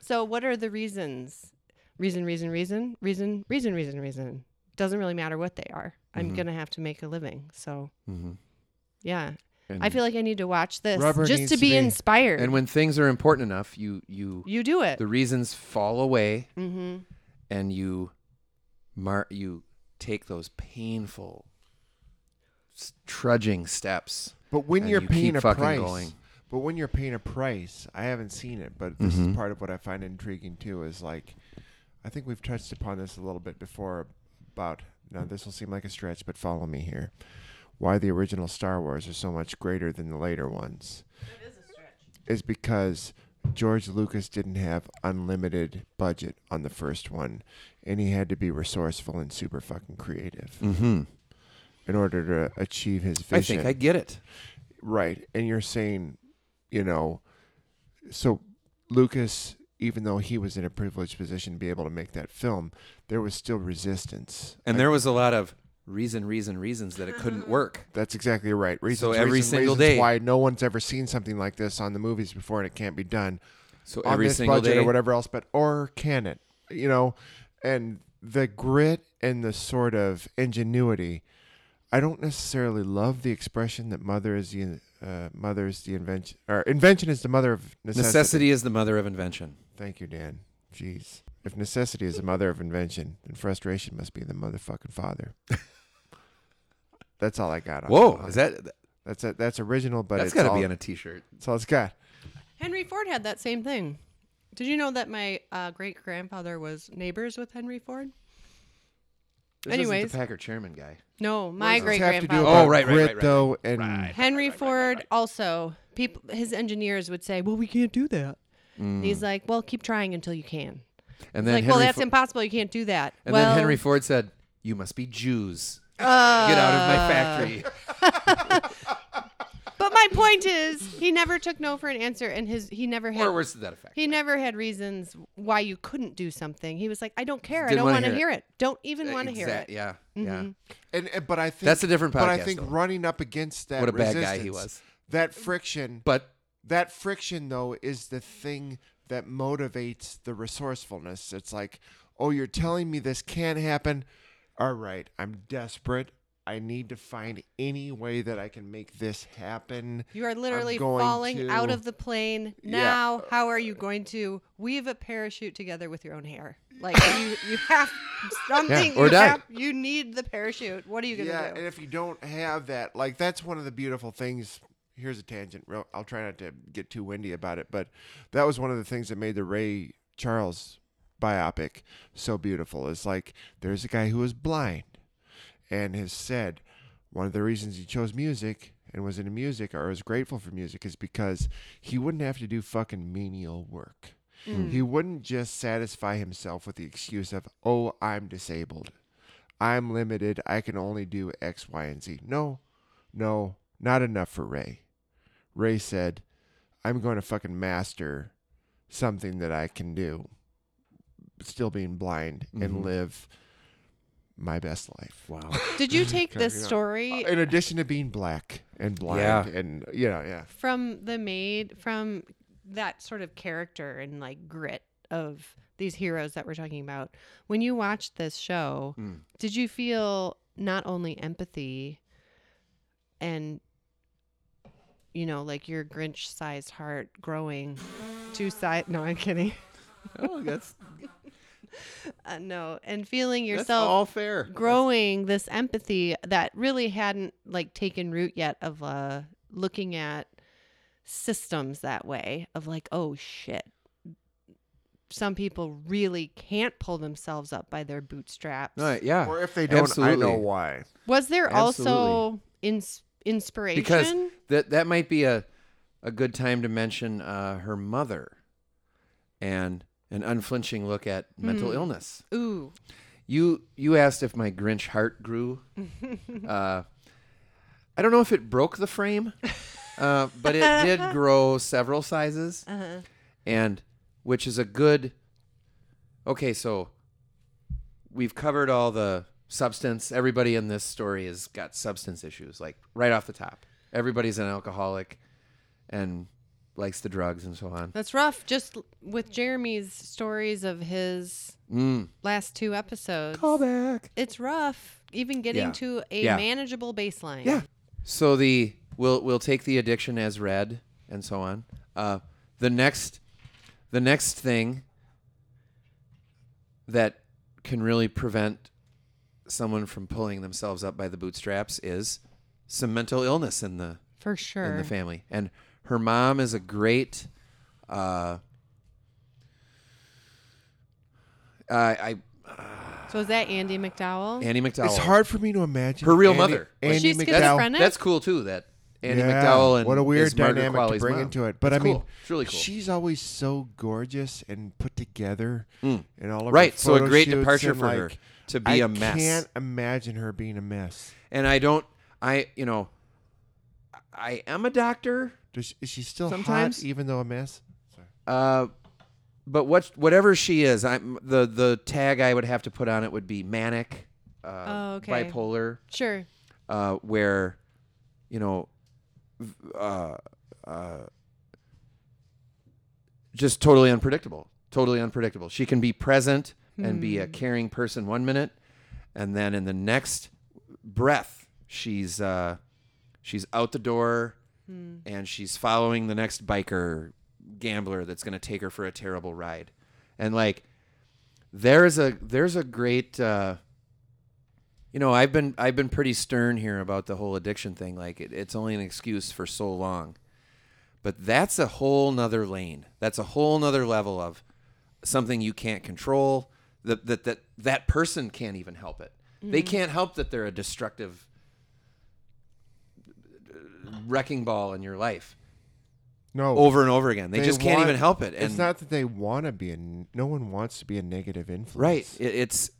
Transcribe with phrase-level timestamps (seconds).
[0.00, 1.52] so what are the reasons?
[1.98, 4.44] Reason, reason, reason, reason, reason, reason, reason.
[4.76, 5.94] Doesn't really matter what they are.
[6.14, 6.36] I'm Mhm.
[6.36, 7.50] gonna have to make a living.
[7.52, 8.32] So Mm-hmm.
[9.02, 9.32] yeah,
[9.72, 11.70] And, I feel like I need to watch this Rubber just needs to to be,
[11.70, 12.40] be- inspired.
[12.40, 14.98] and when things are important enough, you you you do it.
[14.98, 16.98] the reasons fall away, mm-hmm.
[17.50, 18.10] and you
[18.96, 19.62] mar- you
[19.98, 21.44] take those painful,
[22.76, 24.34] s- trudging steps.
[24.50, 26.12] But when and you're you paying keep a fucking price, going.
[26.50, 29.30] but when you're paying a price, I haven't seen it, but this Mhm.
[29.30, 30.82] is part of what I find intriguing too.
[30.82, 31.34] Is like,
[32.04, 34.06] I think we've touched upon this a little bit before
[34.54, 34.82] about.
[35.10, 37.12] Now this will seem like a stretch, but follow me here.
[37.82, 41.02] Why the original Star Wars are so much greater than the later ones
[42.28, 43.12] is because
[43.54, 47.42] George Lucas didn't have unlimited budget on the first one,
[47.82, 51.02] and he had to be resourceful and super fucking creative Mm-hmm.
[51.88, 53.58] in order to achieve his vision.
[53.58, 54.20] I think I get it.
[54.80, 55.26] Right.
[55.34, 56.18] And you're saying,
[56.70, 57.20] you know,
[58.10, 58.40] so
[58.90, 62.30] Lucas, even though he was in a privileged position to be able to make that
[62.30, 62.70] film,
[63.08, 64.56] there was still resistance.
[64.64, 65.56] And Like, there was a lot of
[65.86, 67.86] reason, reason, reasons that it couldn't work.
[67.92, 68.78] that's exactly right.
[68.82, 71.80] Reasons, so every reasons, single reasons day- why no one's ever seen something like this
[71.80, 73.40] on the movies before and it can't be done
[73.84, 76.40] So on every this single budget day, or whatever else, but or can it?
[76.70, 77.14] You know,
[77.62, 81.22] and the grit and the sort of ingenuity.
[81.94, 86.38] I don't necessarily love the expression that mother is the uh, mother is the invention
[86.48, 88.06] or invention is the mother of necessity.
[88.08, 89.56] necessity is the mother of invention.
[89.76, 90.38] Thank you, Dan.
[90.74, 91.20] Jeez.
[91.44, 95.34] If necessity is the mother of invention, then frustration must be the motherfucking father.
[97.18, 97.84] that's all I got.
[97.84, 98.54] On Whoa, on is that
[99.04, 101.24] that's a, that's original, but that's it's got to be on a T-shirt?
[101.32, 101.92] That's all it's got.
[102.60, 103.98] Henry Ford had that same thing.
[104.54, 108.10] Did you know that my uh, great grandfather was neighbors with Henry Ford?
[109.64, 110.06] This Anyways.
[110.06, 110.98] isn't the Packer chairman guy.
[111.20, 112.58] No, my What does great have to do grandfather.
[112.58, 114.12] Oh, right, right, right, right, though, and Right.
[114.14, 118.38] Henry Ford also people his engineers would say, "Well, we can't do that."
[118.78, 120.80] And He's like, "Well, keep trying until you can."
[121.34, 122.42] And then like, Henry "Well, that's Fo- impossible.
[122.44, 124.30] You can't do that." and well, then Henry Ford said,
[124.62, 125.80] "You must be Jews.
[125.98, 127.64] uh, Get out of my factory."
[129.78, 133.10] But my point is, he never took no for an answer, and his he never
[133.10, 133.94] had or words to that effect.
[133.96, 136.78] he never had reasons why you couldn't do something.
[136.78, 137.64] He was like, "I don't care.
[137.66, 138.44] I Didn't don't wanna hear hear it.
[138.58, 140.22] Don't even want to hear it." Yeah, yeah.
[140.42, 140.54] Mhm.
[140.92, 142.66] and, and but I think That's a different But I think though.
[142.66, 144.80] running up against that What a bad guy he was.
[145.08, 146.30] That friction, But
[146.62, 148.78] that friction though is the thing
[149.08, 151.32] that motivates the resourcefulness.
[151.32, 151.80] It's like,
[152.18, 154.04] oh, you're telling me this can't happen.
[154.58, 156.10] All right, I'm desperate.
[156.46, 160.04] I need to find any way that I can make this happen.
[160.12, 162.54] You are literally going falling out of the plane.
[162.62, 162.82] Yeah.
[162.82, 166.58] Now, how are you going to weave a parachute together with your own hair?
[166.80, 167.92] Like you, you have
[168.48, 168.92] something.
[168.92, 169.26] Yeah, or you, die.
[169.28, 170.86] have- you need the parachute.
[170.86, 171.58] What are you gonna yeah, do?
[171.58, 174.60] and if you don't have that, like that's one of the beautiful things.
[174.96, 175.64] Here's a tangent.
[175.66, 177.88] real- I'll try not to get too windy about it, but
[178.32, 180.78] that was one of the things that made the Ray Charles
[181.20, 181.82] biopic
[182.14, 182.88] so beautiful.
[182.88, 184.84] Is like there's a guy who was blind,
[185.70, 186.60] and has said
[187.10, 190.50] one of the reasons he chose music and was into music or was grateful for
[190.50, 191.48] music is because
[191.80, 194.14] he wouldn't have to do fucking menial work.
[194.46, 194.70] Mm.
[194.70, 198.90] He wouldn't just satisfy himself with the excuse of, oh, I'm disabled.
[199.60, 200.40] I'm limited.
[200.46, 202.20] I can only do X, Y, and Z.
[202.26, 202.58] No,
[203.14, 204.80] no, not enough for Ray.
[205.54, 206.22] Ray said,
[206.84, 208.32] I'm going to fucking master
[208.88, 210.28] something that I can do,
[211.42, 212.84] still being blind, and Mhm.
[212.84, 213.28] live
[214.36, 215.24] my best life.
[215.28, 215.50] wow.
[215.78, 219.46] Did you take this you know, story In addition to being black and blind, Yeah.
[219.46, 220.44] and you know, yeah.
[220.46, 222.22] from the maid from
[222.64, 227.14] that sort of character and like grit of these heroes that we're talking about?
[227.46, 229.20] When you watched this show, Mm.
[229.38, 232.00] did you feel not only empathy
[233.20, 233.60] and
[235.14, 237.78] you know, like your Grinch sized heart growing
[238.32, 238.88] two side.
[238.88, 239.52] No, I'm kidding.
[240.18, 240.74] Oh, that's
[242.26, 244.44] Uh, no, and feeling that's yourself all fair.
[244.44, 250.26] growing this empathy that really hadn't like taken root yet of uh looking at
[251.04, 253.64] systems that way of like oh shit
[255.10, 259.26] some people really can't pull themselves up by their bootstraps Right, yeah.
[259.26, 260.84] Or if they don't, I know why.
[261.06, 262.40] was there also Absolutely.
[263.24, 264.14] Ins- inspiration because
[264.48, 265.44] that that might be a
[266.02, 268.32] a good time to mention uh, her mother
[269.40, 271.74] and an unflinching look at mental Hmm.
[271.76, 272.22] illness.
[272.34, 272.72] ooh
[273.26, 275.60] You you asked if my Grinch heart grew.
[276.48, 276.82] uh,
[277.96, 279.32] I don't know if it broke the frame,
[279.98, 283.02] uh, but it did grow several sizes, uh-huh.
[283.46, 283.82] and
[284.22, 285.12] which is a good.
[286.26, 286.88] Okay, so
[288.10, 290.10] we've covered all the substance.
[290.12, 293.66] Everybody in this story has got substance issues, like right off the top.
[293.92, 295.18] Everybody's an alcoholic,
[295.90, 296.26] and
[296.74, 297.90] likes the drugs and so on.
[297.92, 302.08] that's rough just with jeremy's stories of his Mm.
[302.22, 304.04] last two episodes Callback.
[304.16, 305.72] it's rough even getting Yeah.
[305.72, 306.36] to a Yeah.
[306.36, 307.60] manageable baseline Yeah.
[308.04, 310.80] So the we'll we'll take the addiction as read
[311.10, 311.64] and so on.
[311.94, 312.20] Uh,
[312.58, 313.20] the next
[313.90, 314.82] the next thing
[316.88, 317.20] that
[317.62, 318.70] can really prevent
[319.48, 322.20] someone from pulling themselves up by the bootstraps is
[322.66, 325.24] some mental illness in the for sure in the family.
[325.30, 325.50] And
[325.84, 327.26] her mom is a great
[327.88, 328.38] uh,
[331.70, 332.16] I,
[333.10, 334.44] So is that Andie MacDowell?
[334.44, 334.86] Andie MacDowell.
[334.86, 336.68] It's hard for me to imagine Her real Andie- mother.
[336.82, 337.26] Andie Was she MacDowell.
[337.26, 337.78] schizophrenic?
[337.80, 338.42] That's cool too.
[338.44, 338.66] That
[339.02, 341.22] Andie Yeah, MacDowell and what a weird is Margaret dynamic to Qualley's bring mom.
[341.24, 341.56] into it.
[341.60, 342.06] But It's I mean, cool.
[342.20, 342.52] It's really cool.
[342.52, 346.04] she's always so gorgeous and put together, Mm.
[346.20, 348.18] and all of Right, Her so a great departure and, for her like,
[348.48, 349.14] to be I a mess.
[349.14, 351.12] I can't imagine her being a mess.
[351.30, 351.84] And I don't.
[352.20, 352.88] I you know.
[354.14, 355.32] I am a doctor.
[355.52, 356.76] Does she, is she still Sometimes.
[356.78, 357.60] hot, even though a mess?
[357.94, 358.06] Sorry.
[358.26, 358.66] Uh,
[359.46, 363.04] but what whatever she is, I'm the the tag I would have to put on
[363.04, 364.06] it would be manic,
[364.44, 365.24] uh, Oh, okay.
[365.24, 366.26] bipolar, Sure.
[366.68, 367.56] uh, where,
[368.28, 368.68] you know,
[369.74, 370.16] uh,
[370.66, 370.98] uh,
[373.34, 374.48] just totally unpredictable.
[374.70, 375.48] Totally unpredictable.
[375.48, 378.50] She can be present and be a caring person one minute,
[379.14, 380.28] and then in the next
[380.82, 382.56] breath, she's uh,
[383.20, 384.34] she's out the door,
[385.06, 387.12] and she's following the next biker
[387.58, 389.70] gambler that's going to take her for a terrible ride,
[390.18, 390.62] and like
[391.52, 393.20] there's a there's a great.
[393.20, 393.56] Uh,
[394.92, 397.96] you know, I've been I've been pretty stern here about the whole addiction thing.
[397.96, 400.16] Like it, it's only an excuse for so long,
[401.02, 402.86] but that's a whole nother lane.
[403.00, 404.44] That's a whole nother level of
[405.02, 406.51] something you can't control.
[406.84, 409.12] That that that that person can't even help it.
[409.42, 409.66] They mm.
[409.66, 411.26] can't help that they're a destructive
[414.06, 415.36] wrecking ball in your life
[416.34, 417.30] No, over and over again.
[417.30, 418.34] They, They just can't want- even help it.
[418.34, 419.76] it's not that they want to be a.
[420.14, 421.76] No one wants to be a negative influence.
[421.76, 422.20] Right.
[422.20, 422.70] It, it's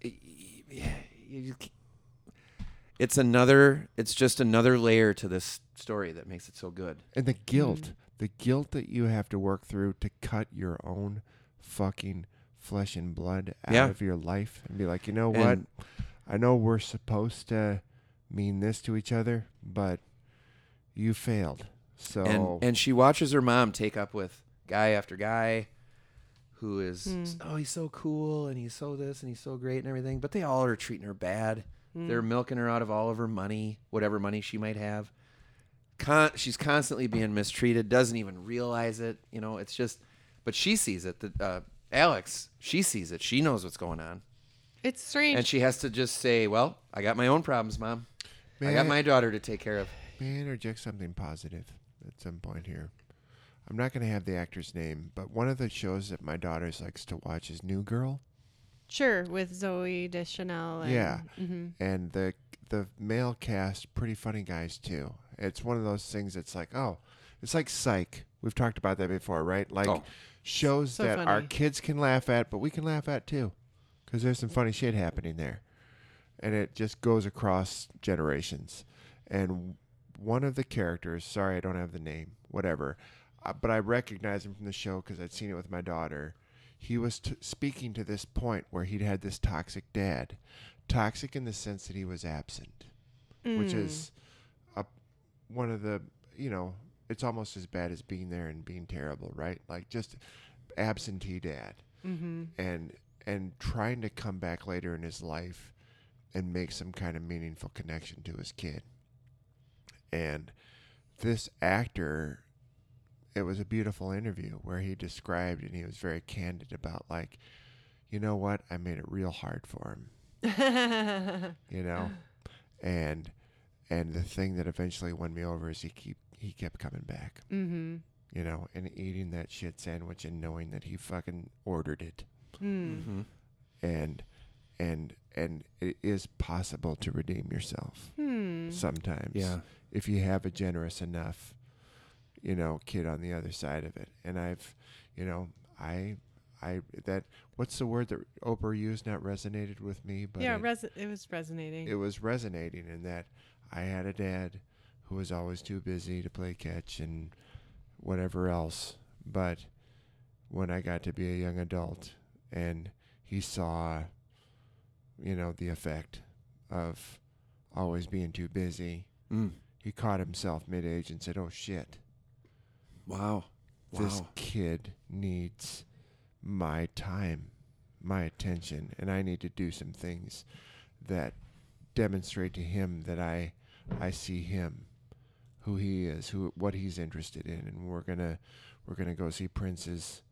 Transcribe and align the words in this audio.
you- 0.70 1.54
it's 2.98 3.18
another. 3.18 3.88
It's 3.96 4.14
just 4.14 4.40
another 4.40 4.78
layer 4.78 5.12
to 5.14 5.28
this 5.28 5.60
story 5.74 6.12
that 6.12 6.26
makes 6.26 6.48
it 6.48 6.56
so 6.56 6.70
good. 6.70 6.98
And 7.14 7.26
the 7.26 7.32
guilt, 7.32 7.80
mm. 7.80 7.94
the 8.18 8.28
guilt 8.28 8.70
that 8.70 8.88
you 8.88 9.04
have 9.04 9.28
to 9.30 9.38
work 9.38 9.66
through 9.66 9.94
to 10.00 10.10
cut 10.20 10.46
your 10.52 10.78
own 10.84 11.22
fucking 11.60 12.26
flesh 12.62 12.96
and 12.96 13.14
blood 13.14 13.54
out 13.66 13.74
Yeah. 13.74 13.88
of 13.88 14.00
your 14.00 14.16
life 14.16 14.62
and 14.68 14.78
be 14.78 14.86
like, 14.86 15.06
you 15.06 15.12
know 15.12 15.34
And- 15.34 15.66
what? 15.78 15.86
I 16.26 16.36
know 16.38 16.54
we're 16.56 16.78
supposed 16.78 17.48
to 17.48 17.82
mean 18.30 18.60
this 18.60 18.80
to 18.82 18.96
each 18.96 19.12
other, 19.12 19.46
but 19.62 20.00
you 20.94 21.12
failed. 21.12 21.66
So 21.96 22.24
And 22.24 22.62
and 22.62 22.78
she 22.78 22.92
watches 22.92 23.32
her 23.32 23.42
mom 23.42 23.72
take 23.72 23.96
up 23.96 24.14
with 24.14 24.42
guy 24.66 24.88
after 24.90 25.16
guy, 25.16 25.68
who 26.54 26.80
is 26.80 27.04
Hmm. 27.06 27.24
oh 27.42 27.56
he's 27.56 27.70
so 27.70 27.88
cool 27.88 28.46
and 28.46 28.56
he's 28.56 28.72
so 28.74 28.96
this 28.96 29.22
and 29.22 29.28
he's 29.28 29.40
so 29.40 29.56
great 29.56 29.78
and 29.78 29.88
everything, 29.88 30.20
but 30.20 30.30
they 30.32 30.42
all 30.42 30.64
are 30.64 30.76
treating 30.76 31.06
her 31.06 31.14
bad. 31.14 31.64
They're 31.94 32.22
milking 32.22 32.56
her 32.56 32.70
out 32.70 32.80
of 32.80 32.90
all 32.90 33.10
of 33.10 33.18
her 33.18 33.28
money, 33.28 33.78
whatever 33.90 34.18
money 34.18 34.40
she 34.40 34.56
might 34.56 34.76
have. 34.76 35.12
Con- 35.98 36.30
she's 36.36 36.56
constantly 36.56 37.06
being 37.06 37.34
mistreated. 37.34 37.90
Doesn't 37.90 38.16
even 38.16 38.44
realize 38.44 38.98
it. 38.98 39.18
You 39.30 39.42
know, 39.42 39.58
it's 39.58 39.74
just. 39.74 40.00
But 40.44 40.54
she 40.54 40.74
sees 40.76 41.04
it. 41.04 41.20
That 41.20 41.38
uh, 41.40 41.60
Alex, 41.92 42.48
she 42.58 42.82
sees 42.82 43.12
it. 43.12 43.22
She 43.22 43.40
knows 43.40 43.64
what's 43.64 43.76
going 43.76 44.00
on. 44.00 44.22
It's 44.82 45.02
strange. 45.02 45.36
And 45.38 45.46
she 45.46 45.60
has 45.60 45.78
to 45.78 45.90
just 45.90 46.16
say, 46.18 46.46
"Well, 46.48 46.78
I 46.92 47.02
got 47.02 47.16
my 47.16 47.26
own 47.28 47.42
problems, 47.42 47.78
mom. 47.78 48.06
I 48.60 48.72
got 48.72 48.86
I- 48.86 48.88
my 48.88 49.02
daughter 49.02 49.30
to 49.30 49.38
take 49.38 49.60
care 49.60 49.78
of." 49.78 49.88
May 50.18 50.36
I 50.38 50.40
interject 50.40 50.78
something 50.80 51.12
positive 51.14 51.72
at 52.06 52.20
some 52.20 52.38
point 52.38 52.66
here? 52.66 52.90
I'm 53.68 53.76
not 53.76 53.92
going 53.92 54.04
to 54.04 54.12
have 54.12 54.24
the 54.24 54.36
actor's 54.36 54.74
name, 54.74 55.12
but 55.14 55.30
one 55.30 55.48
of 55.48 55.58
the 55.58 55.68
shows 55.68 56.10
that 56.10 56.22
my 56.22 56.36
daughter 56.36 56.70
likes 56.80 57.04
to 57.06 57.18
watch 57.18 57.50
is 57.50 57.62
New 57.62 57.82
Girl. 57.82 58.20
sure, 58.88 59.24
with 59.24 59.52
Zooey 59.52 60.10
Deschanel. 60.10 60.82
And, 60.82 60.92
Yeah. 60.92 61.20
hmm 61.36 61.68
and 61.80 62.12
the 62.12 62.34
the 62.68 62.86
male 62.98 63.36
cast 63.38 63.94
pretty 63.94 64.14
funny 64.14 64.42
guys 64.42 64.78
too. 64.78 65.14
It's 65.38 65.62
one 65.64 65.76
of 65.78 65.84
those 65.84 66.10
things 66.10 66.34
that's 66.34 66.54
like, 66.54 66.74
oh, 66.74 66.98
it's 67.42 67.54
like 67.54 67.68
Psych. 67.70 68.24
We've 68.42 68.54
talked 68.54 68.78
about 68.78 68.96
that 68.98 69.08
before, 69.08 69.44
right? 69.44 69.70
Like 69.70 69.88
Oh. 69.88 70.02
Shows 70.42 70.94
So 70.94 71.04
that 71.04 71.18
our 71.20 71.42
kids 71.42 71.80
can 71.80 71.98
laugh 71.98 72.28
at, 72.28 72.50
but 72.50 72.58
we 72.58 72.70
can 72.70 72.84
laugh 72.84 73.08
at 73.08 73.26
too, 73.26 73.52
because 74.04 74.22
there's 74.22 74.38
some 74.38 74.48
funny 74.48 74.72
shit 74.72 74.94
happening 74.94 75.36
there, 75.36 75.62
and 76.40 76.54
it 76.54 76.74
just 76.74 77.00
goes 77.00 77.24
across 77.26 77.88
generations. 78.00 78.84
And 79.28 79.76
one 80.18 80.44
of 80.44 80.54
the 80.54 80.64
characters, 80.64 81.24
sorry, 81.24 81.56
I 81.56 81.60
don't 81.60 81.76
have 81.76 81.92
the 81.92 81.98
name, 81.98 82.32
whatever, 82.48 82.96
uh, 83.44 83.52
but 83.58 83.70
I 83.70 83.78
recognize 83.78 84.44
him 84.44 84.54
from 84.54 84.66
the 84.66 84.72
show 84.72 85.00
because 85.00 85.20
I'd 85.20 85.32
seen 85.32 85.50
it 85.50 85.54
with 85.54 85.70
my 85.70 85.80
daughter. 85.80 86.34
He 86.76 86.98
was 86.98 87.20
t- 87.20 87.36
speaking 87.40 87.92
to 87.94 88.04
this 88.04 88.24
point 88.24 88.66
where 88.70 88.84
he'd 88.84 89.02
had 89.02 89.20
this 89.20 89.38
toxic 89.38 89.84
dad, 89.92 90.36
toxic 90.88 91.34
in 91.36 91.44
the 91.44 91.52
sense 91.52 91.86
that 91.86 91.96
he 91.96 92.04
was 92.04 92.24
absent, 92.24 92.84
which 93.58 93.72
is 93.72 94.12
a, 94.76 94.84
one 95.48 95.70
of 95.70 95.82
the 95.82 96.02
you 96.36 96.50
know 96.50 96.74
it's 97.12 97.22
almost 97.24 97.56
as 97.56 97.66
bad 97.66 97.92
as 97.92 98.02
being 98.02 98.30
there 98.30 98.48
and 98.48 98.64
being 98.64 98.86
terrible, 98.86 99.32
right? 99.36 99.60
Like 99.68 99.88
just 99.88 100.16
absentee 100.76 101.38
dad, 101.40 101.74
hmm 102.02 102.44
and 102.58 102.92
and 103.26 103.52
trying 103.60 104.00
to 104.02 104.10
come 104.10 104.38
back 104.38 104.66
later 104.66 104.94
in 104.94 105.02
his 105.02 105.22
life 105.22 105.72
and 106.34 106.52
make 106.52 106.72
some 106.72 106.90
kind 106.92 107.16
of 107.16 107.22
meaningful 107.22 107.70
connection 107.74 108.22
to 108.24 108.32
his 108.32 108.50
kid. 108.52 108.82
And 110.12 110.50
this 111.20 111.48
actor, 111.60 112.40
it 113.34 113.42
was 113.42 113.60
a 113.60 113.64
beautiful 113.64 114.10
interview 114.10 114.58
where 114.62 114.80
he 114.80 114.94
described 114.94 115.62
and 115.62 115.74
he 115.74 115.84
was 115.84 115.96
very 115.98 116.20
candid 116.20 116.72
about, 116.72 117.04
like, 117.08 117.38
you 118.10 118.18
know 118.18 118.34
what? 118.36 118.62
I 118.70 118.76
made 118.78 118.98
it 118.98 119.04
real 119.08 119.30
hard 119.30 119.66
for 119.66 119.96
him, 120.42 121.54
you 121.70 121.82
know? 121.82 122.10
And 122.82 123.30
and 123.92 124.12
the 124.14 124.22
thing 124.22 124.56
that 124.56 124.66
eventually 124.66 125.12
won 125.12 125.34
me 125.34 125.44
over 125.44 125.70
is 125.70 125.82
he 125.82 125.90
keep 125.90 126.16
he 126.38 126.52
kept 126.52 126.78
coming 126.78 127.02
back, 127.06 127.42
mm-hmm. 127.52 127.96
you 128.34 128.42
know, 128.44 128.66
and 128.74 128.90
eating 128.96 129.30
that 129.30 129.50
shit 129.52 129.78
sandwich 129.78 130.24
and 130.24 130.40
knowing 130.40 130.70
that 130.70 130.84
he 130.84 130.96
fucking 130.96 131.50
ordered 131.64 132.02
it. 132.02 132.24
Mm. 132.60 132.96
Mm-hmm. 132.96 133.20
And 133.82 134.22
and 134.80 135.14
and 135.36 135.64
it 135.80 135.96
is 136.02 136.26
possible 136.38 136.96
to 136.96 137.10
redeem 137.10 137.48
yourself 137.52 138.10
Hmm. 138.16 138.70
sometimes. 138.70 139.32
Yeah. 139.34 139.60
if 139.90 140.08
you 140.08 140.20
have 140.22 140.44
a 140.46 140.50
generous 140.50 141.00
enough, 141.00 141.54
you 142.42 142.54
know, 142.56 142.80
kid 142.86 143.06
on 143.06 143.20
the 143.20 143.32
other 143.32 143.52
side 143.52 143.84
of 143.84 143.96
it. 143.96 144.08
And 144.24 144.38
I've, 144.38 144.74
you 145.16 145.24
know, 145.24 145.48
I, 145.80 146.16
I 146.62 146.80
that 147.04 147.24
what's 147.56 147.78
the 147.78 147.86
word 147.86 148.08
that 148.08 148.20
Oprah 148.42 148.76
used? 148.76 149.06
Not 149.06 149.20
resonated 149.22 149.80
with 149.80 150.04
me, 150.04 150.26
but 150.26 150.42
yeah, 150.42 150.56
it, 150.56 150.62
res- 150.62 150.84
it 150.96 151.08
was 151.08 151.26
resonating. 151.30 151.88
it 151.88 151.94
was 151.94 152.22
resonating 152.22 152.86
in 152.88 153.02
that 153.04 153.26
I 153.72 153.80
had 153.82 154.06
a 154.06 154.12
dad 154.12 154.60
who 155.04 155.16
was 155.16 155.32
always 155.32 155.62
too 155.62 155.80
busy 155.80 156.22
to 156.22 156.30
play 156.30 156.54
catch 156.54 157.00
and 157.00 157.30
whatever 157.98 158.48
else. 158.48 158.96
But 159.24 159.64
when 160.48 160.70
I 160.70 160.80
got 160.80 161.02
to 161.04 161.12
be 161.12 161.28
a 161.32 161.36
young 161.36 161.58
adult 161.58 162.12
and 162.52 162.90
he 163.24 163.40
saw, 163.40 164.04
you 165.18 165.34
know, 165.36 165.52
the 165.56 165.68
effect 165.68 166.20
of 166.70 167.18
always 167.74 168.06
being 168.06 168.32
too 168.32 168.48
busy, 168.48 169.06
Mm. 169.30 169.52
he 169.82 169.90
caught 169.92 170.20
himself 170.20 170.68
mid 170.68 170.84
age 170.84 171.10
and 171.10 171.22
said, 171.22 171.38
Oh 171.38 171.48
shit, 171.48 171.96
Wow. 173.06 173.44
this 173.92 174.20
Wow. 174.20 174.28
kid 174.34 174.92
needs 175.08 175.84
my 176.42 176.86
time, 176.94 177.50
my 178.02 178.24
attention, 178.24 178.92
and 178.98 179.10
I 179.10 179.22
need 179.22 179.40
to 179.40 179.48
do 179.48 179.70
some 179.70 179.92
things 179.92 180.44
that 181.06 181.34
demonstrate 181.94 182.52
to 182.54 182.62
him 182.62 183.02
that 183.02 183.18
I 183.18 183.54
I 184.00 184.10
see 184.10 184.42
him, 184.42 184.86
who 185.60 185.76
he 185.76 186.06
is, 186.06 186.28
who 186.30 186.52
what 186.56 186.74
he's 186.74 186.98
interested 186.98 187.46
in, 187.46 187.60
and 187.66 187.88
we're 187.88 188.00
gonna 188.00 188.38
we're 188.86 188.94
gonna 188.96 189.14
go 189.14 189.30
see 189.30 189.48
Prince's 189.48 190.22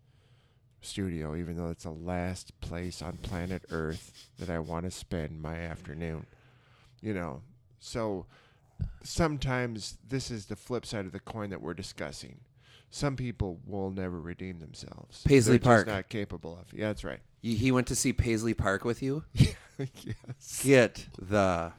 studio, 0.82 1.36
even 1.36 1.56
though 1.56 1.68
it's 1.70 1.84
the 1.84 1.90
last 1.90 2.58
place 2.60 3.02
on 3.02 3.18
planet 3.18 3.64
Earth 3.70 4.28
that 4.38 4.50
I 4.50 4.58
want 4.58 4.84
to 4.86 4.90
spend 4.90 5.40
my 5.40 5.56
afternoon. 5.56 6.26
You 7.00 7.14
know, 7.14 7.42
so 7.78 8.26
sometimes 9.02 9.98
this 10.08 10.30
is 10.30 10.46
the 10.46 10.56
flip 10.56 10.84
side 10.86 11.06
of 11.06 11.12
the 11.12 11.20
coin 11.20 11.50
that 11.50 11.60
we're 11.62 11.74
discussing. 11.74 12.40
Some 12.90 13.14
people 13.14 13.60
will 13.66 13.90
never 13.90 14.20
redeem 14.20 14.58
themselves. 14.58 15.22
Paisley 15.22 15.52
They're 15.52 15.58
just 15.58 15.64
Park. 15.64 15.86
not 15.86 16.08
capable 16.08 16.58
of. 16.60 16.76
Yeah, 16.76 16.88
that's 16.88 17.04
right. 17.04 17.20
He 17.40 17.70
went 17.70 17.86
to 17.86 17.94
see 17.94 18.12
Paisley 18.12 18.52
Park 18.52 18.84
with 18.84 19.00
you? 19.00 19.24
yes. 19.78 20.62
Get 20.62 21.06
the 21.18 21.72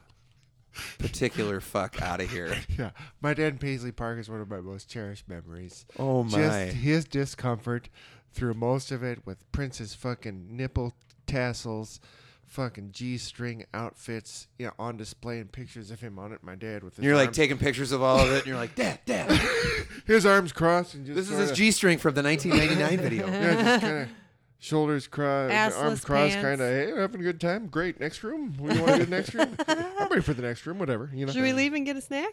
particular 0.98 1.60
fuck 1.60 2.00
out 2.02 2.20
of 2.20 2.30
here. 2.30 2.56
Yeah, 2.78 2.90
my 3.20 3.34
dad 3.34 3.52
in 3.54 3.58
Paisley 3.58 3.92
Park 3.92 4.18
is 4.18 4.28
one 4.30 4.40
of 4.40 4.48
my 4.48 4.60
most 4.60 4.88
cherished 4.88 5.28
memories. 5.28 5.84
Oh 5.98 6.24
my! 6.24 6.30
Just 6.38 6.72
his 6.76 7.04
discomfort 7.04 7.88
through 8.32 8.54
most 8.54 8.90
of 8.90 9.02
it 9.02 9.26
with 9.26 9.50
Prince's 9.52 9.94
fucking 9.94 10.56
nipple 10.56 10.94
tassels, 11.26 12.00
fucking 12.46 12.90
G-string 12.92 13.64
outfits, 13.74 14.46
you 14.58 14.66
know, 14.66 14.72
on 14.78 14.96
display 14.96 15.38
and 15.38 15.52
pictures 15.52 15.90
of 15.90 16.00
him 16.00 16.18
on 16.18 16.32
it. 16.32 16.42
My 16.42 16.54
dad 16.54 16.82
with 16.82 16.96
his 16.96 17.04
You're 17.04 17.14
like 17.16 17.28
arms, 17.28 17.36
taking 17.36 17.58
pictures 17.58 17.92
of 17.92 18.02
all 18.02 18.20
of 18.20 18.30
it, 18.30 18.38
and 18.38 18.46
you're 18.46 18.56
like, 18.56 18.74
Dad, 18.74 19.00
Dad. 19.04 19.30
his 20.06 20.24
arms 20.24 20.52
crossed 20.52 20.94
and 20.94 21.04
just 21.04 21.16
This 21.16 21.30
is 21.30 21.36
his 21.38 21.48
sorta- 21.48 21.54
G 21.54 21.70
string 21.72 21.98
from 21.98 22.14
the 22.14 22.22
1999 22.24 22.98
video. 23.08 23.26
Yeah, 23.26 23.54
just 23.62 23.80
kind 23.82 23.96
of 24.04 24.08
shoulders 24.62 25.08
crossed, 25.08 25.52
arms 25.76 26.00
Assless 26.00 26.04
crossed, 26.04 26.34
kind 26.40 26.60
of. 26.60 26.68
Hey, 26.68 26.92
having 26.96 27.20
a 27.20 27.24
good 27.24 27.40
time. 27.40 27.66
Great. 27.66 27.98
Next 27.98 28.22
room. 28.22 28.54
We 28.58 28.68
want 28.68 28.86
to 28.92 28.98
do 28.98 29.04
the 29.04 29.10
next 29.10 29.34
room. 29.34 29.56
I'm 29.68 30.08
ready 30.08 30.22
for 30.22 30.34
the 30.34 30.42
next 30.42 30.64
room. 30.64 30.78
Whatever. 30.78 31.10
You 31.12 31.26
know. 31.26 31.32
Should 31.32 31.42
we 31.42 31.52
leave 31.52 31.74
and 31.74 31.84
get 31.84 31.96
a 31.96 32.00
snack? 32.00 32.30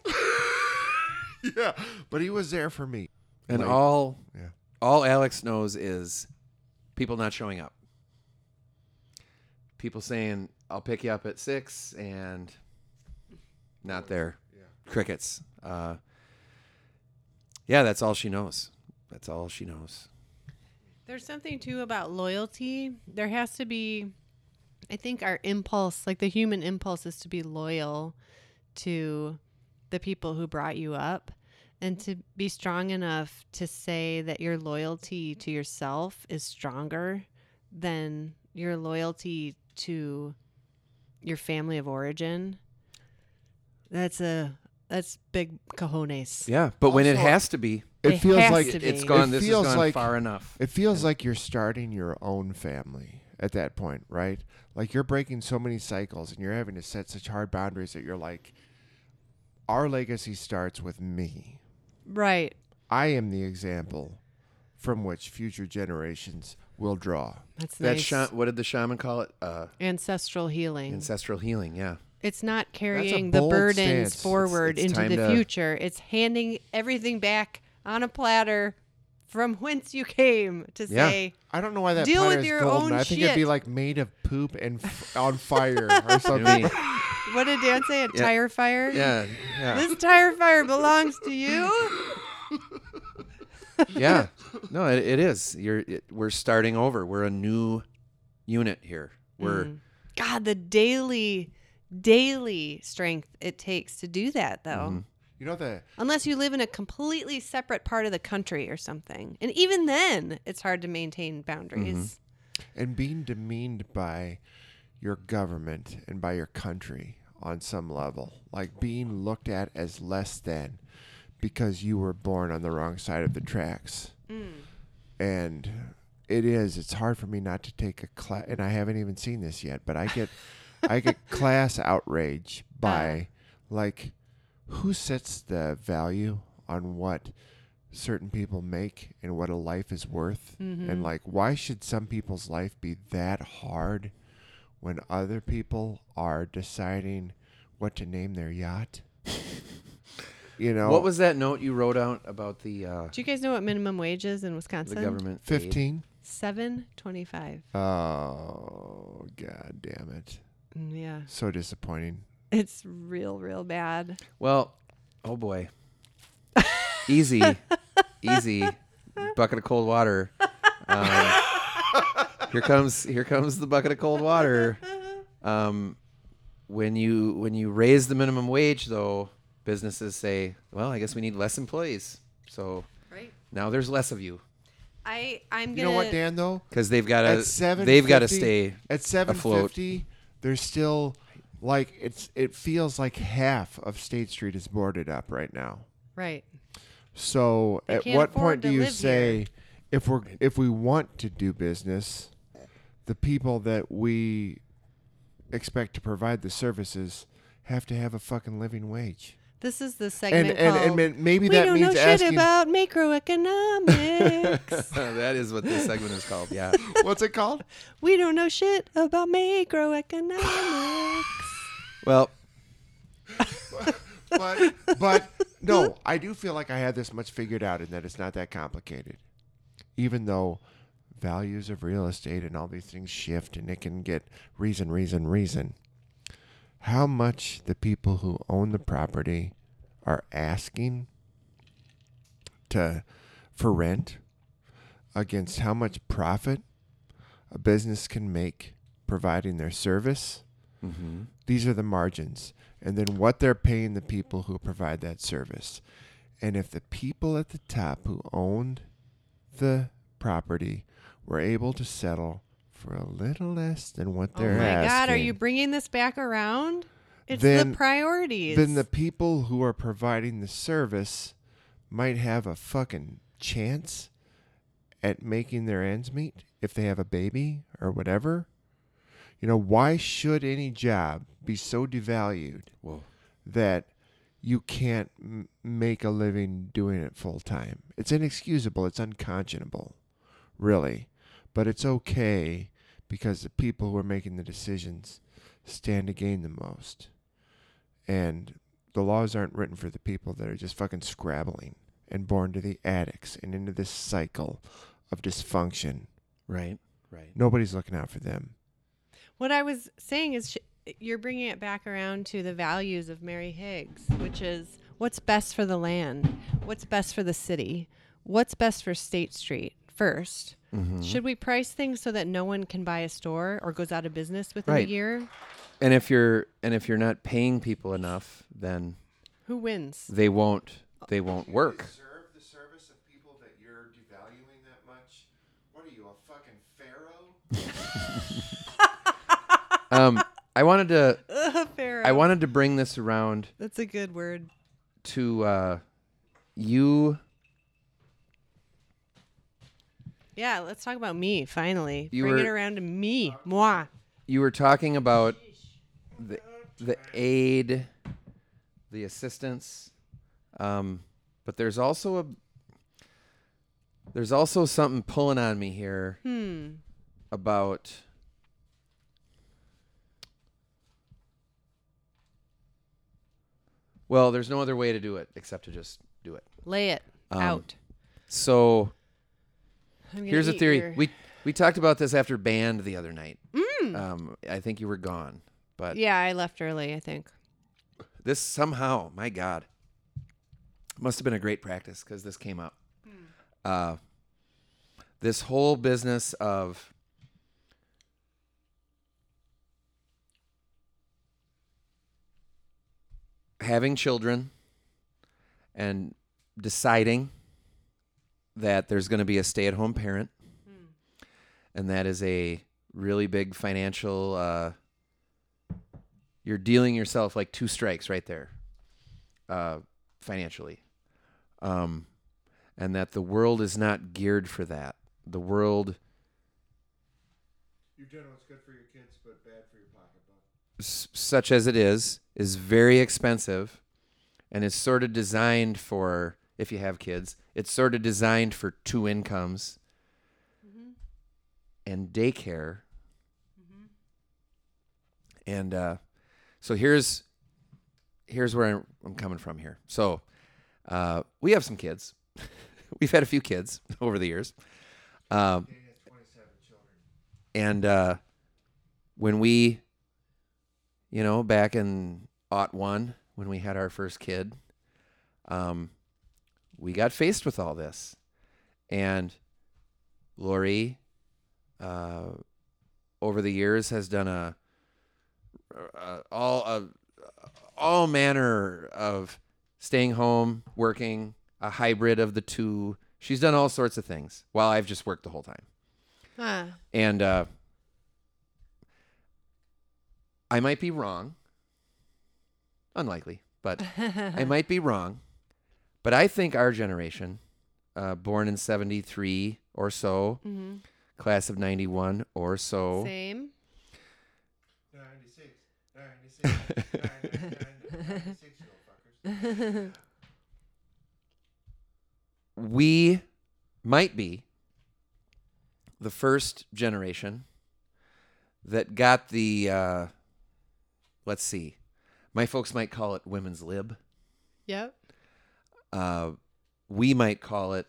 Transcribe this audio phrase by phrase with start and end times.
[1.56, 1.72] yeah,
[2.08, 3.10] but he was there for me.
[3.48, 4.48] And Like, all Yeah.
[4.80, 6.28] all Alex knows is
[6.94, 7.72] people not showing up.
[9.78, 12.52] People saying, I'll pick you up at six and
[13.82, 14.36] not there.
[14.54, 14.62] Yeah.
[14.86, 15.42] Crickets.
[15.64, 15.96] Uh,
[17.66, 18.70] yeah, that's all she knows.
[19.10, 20.08] That's all she knows.
[21.10, 22.92] There's something too about loyalty.
[23.08, 24.12] There has to be,
[24.88, 28.14] I think, our impulse, like the human impulse, is to be loyal
[28.76, 29.36] to
[29.90, 31.32] the people who brought you up
[31.80, 37.24] and to be strong enough to say that your loyalty to yourself is stronger
[37.76, 40.32] than your loyalty to
[41.22, 42.56] your family of origin.
[43.90, 44.56] That's a
[44.86, 46.46] that's big cojones.
[46.46, 48.88] Yeah, but when it has to be, It, It feels like to it, be.
[48.88, 49.28] it's gone.
[49.28, 50.56] It this has feels gone like- far enough.
[50.58, 54.40] It feels like you're starting your own family at that point, right?
[54.74, 58.02] Like you're breaking so many cycles and you're having to set such hard boundaries that
[58.04, 58.52] you're like,
[59.68, 61.58] our legacy starts with me.
[62.06, 62.54] Right.
[62.90, 64.18] I am the example
[64.76, 67.36] from which future generations will draw.
[67.58, 68.00] That's That nice.
[68.00, 69.30] sha- what did the shaman call it?
[69.42, 70.94] Uh, Ancestral healing.
[70.94, 71.76] ancestral healing.
[71.76, 71.96] Yeah.
[72.22, 74.22] It's not carrying the burdens stance.
[74.22, 75.76] forward It's- it's into the to- future.
[75.80, 78.76] It's handing everything back on a platter
[79.26, 81.08] from whence you came to Yeah.
[81.08, 82.92] say, I don't know why that Deal with platter is your golden.
[82.92, 83.48] own I think it'd be shit.
[83.48, 86.62] like made of poop and f- on fire or something.
[87.34, 88.04] what did Dan say?
[88.04, 88.20] A Yeah.
[88.22, 88.90] tire fire?
[88.90, 89.26] yeah.
[89.58, 89.74] Yeah.
[89.76, 91.70] This tire fire belongs to you?
[93.90, 94.26] yeah.
[94.70, 95.56] No, it, it is.
[95.58, 95.78] You're.
[95.80, 97.04] It, we're starting over.
[97.06, 97.82] We're a new
[98.46, 99.12] unit here.
[99.38, 99.64] We're.
[99.66, 99.78] Mm.
[100.16, 101.50] God, the daily,
[102.00, 104.70] daily strength it takes to do that, though.
[104.92, 105.04] Mhm.
[105.40, 108.76] You know the Unless you live in a completely separate part of the country or
[108.76, 109.38] something.
[109.40, 112.20] And even then, it's hard to maintain boundaries.
[112.56, 112.80] Mm-hmm.
[112.82, 114.38] and being demeaned by
[115.00, 120.38] your government and by your country on some level, like being looked at as less
[120.38, 120.78] than
[121.40, 124.10] because you were born on the wrong side of the tracks.
[124.28, 124.52] Mm.
[125.18, 125.70] And
[126.28, 126.76] it is.
[126.76, 129.64] It's hard for me not to take a class, and I haven't even seen this
[129.64, 129.80] yet.
[129.86, 130.28] But I get,
[130.82, 133.28] I get class outrage by,
[133.70, 133.74] uh.
[133.74, 134.12] like,
[134.70, 137.30] who sets the value on what
[137.92, 142.48] certain people make and what a life is worth, and like, why should some people's
[142.48, 144.12] life be that hard
[144.80, 147.32] when other people are deciding
[147.78, 149.00] what to name their yacht?
[150.58, 153.40] you know, What was that note you wrote out about the uh, Do you guys
[153.42, 155.18] know what minimum wage is in wisconsin the Wisconsin?
[155.18, 155.40] government?
[155.44, 156.02] fifteen?
[156.22, 157.62] Seven twenty-five.
[157.74, 160.38] Oh, god damn it!
[160.78, 162.18] Mm, Yeah, So disappointing.
[162.50, 164.20] It's real, real bad.
[164.38, 164.74] Well,
[165.24, 165.68] Oh boy.
[167.08, 167.42] Easy,
[168.22, 168.68] easy.
[169.36, 170.30] Bucket of cold water.
[170.88, 171.32] Um,
[172.52, 174.78] here comes here comes the bucket of cold water.
[175.42, 175.96] Um,
[176.68, 179.30] when you when you raise the minimum wage, though,
[179.64, 183.32] businesses say, "Well, I guess we need less employees." So Right.
[183.52, 184.40] now there's less of you
[185.04, 185.78] I I'm gonna.
[185.78, 186.36] You know what, Dan?
[186.36, 188.74] Though because they've got at to seven, they've got to stay.
[188.88, 190.06] at seven fifty.
[190.42, 191.16] There's still
[191.62, 195.80] like it's it feels like half of State Street is boarded up right now.
[196.16, 196.44] Right.
[197.14, 199.46] So They at what point do you say here.
[199.92, 202.30] if we're if we want to do business,
[203.06, 204.58] the people that we
[205.52, 207.26] expect to provide the services
[207.64, 209.36] have to have a fucking living wage?
[209.60, 210.98] This is the And segment and, called.
[211.00, 214.88] and ma- maybe we that don't means know shit asking about macroeconomics.
[214.94, 216.50] that is what this segment is called.
[216.50, 216.72] Yeah.
[217.02, 217.62] what's it called?
[218.00, 221.22] we don't know shit about macroeconomics.
[222.04, 222.30] Well,
[224.30, 225.28] But but
[225.60, 228.34] no, I do feel like I had this much figured out and that it's not
[228.34, 229.16] that complicated.
[229.96, 230.60] Even though
[231.20, 234.22] values of real estate and all these things shift and it can get
[234.56, 235.74] reason, reason, reason.
[236.84, 239.52] How much the people who own the property
[240.06, 241.08] are asking
[242.70, 243.04] to
[243.54, 244.16] for rent
[245.14, 246.62] against how much profit
[247.50, 248.74] a business can make
[249.06, 250.44] providing their service
[250.84, 251.26] mhm.
[251.46, 252.52] these are the margins
[252.82, 255.80] and then what they're paying the people who provide that service
[256.40, 258.80] and if the people at the top who owned
[259.58, 260.84] the property
[261.26, 264.62] were able to settle for a little less than what they're asking.
[264.62, 266.86] Oh my asking god, are you bringing this back around?
[267.26, 268.56] It's Then- the priorities.
[268.56, 271.34] then the people who are providing the service
[271.90, 274.10] might have a fucking chance
[275.02, 278.46] at making their ends meet if they have a baby or whatever
[279.40, 283.02] you know why should any job be so devalued Whoa.
[283.46, 283.86] that
[284.42, 287.82] you can't m- make a living doing it full time.
[287.96, 288.86] It's inexcusable.
[288.86, 289.96] It's unconscionable,
[290.58, 291.08] really.
[291.52, 292.70] But it's okay
[293.08, 295.20] because the people who are making the decisions
[295.64, 297.08] stand to gain the most.
[298.08, 298.54] And
[298.94, 301.76] the laws aren't written for the people that are just fucking scrabbling
[302.08, 304.62] and born to the addicts and into this cycle
[305.12, 306.06] of dysfunction.
[306.48, 306.78] Right.
[307.10, 307.30] Right.
[307.34, 308.54] Nobody's looking out for them.
[309.40, 313.22] What I was saying is, sh- you're bringing it back around to the values of
[313.22, 316.26] Mary Higgs, which is what's best for the land,
[316.66, 317.88] what's best for the city,
[318.22, 321.02] what's best for State Street 1st Mhm.
[321.02, 324.04] Should we price things so that no one can buy a store or goes out
[324.04, 324.86] of business within Right.
[324.86, 325.26] a year?
[325.80, 328.96] And if you're and if you're not paying people enough, then
[329.46, 330.06] Who wins?
[330.06, 331.78] they won't they won't work.
[331.86, 335.26] deserve the service of people that you're devaluing that much?
[335.72, 337.34] What are you, a fucking pharaoh?
[339.90, 340.22] Um,
[340.54, 342.06] I wanted to Uh, fair.
[342.06, 344.50] I wanted to bring this around That's a good word.
[345.04, 345.78] to uh,
[346.56, 347.18] you.
[350.36, 352.08] Yeah, let's talk about me finally.
[352.12, 353.86] You Bring it were- around to me, moi.
[354.26, 355.34] You were talking about
[356.18, 356.38] the
[356.78, 357.86] the aid,
[358.90, 359.90] the assistance,
[360.58, 361.00] um,
[361.44, 362.26] but there's also a
[364.12, 366.68] there's also something pulling on me here Hmm.
[367.32, 367.92] about
[374.10, 377.02] well there's no other way to do it except to just do it Lay it
[377.30, 377.74] Um, out.
[378.28, 378.92] so
[380.12, 381.08] here's a theory your- we
[381.44, 383.38] we talked about this after band the other night
[383.94, 385.40] um, i think you were gone
[385.78, 386.92] but yeah, I left early.
[386.92, 387.30] I think.
[388.22, 389.64] this somehow my god
[390.98, 392.74] must have been a great practice because this came up
[393.64, 393.96] uh,
[395.20, 396.92] this whole business of
[403.60, 404.50] having children
[405.74, 406.14] and
[406.60, 407.30] deciding
[408.56, 410.30] that there's going to be a stay-at-home parent.
[411.74, 412.60] And that is a
[412.92, 414.72] really big financial uh,
[416.44, 418.50] you're dealing yourself like two strikes right there
[419.48, 419.78] uh,
[420.20, 420.82] financially.
[421.62, 422.06] Um,
[422.78, 424.96] and that the world is not geared for that.
[425.26, 425.96] The world
[427.98, 430.40] You're doing what's good for your kids, but bad for your pocketbook.
[430.80, 433.80] S- such as it is is very expensive
[434.52, 438.72] and is sort of designed for if you have kids it's sort of designed for
[438.84, 439.78] two incomes.
[441.86, 442.78] And daycare.
[445.46, 445.96] And uh,
[446.60, 447.24] so here's
[448.26, 449.78] here's where I'm, I'm coming from here.
[449.88, 450.20] So
[450.88, 452.14] uh, we have some kids.
[453.00, 454.52] We've had a few kids over the years.
[455.30, 455.66] Um,
[457.54, 458.14] and uh,
[459.16, 459.80] when we
[461.10, 464.54] you know, back in aught one when we had our first kid,
[465.48, 465.90] um,
[466.76, 468.16] we got faced with all this,
[468.88, 469.34] and
[470.36, 470.98] Lori,
[471.80, 472.30] uh,
[473.20, 474.56] over the years, has done a,
[475.94, 476.88] a all a,
[477.76, 479.38] all manner of
[479.78, 482.96] staying home, working, a hybrid of the two.
[483.18, 485.62] She's done all sorts of things while I've just worked the whole time.
[486.38, 486.66] Ah.
[486.94, 487.44] And uh,
[490.50, 491.34] I might be wrong.
[492.96, 495.20] Unlikely, but I might be wrong.
[496.02, 497.38] But I think our generation,
[497.94, 500.76] uh, born in 73 or so, hmm
[501.18, 503.50] class of 91 or so, Same.
[504.94, 505.48] 96,
[505.94, 506.48] 96,
[508.02, 508.52] 96,
[509.22, 509.92] you fuckers.
[512.56, 513.20] we
[513.84, 514.44] might be
[516.00, 517.44] the first generation
[518.64, 520.06] that got the, uh,
[521.26, 521.76] let's see,
[522.34, 523.96] my folks might call it women's lib.
[524.66, 524.94] Yep.
[525.92, 526.30] uh,
[526.88, 527.86] we might call it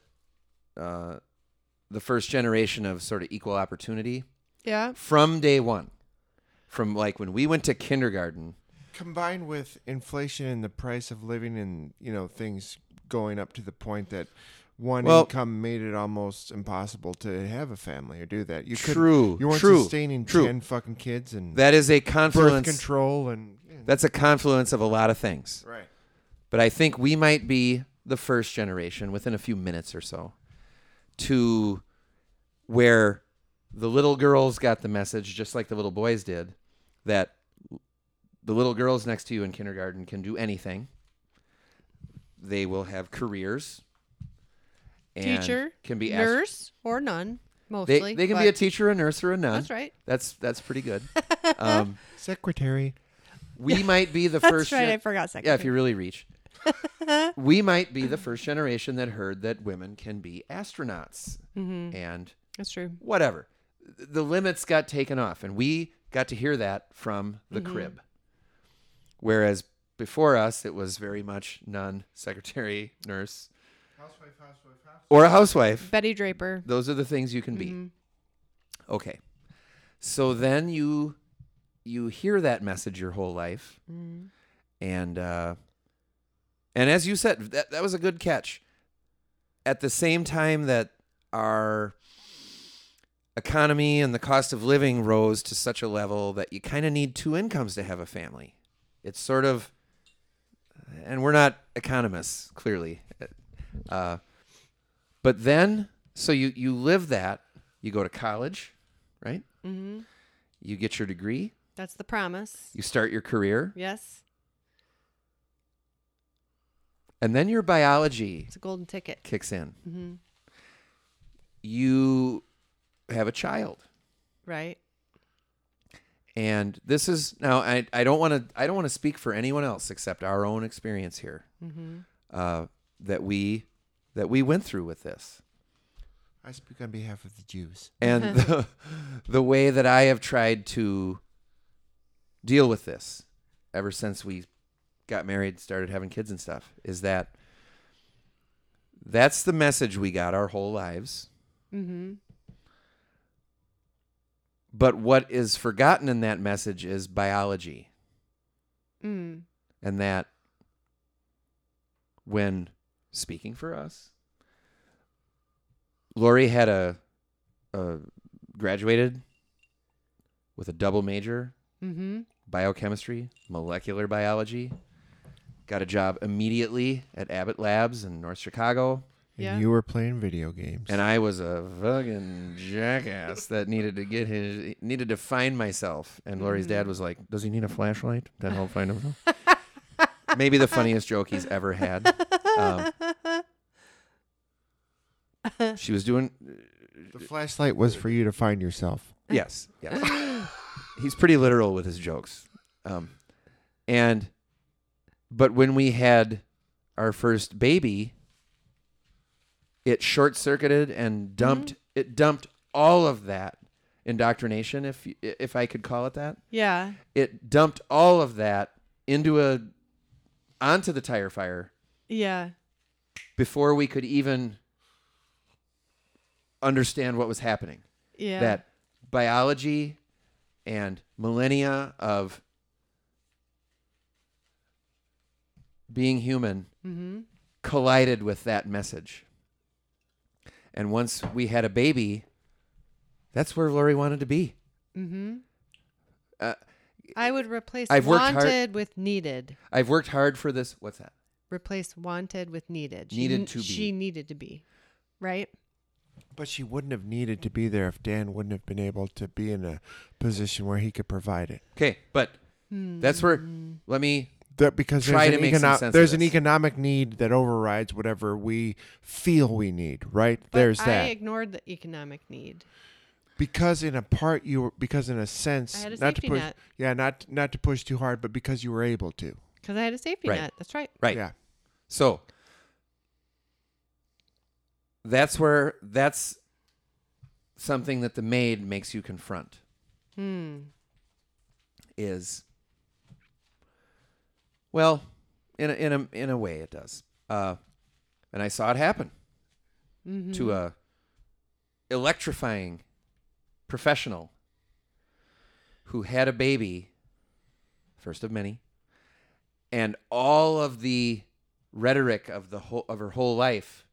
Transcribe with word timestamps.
uh, 0.77 1.17
the 1.89 1.99
first 1.99 2.29
generation 2.29 2.85
of 2.85 3.01
sort 3.03 3.21
of 3.23 3.27
equal 3.31 3.53
opportunity 3.53 4.23
Yeah. 4.63 4.93
from 4.93 5.39
day 5.39 5.59
one. 5.59 5.91
From 6.67 6.95
like 6.95 7.19
when 7.19 7.33
we 7.33 7.45
went 7.47 7.63
to 7.65 7.73
kindergarten, 7.73 8.55
Combined 8.93 9.47
with 9.47 9.77
inflation 9.87 10.45
and 10.47 10.63
the 10.63 10.69
price 10.69 11.11
of 11.11 11.23
living 11.23 11.57
and, 11.57 11.93
you 11.99 12.11
know, 12.13 12.27
things 12.27 12.77
going 13.09 13.39
up 13.39 13.53
to 13.53 13.61
the 13.61 13.71
point 13.71 14.09
that 14.09 14.27
one 14.77 15.03
Well- 15.05 15.21
income 15.21 15.61
made 15.61 15.81
it 15.81 15.93
almost 15.93 16.51
impossible 16.51 17.13
to 17.15 17.47
have 17.47 17.69
a 17.71 17.77
family 17.77 18.19
or 18.21 18.25
do 18.25 18.43
that. 18.45 18.65
You 18.67 18.75
true, 18.75 19.37
You 19.39 19.47
weren't 19.49 19.59
true, 19.59 19.81
sustaining 19.83 20.25
true. 20.25 20.45
10 20.45 20.61
fucking 20.61 20.95
kids 20.95 21.33
and 21.33 21.55
that 21.57 21.73
is 21.73 21.89
a 21.91 21.99
birth 21.99 22.11
confluence. 22.13 22.67
control 22.67 23.29
and. 23.29 23.57
That's 23.85 24.03
a 24.03 24.09
confluence 24.09 24.73
of 24.73 24.79
a 24.81 24.85
lot 24.85 25.09
of 25.09 25.17
things. 25.17 25.63
right. 25.67 25.87
But 26.51 26.59
I 26.59 26.69
think 26.69 26.97
we 26.99 27.15
might 27.15 27.47
be 27.47 27.83
the 28.05 28.17
first 28.17 28.53
generation 28.53 29.11
within 29.11 29.33
a 29.33 29.37
few 29.37 29.55
minutes 29.55 29.95
or 29.95 30.01
so 30.01 30.33
to 31.17 31.81
where 32.67 33.23
the 33.73 33.87
little 33.89 34.15
girls 34.15 34.59
got 34.59 34.81
the 34.81 34.87
message 34.87 35.33
just 35.35 35.55
like 35.55 35.67
the 35.67 35.75
little 35.75 35.91
boys 35.91 36.23
did 36.23 36.53
that 37.05 37.35
the 38.43 38.53
little 38.53 38.73
girls 38.73 39.05
next 39.07 39.25
to 39.25 39.33
you 39.33 39.43
in 39.43 39.51
kindergarten 39.51 40.05
can 40.05 40.21
do 40.21 40.35
anything. 40.37 40.87
They 42.41 42.65
will 42.65 42.85
have 42.85 43.11
careers. 43.11 43.81
And 45.15 45.41
Teacher, 45.41 45.71
can 45.83 45.97
be 45.99 46.13
ast- 46.13 46.19
Nurse 46.21 46.71
or 46.83 47.01
none, 47.01 47.39
mostly. 47.69 47.99
They, 47.99 48.15
they 48.15 48.27
can 48.27 48.37
be 48.37 48.47
a 48.47 48.51
teacher, 48.53 48.89
a 48.89 48.95
nurse, 48.95 49.23
or 49.23 49.33
a 49.33 49.37
nun. 49.37 49.53
That's 49.53 49.69
right. 49.69 49.93
That's 50.05 50.33
that's 50.33 50.61
pretty 50.61 50.81
good. 50.81 51.01
um, 51.59 51.97
Secretary. 52.17 52.93
we 53.57 53.83
might 53.83 54.13
be 54.13 54.27
the 54.27 54.39
That's 54.39 54.51
first. 54.51 54.71
right. 54.71 54.81
gen- 54.85 54.89
I 54.91 54.97
forgot 54.97 55.29
second. 55.29 55.47
yeah, 55.47 55.53
if 55.55 55.63
you 55.65 55.73
really 55.73 55.93
reach. 55.93 56.25
we 57.35 57.61
might 57.63 57.91
be 57.93 58.05
the 58.05 58.17
first 58.17 58.43
generation 58.43 58.95
that 58.97 59.09
heard 59.09 59.41
that 59.41 59.63
women 59.63 59.95
can 59.95 60.19
be 60.19 60.43
astronauts 60.49 61.39
hmm 61.55 61.89
and 61.93 62.31
That's 62.57 62.69
true. 62.71 62.91
whatever. 62.99 63.47
The 63.97 64.21
limits 64.23 64.63
got 64.63 64.87
taken 64.87 65.17
off, 65.17 65.43
and 65.43 65.55
we 65.55 65.91
got 66.11 66.27
to 66.29 66.35
hear 66.35 66.55
that 66.57 66.87
from 66.93 67.39
the 67.49 67.61
Mhm. 67.61 67.65
crib. 67.71 68.01
Whereas 69.19 69.63
before 69.97 70.35
us, 70.37 70.65
it 70.65 70.73
was 70.73 70.97
very 70.97 71.21
much 71.23 71.59
nun, 71.65 72.03
secretary, 72.13 72.93
nurse, 73.05 73.49
Housewife, 74.01 74.37
housewife, 74.39 74.77
housewife. 74.85 75.01
or 75.09 75.23
a 75.25 75.29
housewife. 75.29 75.91
Betty 75.91 76.13
Draper. 76.13 76.63
Those 76.65 76.89
are 76.89 76.93
the 76.93 77.05
things 77.05 77.33
you 77.33 77.41
can 77.41 77.55
be. 77.55 77.67
Mhm. 77.67 77.89
Okay. 78.89 79.19
So 79.99 80.33
then 80.33 80.69
you 80.69 81.15
you 81.83 82.07
hear 82.07 82.39
that 82.41 82.61
message 82.61 82.99
your 82.99 83.11
whole 83.11 83.33
life, 83.33 83.79
Mhm. 83.91 84.29
and 84.79 85.17
uh, 85.19 85.55
and 86.75 86.89
as 86.89 87.07
you 87.07 87.15
said, 87.15 87.51
that 87.51 87.71
that 87.71 87.81
was 87.81 87.93
a 87.93 87.99
good 87.99 88.19
catch. 88.19 88.61
At 89.65 89.79
the 89.81 89.89
same 89.89 90.23
time 90.23 90.63
that 90.67 90.91
our 91.33 91.95
economy 93.37 94.01
and 94.01 94.13
the 94.13 94.19
cost 94.19 94.51
of 94.53 94.63
living 94.63 95.03
rose 95.03 95.41
to 95.43 95.55
such 95.55 95.81
a 95.81 95.87
level 95.87 96.33
that 96.33 96.51
you 96.51 96.59
kind 96.59 96.85
of 96.85 96.91
need 96.91 97.15
two 97.15 97.35
incomes 97.35 97.75
to 97.75 97.83
have 97.83 97.99
a 97.99 98.05
family. 98.05 98.55
It's 99.03 99.19
sort 99.19 99.45
of, 99.45 99.71
and 101.05 101.23
we're 101.23 101.31
not 101.31 101.59
economists, 101.75 102.51
clearly. 102.53 103.01
Uh, 103.91 104.17
but 105.23 105.43
then, 105.43 105.89
so 106.15 106.31
you 106.31 106.51
you 106.55 106.73
live 106.75 107.09
that. 107.09 107.41
You 107.81 107.91
go 107.91 108.03
to 108.03 108.09
college, 108.09 108.73
right? 109.23 109.43
Mhm. 109.65 110.05
You 110.61 110.77
get 110.77 110.97
your 110.99 111.07
degree. 111.07 111.53
That's 111.75 111.93
the 111.95 112.03
promise. 112.03 112.69
You 112.73 112.81
start 112.83 113.11
your 113.11 113.21
career, 113.21 113.73
Yes. 113.75 114.21
and 117.21 117.35
then 117.35 117.49
your 117.49 117.61
biology 117.61 118.45
It's 118.47 118.55
a 118.55 118.59
golden 118.59 118.85
ticket. 118.85 119.23
kicks 119.23 119.51
in. 119.51 119.73
hmm 119.83 120.13
You 121.61 122.43
have 123.09 123.27
a 123.27 123.31
child. 123.31 123.83
Right. 124.45 124.77
And 126.35 126.79
this 126.85 127.09
is 127.09 127.35
now 127.39 127.59
I, 127.59 127.85
I 127.91 128.03
don't 128.03 128.19
want 128.19 128.33
to 128.49 128.59
I 128.59 128.65
don't 128.67 128.75
want 128.75 128.85
to 128.85 128.89
speak 128.89 129.17
for 129.17 129.33
anyone 129.33 129.63
else 129.63 129.91
except 129.91 130.23
our 130.23 130.45
own 130.45 130.63
experience 130.63 131.19
here 131.19 131.45
hmm 131.61 131.99
uh, 132.31 132.67
that 133.01 133.21
we 133.23 133.65
that 134.15 134.29
we 134.29 134.41
went 134.41 134.63
through 134.63 134.85
with 134.85 135.03
this 135.03 135.41
I 136.43 136.51
speak 136.53 136.81
on 136.81 136.89
behalf 136.89 137.23
of 137.23 137.35
the 137.35 137.43
Jews. 137.43 137.91
and 138.01 138.23
the, 138.35 138.65
the 139.29 139.43
way 139.43 139.69
that 139.69 139.85
I 139.85 140.03
have 140.03 140.19
tried 140.19 140.65
to 140.67 141.19
deal 142.43 142.67
with 142.67 142.85
this 142.85 143.23
ever 143.73 143.91
since 143.91 144.25
we 144.25 144.45
got 145.07 145.25
married 145.25 145.59
started 145.59 145.89
having 145.89 146.09
kids 146.09 146.31
and 146.31 146.39
stuff 146.39 146.73
is 146.83 147.01
that 147.01 147.35
that's 149.05 149.43
the 149.43 149.53
message 149.53 149.97
we 149.97 150.11
got 150.11 150.33
our 150.33 150.47
whole 150.47 150.71
lives 150.71 151.29
hmm 151.71 152.13
but 154.73 154.95
what 154.95 155.29
is 155.29 155.57
forgotten 155.57 156.07
in 156.07 156.21
that 156.21 156.39
message 156.39 156.85
is 156.85 157.07
biology 157.07 157.89
Mm. 159.03 159.41
and 159.81 159.99
that 159.99 160.27
when 162.23 162.69
speaking 163.11 163.53
for 163.53 163.75
us, 163.75 164.11
Lori 166.15 166.47
had 166.47 166.69
a, 166.69 166.97
a 167.73 167.97
graduated 168.57 169.21
with 170.55 170.67
a 170.67 170.73
double 170.73 171.01
major, 171.01 171.53
hmm 171.81 172.21
biochemistry, 172.47 173.29
molecular 173.49 174.07
biology. 174.07 174.71
Got 175.67 175.81
a 175.81 175.85
job 175.85 176.17
immediately 176.21 177.03
at 177.15 177.31
Abbott 177.31 177.59
Labs 177.59 178.03
in 178.03 178.19
North 178.19 178.37
Chicago, 178.39 179.03
And 179.37 179.45
Yeah. 179.45 179.57
you 179.57 179.69
were 179.69 179.81
playing 179.81 180.19
video 180.19 180.51
games. 180.51 180.87
and 180.89 180.99
I 181.01 181.17
was 181.19 181.39
a 181.39 181.63
fucking 181.81 182.55
jackass 182.57 183.45
that 183.47 183.69
needed 183.69 183.95
to 183.95 184.03
get 184.03 184.27
his 184.27 184.75
needed 184.81 185.07
to 185.09 185.17
find 185.17 185.57
myself. 185.57 186.19
And 186.25 186.41
Lori's 186.41 186.67
dad 186.67 186.85
Mhm. 186.85 186.89
was 186.89 186.99
like, 186.99 187.17
"Does 187.29 187.43
he 187.43 187.49
need 187.49 187.63
a 187.63 187.69
flashlight 187.69 188.27
Then 188.39 188.51
to 188.51 188.57
help 188.57 188.71
find 188.71 188.91
himself?" 188.91 189.23
Maybe 190.37 190.57
the 190.57 190.67
funniest 190.67 191.07
joke 191.07 191.29
he's 191.29 191.45
ever 191.45 191.71
had. 191.73 192.13
Um, 192.57 192.91
she 195.77 195.91
was 195.91 196.03
doing 196.03 196.31
the 197.13 197.19
flashlight 197.19 197.75
was 197.75 197.95
for 197.95 198.09
you 198.09 198.23
to 198.23 198.31
find 198.31 198.61
yourself. 198.61 199.13
yes, 199.29 199.67
yes. 199.81 200.47
He's 201.01 201.15
pretty 201.15 201.37
literal 201.37 201.73
with 201.73 201.85
his 201.85 201.97
jokes. 201.97 202.47
Um, 202.85 203.11
and 203.87 204.27
but 205.31 205.53
when 205.53 205.73
we 205.75 205.91
had 205.91 206.41
our 206.97 207.11
first 207.11 207.57
baby, 207.57 208.13
it 209.85 210.03
short 210.03 210.35
circuited 210.35 210.91
and 210.91 211.35
dumped 211.35 211.75
it 211.95 212.15
dumped 212.15 212.47
all 212.73 213.07
of 213.07 213.25
that 213.25 213.57
indoctrination, 214.05 214.85
if 214.85 215.07
if 215.21 215.55
I 215.55 215.65
could 215.65 215.81
call 215.83 216.05
it 216.05 216.13
that. 216.13 216.37
yeah. 216.49 216.93
It 217.15 217.49
dumped 217.49 217.81
all 217.89 218.21
of 218.21 218.35
that 218.35 218.71
into 219.07 219.41
a 219.41 219.61
onto 220.59 220.91
the 220.91 221.01
tire 221.01 221.29
fire 221.29 221.71
Yeah. 222.11 222.49
before 223.37 223.73
we 223.73 223.87
could 223.87 224.03
even 224.05 224.57
understand 226.61 227.17
what 227.17 227.27
was 227.27 227.39
happening. 227.39 227.83
Yeah. 228.17 228.39
That 228.39 228.67
biology 229.09 229.97
and 230.65 231.01
millennia 231.17 231.93
of 231.99 232.41
being 235.91 236.19
human 236.21 236.67
hmm 236.83 237.19
collided 237.63 238.23
with 238.23 238.43
that 238.45 238.67
message. 238.67 239.23
And 240.73 240.91
once 240.91 241.21
we 241.31 241.45
had 241.47 241.63
a 241.63 241.69
baby, 241.69 242.23
that's 243.33 243.55
where 243.55 243.69
Lori 243.71 243.93
wanted 243.93 244.19
to 244.21 244.25
be. 244.25 244.55
Mm-hmm. 244.97 245.35
Uh, 246.39 246.55
I 247.15 247.29
would 247.29 247.45
replace 247.45 247.87
I've 247.91 248.07
worked 248.07 248.23
hard- 248.23 248.35
wanted 248.35 248.73
with 248.73 248.97
needed. 248.97 249.57
I've 249.71 249.89
worked 249.89 250.07
hard 250.07 250.39
for 250.39 250.51
this. 250.51 250.75
What's 250.79 250.97
that? 250.97 251.13
Replace 251.51 251.95
wanted 251.97 252.49
with 252.49 252.69
needed. 252.69 253.11
She 253.11 253.17
Needed 253.17 253.39
n- 253.41 253.45
to 253.47 253.57
be. 253.59 253.63
She 253.63 253.91
needed 253.91 254.27
to 254.29 254.35
be. 254.35 254.63
Right? 255.19 255.49
But 256.35 256.47
she 256.47 256.63
wouldn't 256.63 256.91
have 256.91 257.03
needed 257.05 257.41
to 257.43 257.49
be 257.49 257.67
there 257.67 257.87
if 257.87 258.01
Dan 258.01 258.33
wouldn't 258.33 258.53
have 258.53 258.65
been 258.65 258.79
able 258.79 259.07
to 259.09 259.27
be 259.27 259.51
in 259.51 259.65
a 259.65 259.81
position 260.19 260.65
where 260.65 260.77
he 260.77 260.91
could 260.91 261.07
provide 261.07 261.49
it. 261.49 261.61
Okay, 261.73 261.97
but 262.13 262.31
that's 262.71 263.21
where 263.21 263.37
Hmm. 263.37 263.73
let 263.87 263.99
me 264.01 264.31
That 264.57 264.75
because 264.75 265.05
Try 265.05 265.25
there's, 265.27 265.31
to 265.31 265.35
an, 265.37 265.41
make 265.41 265.55
some 265.55 265.63
econo- 265.71 265.77
sense 265.79 265.93
there's 265.93 266.13
an 266.13 266.21
economic 266.21 266.77
need 266.77 267.13
that 267.17 267.31
overrides 267.31 267.93
whatever 267.93 268.37
we 268.37 268.75
feel 269.01 269.53
we 269.55 269.71
need, 269.71 270.03
right? 270.11 270.39
But 270.51 270.51
there's 270.57 270.79
I 270.81 270.85
that. 270.85 271.05
I 271.05 271.07
ignored 271.07 271.51
the 271.53 271.69
economic 271.69 272.21
need. 272.29 272.63
because 273.37 273.81
in 273.83 273.95
a 273.95 274.01
part 274.01 274.45
you 274.45 274.61
were 274.61 274.73
because 274.77 275.09
in 275.09 275.17
a 275.17 275.25
sense 275.27 275.75
I 275.75 275.79
had 275.89 275.93
a 275.93 275.97
not 275.97 276.15
to 276.15 276.21
push 276.21 276.39
net. 276.39 276.55
yeah, 276.77 276.93
not 276.93 277.25
not 277.29 277.51
to 277.53 277.57
push 277.59 277.83
too 277.83 277.97
hard, 277.97 278.21
but 278.21 278.31
because 278.31 278.63
you 278.63 278.71
were 278.71 278.83
able 278.83 279.11
to. 279.13 279.35
Because 279.55 279.77
I 279.77 279.83
had 279.83 279.93
a 279.93 279.97
safety 279.97 280.29
Right. 280.29 280.41
net. 280.41 280.53
That's 280.57 280.73
right. 280.75 280.89
right. 281.01 281.15
Yeah. 281.15 281.31
So 281.91 282.21
that's 285.03 285.37
where 285.37 285.73
that's 285.81 286.37
something 287.57 287.99
that 287.99 288.15
the 288.15 288.21
maid 288.21 288.65
makes 288.65 288.93
you 288.93 289.01
confront 289.01 289.59
Hmm. 290.15 290.57
is 291.97 292.43
well, 294.71 295.01
in 295.59 295.69
a, 295.69 295.73
in 295.73 295.91
a 295.93 296.07
in 296.13 296.29
a 296.29 296.37
way 296.37 296.59
it 296.59 296.71
does. 296.71 297.03
Uh, 297.29 297.55
and 298.31 298.41
I 298.41 298.47
saw 298.47 298.71
it 298.71 298.77
happen 298.77 299.11
Mm-hmm. 300.07 300.31
to 300.31 300.53
a 300.53 300.73
electrifying 301.89 302.83
professional 303.67 304.31
who 305.85 306.03
had 306.03 306.29
a 306.29 306.33
baby, 306.33 306.89
first 307.97 308.23
of 308.23 308.31
many, 308.31 308.61
and 309.73 309.97
all 310.09 310.59
of 310.61 310.79
the 310.79 311.21
rhetoric 311.73 312.27
of 312.29 312.49
the 312.49 312.59
whole 312.59 312.85
of 312.89 312.99
her 312.99 313.11
whole 313.11 313.35
life 313.35 313.85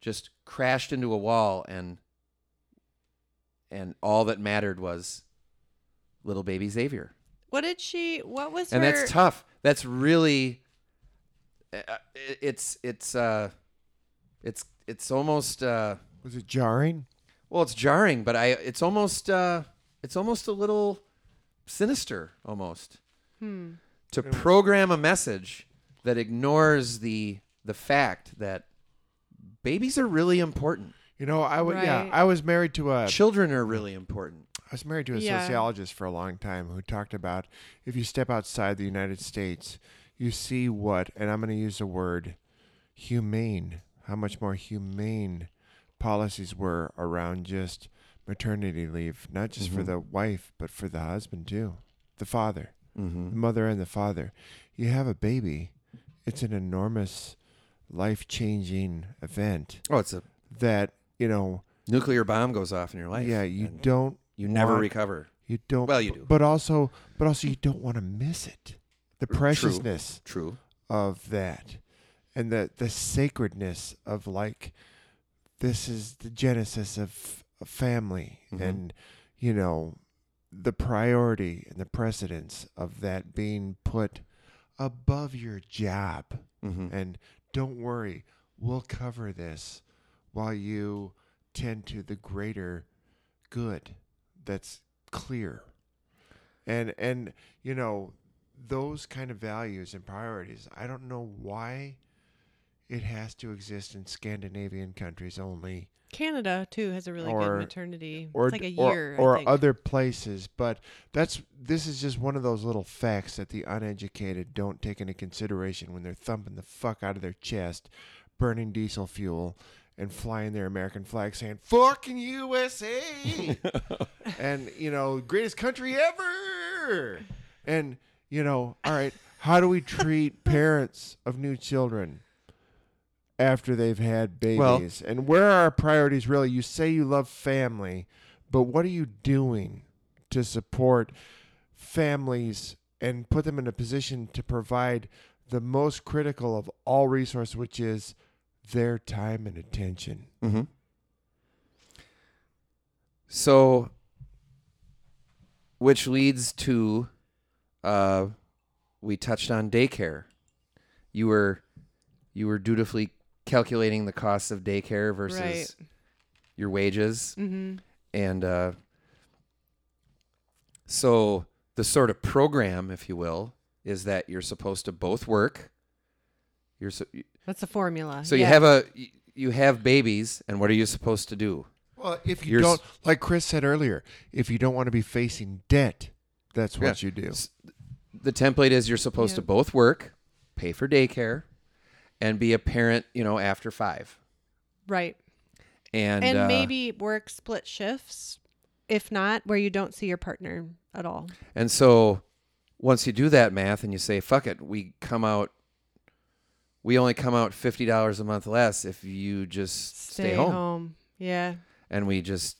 just 0.00 0.30
crashed 0.44 0.92
into 0.92 1.12
a 1.12 1.16
wall 1.18 1.64
and 1.68 1.98
and 3.70 3.94
all 4.02 4.24
that 4.24 4.38
mattered 4.40 4.78
was 4.80 5.22
little 6.24 6.42
baby 6.42 6.68
Xavier. 6.68 7.14
What 7.50 7.62
did 7.62 7.80
she? 7.80 8.18
What 8.20 8.52
was 8.52 8.70
that 8.70 8.76
and 8.76 8.84
her? 8.84 8.92
that's 8.92 9.10
tough. 9.10 9.44
That's 9.62 9.84
really 9.84 10.62
uh, 11.72 11.96
it's 12.40 12.78
it's 12.82 13.14
uh 13.14 13.50
it's 14.42 14.64
it's 14.86 15.10
almost 15.10 15.62
uh 15.62 15.96
Was 16.24 16.36
it 16.36 16.46
jarring? 16.46 17.06
well 17.50 17.62
it's 17.62 17.74
jarring, 17.74 18.24
but 18.24 18.36
I 18.36 18.46
it's 18.46 18.82
almost 18.82 19.28
uh 19.30 19.62
it's 20.02 20.16
almost 20.16 20.46
a 20.46 20.52
little 20.52 21.00
sinister 21.66 22.32
almost 22.44 22.98
Hmm. 23.40 23.72
to 24.12 24.22
program 24.22 24.90
a 24.90 24.96
message 24.96 25.65
that 26.06 26.16
ignores 26.18 27.00
the 27.00 27.38
the 27.64 27.74
fact 27.74 28.38
that 28.38 28.66
babies 29.62 29.98
are 29.98 30.06
really 30.06 30.38
important. 30.40 30.94
You 31.18 31.26
know, 31.26 31.42
I 31.42 31.60
would 31.62 31.76
yeah, 31.78 32.02
Right. 32.02 32.10
I 32.12 32.24
was 32.24 32.42
married 32.44 32.74
to 32.74 32.92
a 32.92 33.08
Children 33.08 33.50
are 33.50 33.64
really 33.64 33.92
important. 33.94 34.46
I 34.60 34.68
was 34.72 34.84
married 34.84 35.06
to 35.06 35.14
a 35.16 35.18
Yeah. 35.18 35.40
sociologist 35.40 35.94
for 35.94 36.04
a 36.04 36.10
long 36.10 36.38
time 36.38 36.68
who 36.68 36.80
talked 36.82 37.12
about 37.14 37.46
if 37.84 37.96
you 37.96 38.04
step 38.04 38.30
outside 38.30 38.76
the 38.76 38.84
United 38.84 39.18
States, 39.20 39.78
you 40.18 40.30
see 40.30 40.68
what, 40.68 41.10
and 41.16 41.30
I'm 41.30 41.40
going 41.40 41.50
to 41.50 41.56
use 41.56 41.78
the 41.78 41.86
word 41.86 42.36
humane, 42.94 43.80
how 44.04 44.16
much 44.16 44.40
more 44.40 44.54
humane 44.54 45.48
policies 45.98 46.54
were 46.54 46.92
around 46.98 47.46
just 47.46 47.88
maternity 48.26 48.86
leave, 48.86 49.26
not 49.30 49.50
just 49.50 49.70
for 49.70 49.82
Mhm. 49.82 49.86
the 49.86 49.98
wife, 50.00 50.52
but 50.58 50.70
for 50.70 50.88
the 50.88 51.00
husband 51.00 51.46
too, 51.46 51.78
the 52.18 52.24
father, 52.26 52.72
Mm-hmm. 52.98 53.30
the 53.30 53.36
mother 53.36 53.68
and 53.68 53.80
the 53.80 53.86
father. 53.86 54.32
You 54.74 54.88
have 54.88 55.06
a 55.06 55.14
baby, 55.14 55.70
it's 56.26 56.42
an 56.42 56.52
enormous 56.52 57.36
life 57.90 58.26
changing 58.28 59.06
event 59.22 59.80
Oh, 59.90 59.98
it's 59.98 60.12
a 60.12 60.22
that, 60.58 60.92
you 61.18 61.28
know, 61.28 61.62
nuclear 61.88 62.24
bomb 62.24 62.52
goes 62.52 62.72
off 62.72 62.92
in 62.94 63.00
your 63.00 63.08
life. 63.08 63.26
yeah, 63.26 63.42
you 63.42 63.68
don't 63.68 64.18
you 64.36 64.48
never 64.48 64.72
want- 64.72 64.82
recover. 64.82 65.28
You 65.46 65.58
don't. 65.68 65.86
Well, 65.86 66.00
you 66.00 66.10
do. 66.12 66.26
But 66.28 66.42
also, 66.42 66.90
but 67.18 67.28
also, 67.28 67.46
you 67.46 67.54
don't 67.56 67.78
want 67.80 67.94
to 67.94 68.00
miss 68.02 68.48
it. 68.48 68.76
The 69.20 69.28
preciousness 69.28 70.20
True. 70.24 70.58
of 70.90 71.30
that, 71.30 71.76
and 72.34 72.50
the 72.50 72.70
the 72.76 72.88
sacredness 72.90 73.94
of 74.04 74.26
like, 74.26 74.72
this 75.60 75.88
is 75.88 76.14
the 76.16 76.30
genesis 76.30 76.98
of 76.98 77.44
a 77.60 77.64
family, 77.64 78.40
Mhm. 78.52 78.60
and 78.60 78.92
you 79.38 79.54
know, 79.54 79.94
the 80.50 80.72
priority 80.72 81.64
and 81.70 81.78
the 81.78 81.86
precedence 81.86 82.66
of 82.76 83.00
that 83.00 83.32
being 83.32 83.76
put 83.84 84.20
above 84.78 85.34
your 85.34 85.60
job. 85.60 86.24
Mm-hmm. 86.64 86.88
And 86.94 87.18
don't 87.52 87.80
worry, 87.80 88.24
we'll 88.58 88.84
cover 88.86 89.32
this 89.32 89.82
while 90.32 90.54
you 90.54 91.12
tend 91.54 91.86
to 91.86 92.02
the 92.02 92.16
greater 92.16 92.84
good 93.50 93.94
that's 94.44 94.80
clear. 95.10 95.62
And 96.66 96.94
and 96.98 97.32
you 97.62 97.74
know, 97.74 98.12
those 98.68 99.06
kind 99.06 99.30
of 99.30 99.38
values 99.38 99.94
and 99.94 100.04
priorities, 100.04 100.68
I 100.76 100.86
don't 100.86 101.08
know 101.08 101.30
why 101.40 101.96
it 102.88 103.02
has 103.02 103.34
to 103.36 103.52
exist 103.52 103.94
in 103.94 104.06
Scandinavian 104.06 104.92
countries 104.92 105.38
only 105.38 105.88
Canada 106.16 106.66
too 106.70 106.90
has 106.92 107.06
a 107.06 107.12
really 107.12 107.30
Or- 107.32 107.40
good 107.40 107.58
maternity. 107.58 108.30
or 108.32 108.46
it's 108.48 108.52
like 108.52 108.62
a 108.62 108.74
or- 108.76 108.92
year. 108.92 109.16
or, 109.18 109.34
I 109.34 109.38
think. 109.40 109.48
other 109.50 109.74
places, 109.74 110.46
but 110.46 110.80
that's 111.12 111.42
this 111.60 111.86
is 111.86 112.00
just 112.00 112.18
one 112.18 112.36
of 112.36 112.42
those 112.42 112.64
little 112.64 112.84
facts 112.84 113.36
that 113.36 113.50
the 113.50 113.62
uneducated 113.64 114.54
don't 114.54 114.80
take 114.80 115.00
into 115.00 115.14
consideration 115.14 115.92
when 115.92 116.02
they're 116.02 116.14
thumping 116.14 116.54
the 116.54 116.62
fuck 116.62 117.02
out 117.02 117.16
of 117.16 117.22
their 117.22 117.34
chest, 117.40 117.90
burning 118.38 118.72
diesel 118.72 119.06
fuel, 119.06 119.56
and 119.98 120.12
flying 120.12 120.52
their 120.52 120.66
American 120.66 121.04
flag, 121.04 121.34
saying 121.34 121.58
"fucking 121.62 122.18
USA," 122.18 123.58
and 124.38 124.70
you 124.78 124.90
know, 124.90 125.18
greatest 125.18 125.56
country 125.56 125.96
ever. 125.96 127.20
And 127.66 127.96
you 128.28 128.42
know, 128.42 128.76
all 128.84 128.92
right, 128.92 129.12
how 129.40 129.60
do 129.60 129.68
we 129.68 129.80
treat 129.80 130.44
parents 130.44 131.16
of 131.26 131.38
new 131.38 131.56
children? 131.56 132.20
After 133.38 133.76
they've 133.76 133.98
had 133.98 134.40
babies, 134.40 134.58
Well- 134.58 134.80
and 135.06 135.26
where 135.28 135.44
are 135.44 135.64
our 135.64 135.70
priorities 135.70 136.26
really? 136.26 136.50
You 136.50 136.62
say 136.62 136.90
you 136.90 137.04
love 137.04 137.28
family, 137.28 138.06
but 138.50 138.62
what 138.62 138.84
are 138.86 138.88
you 138.88 139.04
doing 139.06 139.82
to 140.30 140.42
support 140.42 141.12
families 141.74 142.76
and 143.00 143.28
put 143.28 143.44
them 143.44 143.58
in 143.58 143.66
a 143.66 143.72
position 143.72 144.28
to 144.32 144.42
provide 144.42 145.08
the 145.50 145.60
most 145.60 146.04
critical 146.04 146.56
of 146.56 146.70
all 146.86 147.08
resources, 147.08 147.54
which 147.54 147.78
is 147.78 148.14
their 148.72 148.98
time 148.98 149.46
and 149.46 149.58
attention? 149.58 150.28
Mm-hmm. 150.42 150.62
So, 153.28 153.90
which 155.78 156.06
leads 156.06 156.52
to, 156.54 157.08
uh, 157.84 158.28
we 159.00 159.16
touched 159.16 159.50
on 159.50 159.70
daycare. 159.70 160.24
You 161.12 161.26
were, 161.26 161.62
you 162.32 162.46
were 162.46 162.58
dutifully 162.58 163.10
calculating 163.46 164.04
the 164.04 164.12
costs 164.12 164.50
of 164.50 164.60
daycare 164.60 165.16
versus 165.16 165.40
Right. 165.40 165.74
your 166.56 166.68
wages, 166.68 167.34
Mm-hmm. 167.38 167.76
and 168.12 168.44
uh, 168.44 168.72
so 170.86 171.46
the 171.76 171.84
sort 171.84 172.10
of 172.10 172.22
program, 172.22 172.90
if 172.90 173.08
you 173.08 173.16
will, 173.16 173.54
is 173.84 174.04
that 174.04 174.28
you're 174.28 174.42
supposed 174.42 174.84
to 174.86 174.92
both 174.92 175.26
work. 175.26 175.70
You're 176.78 176.90
so, 176.90 177.04
That's 177.46 177.62
a 177.62 177.66
formula. 177.66 178.24
so 178.24 178.34
you 178.34 178.42
Yeah. 178.42 178.48
have 178.48 178.62
a 178.62 178.84
you- 178.94 179.08
you 179.34 179.50
have 179.50 179.82
babies, 179.82 180.42
and 180.48 180.58
what 180.58 180.70
are 180.70 180.74
you 180.74 180.86
supposed 180.86 181.28
to 181.28 181.36
do? 181.36 181.66
Well, 181.96 182.18
if 182.24 182.46
you 182.46 182.52
You're 182.52 182.60
s- 182.60 182.78
don't, 182.78 182.82
like 183.04 183.20
Chris 183.20 183.44
said 183.44 183.64
earlier, 183.64 184.02
if 184.32 184.48
you 184.48 184.56
don't 184.58 184.74
want 184.74 184.86
to 184.86 184.90
be 184.90 185.02
facing 185.02 185.62
debt, 185.68 186.08
that's 186.54 186.78
what 186.78 187.02
you 187.02 187.10
do. 187.10 187.28
S- 187.28 187.50
The 188.14 188.32
template 188.32 188.70
is 188.70 188.88
you're 188.88 188.96
supposed 188.98 189.34
to 189.36 189.42
both 189.42 189.74
work, 189.74 190.14
pay 190.56 190.72
for 190.72 190.88
daycare, 190.88 191.42
and 192.20 192.38
be 192.38 192.52
a 192.52 192.58
parent, 192.58 193.04
you 193.14 193.24
know, 193.24 193.38
after 193.38 193.70
five. 193.70 194.18
right. 194.88 195.16
And, 195.92 196.24
And, 196.24 196.36
uh, 196.38 196.46
maybe 196.48 196.92
work 196.92 197.30
split 197.30 197.66
shifts, 197.66 198.38
if 198.88 199.10
not, 199.10 199.42
where 199.46 199.56
you 199.56 199.70
don't 199.70 199.94
see 199.94 200.06
your 200.08 200.16
partner 200.18 200.66
at 200.92 201.06
all. 201.06 201.28
and 201.54 201.70
so 201.70 202.22
once 202.78 203.06
you 203.06 203.12
do 203.12 203.28
that 203.30 203.52
math 203.52 203.82
and 203.82 203.92
you 203.92 203.98
say, 203.98 204.20
fuck 204.20 204.46
it, 204.46 204.60
we 204.60 204.92
come 205.00 205.24
out 205.24 205.52
we 206.82 206.98
only 206.98 207.14
come 207.14 207.34
out 207.34 207.52
fifty 207.52 207.84
dollars 207.84 208.20
a 208.20 208.24
month 208.24 208.46
less 208.46 208.84
if 208.84 209.02
you 209.02 209.44
just 209.46 210.12
stay, 210.12 210.34
home. 210.34 210.94
Yeah. 211.18 211.54
And 211.90 212.06
we 212.06 212.22
just 212.22 212.58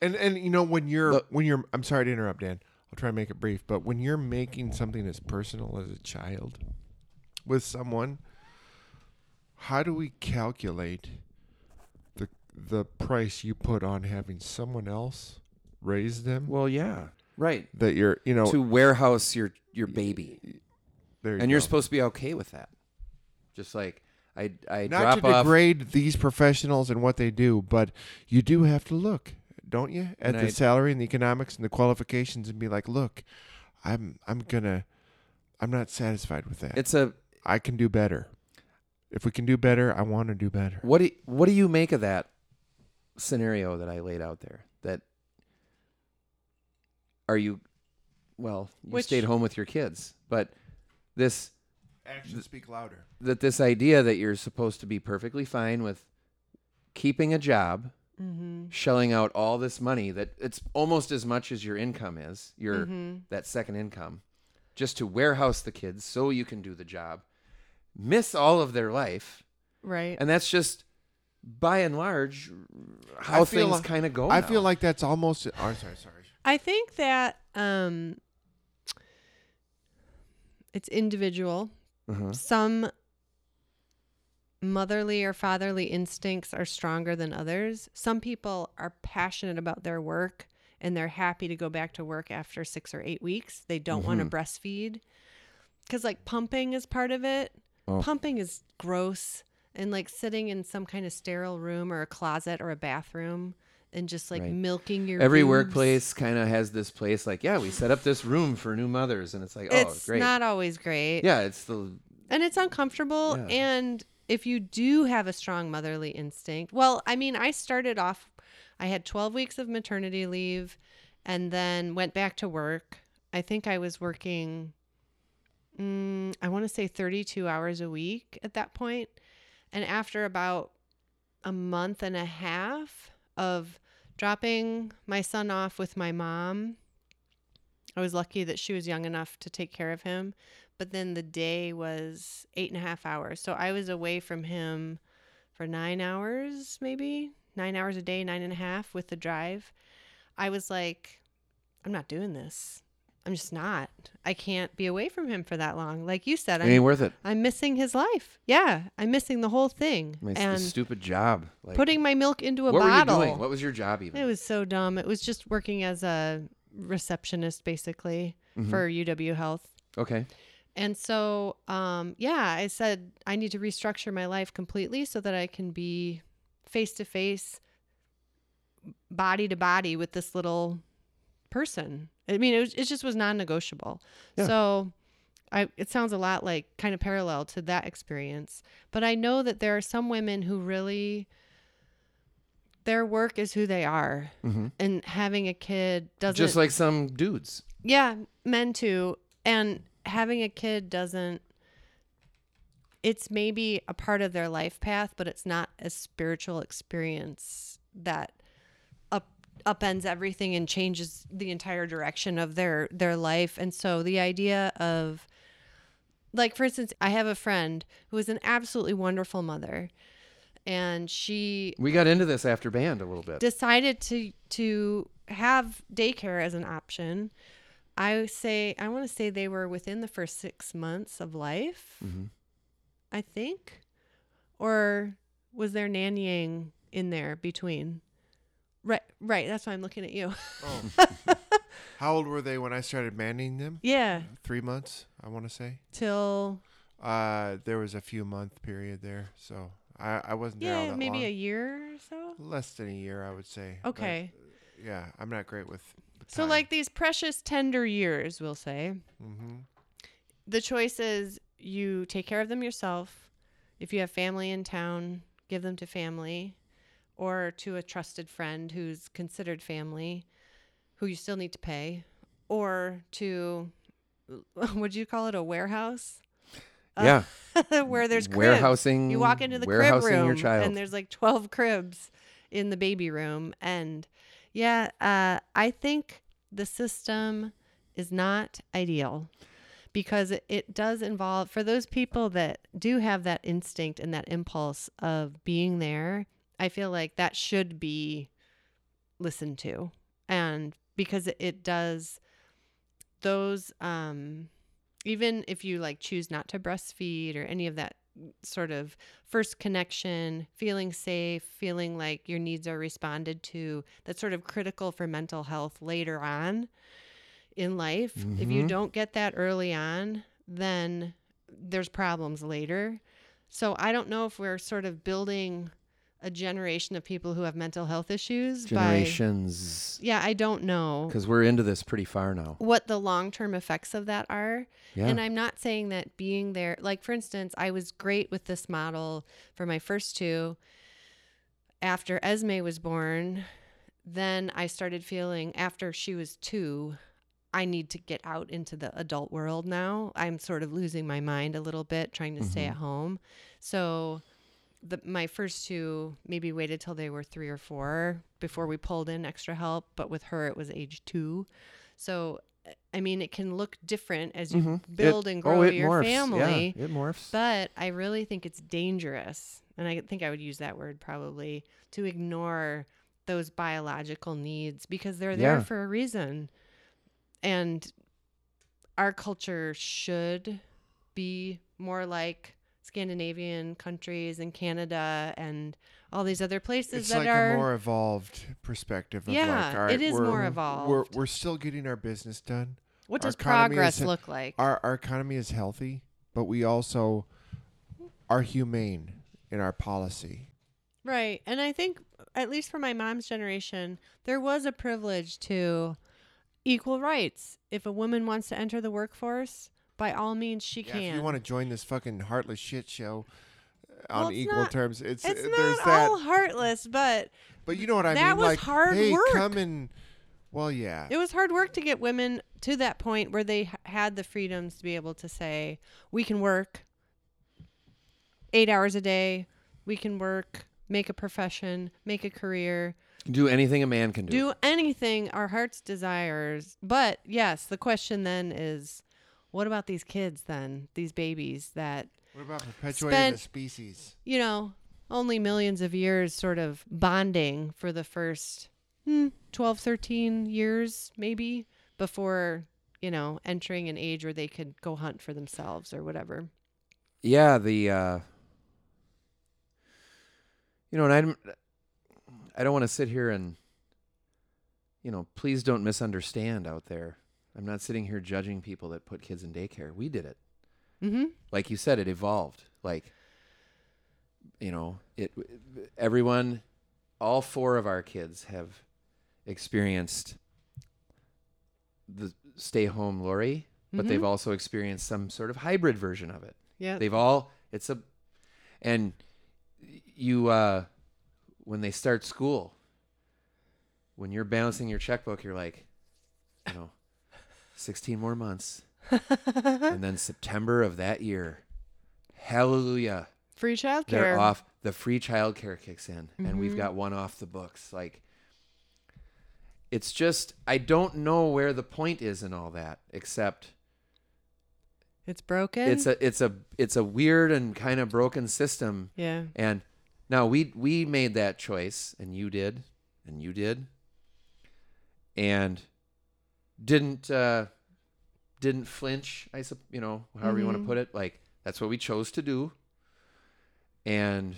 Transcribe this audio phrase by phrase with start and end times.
[0.00, 2.60] And and you know when you're Look- when you're I'm sorry to interrupt, Dan.
[2.92, 5.98] I'll try and make it brief, but when you're making something as personal as a
[6.00, 6.58] child
[7.44, 8.18] with someone,
[9.64, 11.08] how do we calculate
[12.16, 15.40] the the price you put on having someone else
[15.80, 16.46] raise them?
[16.48, 17.08] Well, yeah,
[17.38, 17.66] right.
[17.78, 20.38] that you're, you know, to warehouse your your baby,
[21.22, 22.68] there you and you're supposed to be okay with that.
[23.56, 24.02] Just like
[24.36, 25.44] I I not drop to off.
[25.44, 27.90] degrade these professionals and what they do, but
[28.28, 29.32] you do have to look,
[29.66, 32.86] don't you, at the I- salary and the economics and the qualifications, and be like,
[32.86, 33.24] look,
[33.82, 34.84] I'm I'm gonna,
[35.58, 36.76] I'm not satisfied with that.
[36.76, 37.14] It's a
[37.46, 38.28] I can do better.
[39.14, 40.78] If we can do better, I want to do better.
[40.82, 42.28] what do what do you make of that
[43.16, 44.64] scenario that I laid out there?
[44.82, 45.00] That
[47.28, 47.60] are you
[48.36, 50.48] well, you Which- stayed home with your kids, but
[51.14, 51.52] this
[52.04, 53.04] Actions speak louder.
[53.20, 56.04] that this idea that you're supposed to be perfectly fine with
[56.94, 57.90] keeping a job,
[58.22, 58.68] Mm-hmm.
[58.70, 62.86] shelling out all this money that it's almost as much as your income is, your
[62.86, 63.16] Mm-hmm.
[63.28, 64.22] that second income,
[64.76, 67.22] just to warehouse the kids so you can do the job,
[67.96, 69.42] miss all of their life,
[69.82, 70.16] Right.
[70.20, 70.84] and that's just
[71.42, 72.50] by and large
[73.20, 74.30] how I feel things like- kind of go.
[74.30, 74.46] I now.
[74.46, 75.46] feel like that's almost.
[75.46, 76.14] Oh, sorry, sorry.
[76.44, 78.16] I think that um,
[80.72, 81.70] it's individual.
[82.08, 82.32] Uh-huh.
[82.32, 82.90] Some
[84.60, 87.88] motherly or fatherly instincts are stronger than others.
[87.94, 90.46] Some people are passionate about their work
[90.80, 93.62] and they're happy to go back to work after six or eight weeks.
[93.68, 95.00] They don't want to breastfeed
[95.86, 97.52] because, like, pumping is part of it.
[97.86, 98.00] Oh.
[98.02, 99.42] Pumping is gross.
[99.74, 103.54] And, like, sitting in some kind of sterile room or a closet or a bathroom
[103.92, 104.52] and just like Right.
[104.52, 105.48] milking your Every boobs.
[105.50, 108.88] workplace kind of has this place like, yeah, we set up this room for new
[108.88, 110.18] mothers, and it's like, oh, it's great.
[110.20, 111.22] not always great.
[111.24, 111.92] yeah, it's the
[112.30, 113.46] and it's uncomfortable Yeah.
[113.48, 118.30] and if you do have a strong motherly instinct well i mean i started off
[118.80, 120.78] i had 12 weeks of maternity leave
[121.26, 123.00] and then went back to work
[123.34, 124.72] i think i was working
[125.78, 129.08] mm, i want to say 32 hours a week at that point
[129.72, 130.70] and after about
[131.42, 133.78] a month and a half of
[134.16, 136.76] dropping my son off with my mom
[137.96, 140.34] i was lucky that she was young enough to take care of him
[140.78, 143.40] but then the day was eight and a half hours.
[143.40, 144.98] So I was away from him
[145.52, 149.72] for nine hours, maybe nine hours a day, nine and a half with the drive.
[150.36, 151.20] I was like,
[151.84, 152.82] I'm not doing this.
[153.26, 153.88] I'm just not.
[154.26, 156.04] I can't be away from him for that long.
[156.04, 157.12] Like you said, it ain't I'm, worth it.
[157.24, 158.38] I'm missing his life.
[158.46, 160.16] Yeah, I'm missing the whole thing.
[160.26, 161.46] It's and stupid job.
[161.62, 163.18] Like, putting my milk into a what bottle.
[163.18, 163.38] were you doing?
[163.40, 164.20] What was your job even?
[164.20, 164.98] It was so dumb.
[164.98, 166.42] It was just working as a
[166.76, 168.68] receptionist, basically, Mhm.
[168.68, 169.66] for UW Health.
[169.96, 170.26] okay.
[170.76, 175.32] And so, um, yeah, I said I need to restructure my life completely so that
[175.32, 176.20] I can be
[176.66, 177.60] face to face,
[179.10, 180.80] body to body with this little
[181.48, 182.08] person.
[182.28, 184.00] I mean, it, was, it just was non negotiable.
[184.36, 184.46] Yeah.
[184.46, 184.92] So,
[185.52, 188.62] I, it sounds a lot like kind of parallel to that experience.
[188.90, 191.28] But I know that there are some women who really,
[192.84, 194.32] their work is who they are.
[194.42, 196.36] hmm And having a kid doesn't.
[196.36, 197.62] Just like some dudes.
[197.82, 199.16] Yeah, men too.
[199.44, 201.40] And having a kid doesn't
[203.04, 208.32] it's maybe a part of their life path, but it's not a spiritual experience that
[209.66, 213.56] upends everything and changes the entire direction of their their life.
[213.58, 215.26] And so the idea of
[216.32, 219.90] like for instance, I have a friend who is an absolutely wonderful mother
[220.66, 223.40] and she We got into this after band a little bit.
[223.40, 227.30] decided to to have daycare as an option.
[227.96, 231.96] I say I want to say they were within the first six months of life,
[232.04, 232.30] Mhm.
[233.12, 233.80] I think,
[234.58, 235.16] or
[235.52, 238.00] was there nannying in there between?
[238.84, 239.46] Right, right.
[239.48, 240.32] That's why I'm looking at you.
[240.64, 241.06] Oh.
[241.98, 243.78] How old were they when I started manning them?
[243.82, 245.78] yeah, Three months, I want to say.
[245.92, 246.60] till
[247.02, 251.18] Uh, there was a few month period there, so I, I wasn't there yeah, maybe
[251.18, 251.26] long.
[251.26, 252.34] a year or so.
[252.38, 253.78] Less than a year, I would say.
[253.82, 254.32] but, Okay,
[254.84, 255.82] yeah, I'm not great with.
[256.18, 258.94] with so like these precious tender years, we'll say.
[259.22, 259.56] Mm-hmm.
[260.46, 263.28] the choice is you take care of them yourself.
[263.80, 266.54] If you have family in town, give them to family
[267.16, 270.26] or to a trusted friend who's considered family
[270.96, 272.04] who you still need to pay
[272.48, 273.70] or to
[274.74, 276.20] would you call it a warehouse?
[276.96, 277.24] yeah.
[277.56, 278.38] Uh, where there's cribs.
[278.38, 279.10] warehousing.
[279.10, 282.10] You walk into the crib room and there's like 12 cribs
[282.50, 284.06] in the baby room and
[284.52, 286.22] yeah, uh, I think
[286.52, 287.52] the system
[287.96, 289.28] is not ideal
[289.92, 294.24] because it, it does involve for those people that do have that instinct and that
[294.28, 296.26] impulse of being there
[296.58, 298.28] i feel like that should be
[299.18, 299.90] listened to
[300.28, 302.20] and because it, does
[303.22, 304.48] those um
[305.04, 307.94] even if you like choose not to breastfeed or any of that
[308.42, 313.84] sort of first connection, feeling safe, feeling like your needs are responded to.
[314.04, 316.68] That's sort of critical for mental health later on
[317.56, 318.24] in life.
[318.38, 318.68] If you Mhm.
[318.68, 321.14] don't get that early on, then
[321.50, 323.00] there's problems later.
[323.48, 325.70] So I don't know if we're sort of building
[326.24, 329.98] a generation of people who have mental health issues by Generations.
[330.02, 332.56] Yeah, I don't know Because we're into this pretty far now.
[332.58, 334.66] what the long-term effects of that are.
[334.94, 335.06] Yeah.
[335.08, 338.68] And I'm not saying that being there, like for instance, I was great with this
[338.68, 339.24] model
[339.54, 340.56] for my first two.
[341.82, 343.44] After Esme was born,
[344.06, 346.96] then I started feeling after she was two,
[347.52, 350.12] I need to get out into the adult world now.
[350.16, 352.70] I'm sort of losing my mind a little bit trying to stay Mhm.
[352.70, 353.20] at home.
[353.60, 354.22] So
[354.86, 359.08] the my first two maybe waited till they were three or four before we pulled
[359.08, 361.46] in extra help, but with her it was age two.
[361.96, 362.40] So
[362.92, 364.80] I mean it can look different as you Mhm.
[364.94, 366.04] build It- and grow oh, it your morphs.
[366.04, 366.74] family.
[366.76, 367.30] Yeah, it morphs.
[367.32, 371.64] But I really think it's dangerous, and I think I would use that word probably
[371.92, 372.86] to ignore
[373.26, 375.62] those biological needs because they're there Yeah.
[375.62, 376.50] for a reason.
[377.42, 377.90] And
[378.98, 380.60] our culture should
[381.14, 382.53] be more like
[382.84, 385.76] Scandinavian countries and Canada and
[386.12, 389.26] all these other places It's that like are a more evolved perspective.
[389.26, 390.50] Of Yeah, like, all right, it is more
[390.86, 392.76] We're, we're still getting our business done.
[393.06, 394.54] what does progress is- look like?
[394.58, 396.02] Our our economy is healthy,
[396.34, 397.26] but we also
[398.28, 400.50] are humane in our policy.
[401.04, 401.42] Right.
[401.46, 402.00] And I think,
[402.34, 405.96] at least for my mom's generation, there was a privilege to
[406.64, 407.58] equal rights.
[407.70, 411.02] If a woman wants to enter the workforce, by all means, she Yeah, can.
[411.02, 413.24] if you want to join this fucking heartless shit show
[413.88, 416.10] uh, Well, on equal not- terms, it's, it's uh, not there's that.
[416.10, 417.30] all heartless, but
[417.66, 418.36] but you know what I that mean?
[418.36, 419.26] was like, hard hey, work.
[419.32, 419.88] come and
[420.52, 421.06] well, yeah.
[421.10, 424.76] it was hard work to get women to that point where they had the freedoms
[424.76, 425.78] to be able to say,
[426.12, 426.84] we can work
[428.52, 429.46] eight hours a day,
[429.84, 432.94] we can work, make a profession, make a career,
[433.30, 434.32] do anything a man can do.
[434.32, 436.76] do anything our heart's desires.
[436.82, 439.02] But yes, the question then is
[439.54, 440.88] what about these kids then?
[440.94, 444.16] These babies that, what about perpetuating spent- the species?
[444.24, 444.72] you know,
[445.10, 448.68] only millions of years sort of bonding for the first
[449.04, 451.66] hmm, 12, 13 years maybe
[451.98, 452.64] before,
[453.00, 456.48] you know, entering an age where they could go hunt for themselves or whatever.
[457.22, 458.18] Yeah, the uh
[460.90, 461.36] you know, and I'm
[462.56, 463.54] I don't want to sit here and
[465.04, 467.18] you know, please don't misunderstand out there.
[467.56, 469.94] I'm not sitting here judging people that put kids in daycare.
[469.94, 470.36] We did it.
[471.02, 471.24] Mm-hmm.
[471.52, 472.64] Like you said it evolved.
[472.82, 473.12] Like
[474.60, 475.32] you know, it
[475.96, 476.62] everyone
[477.20, 478.82] all four of our kids have
[479.46, 480.36] experienced
[482.08, 484.08] the stay home Lori, but Mhm.
[484.08, 486.56] they've also experienced some sort of hybrid version of it.
[486.78, 486.98] Yeah.
[486.98, 487.98] They've all it's a
[488.82, 489.12] and
[489.80, 490.84] you uh
[491.64, 492.74] when they start school
[494.16, 495.86] when you're balancing your checkbook you're like
[496.68, 496.90] you know
[497.76, 501.60] 16 more months and then September of that year
[502.34, 504.06] hallelujah Free childcare.
[504.08, 506.76] they're off the free childcare kicks in and we've Mhm.
[506.76, 508.22] got one off the books like
[509.90, 513.68] it's just I don't know where the point is in all that except
[515.26, 515.88] It's broken.
[515.88, 519.44] it's a it's a it's a weird and kind of broken system yeah.
[519.56, 519.82] and
[520.28, 522.82] now we we made that choice and you did
[523.26, 523.86] and you did
[525.36, 525.82] and
[526.82, 527.66] didn't uh
[528.60, 531.14] didn't flinch i sup you know however you want to put it.
[531.14, 532.72] Like that's what we chose to do.
[534.06, 534.56] And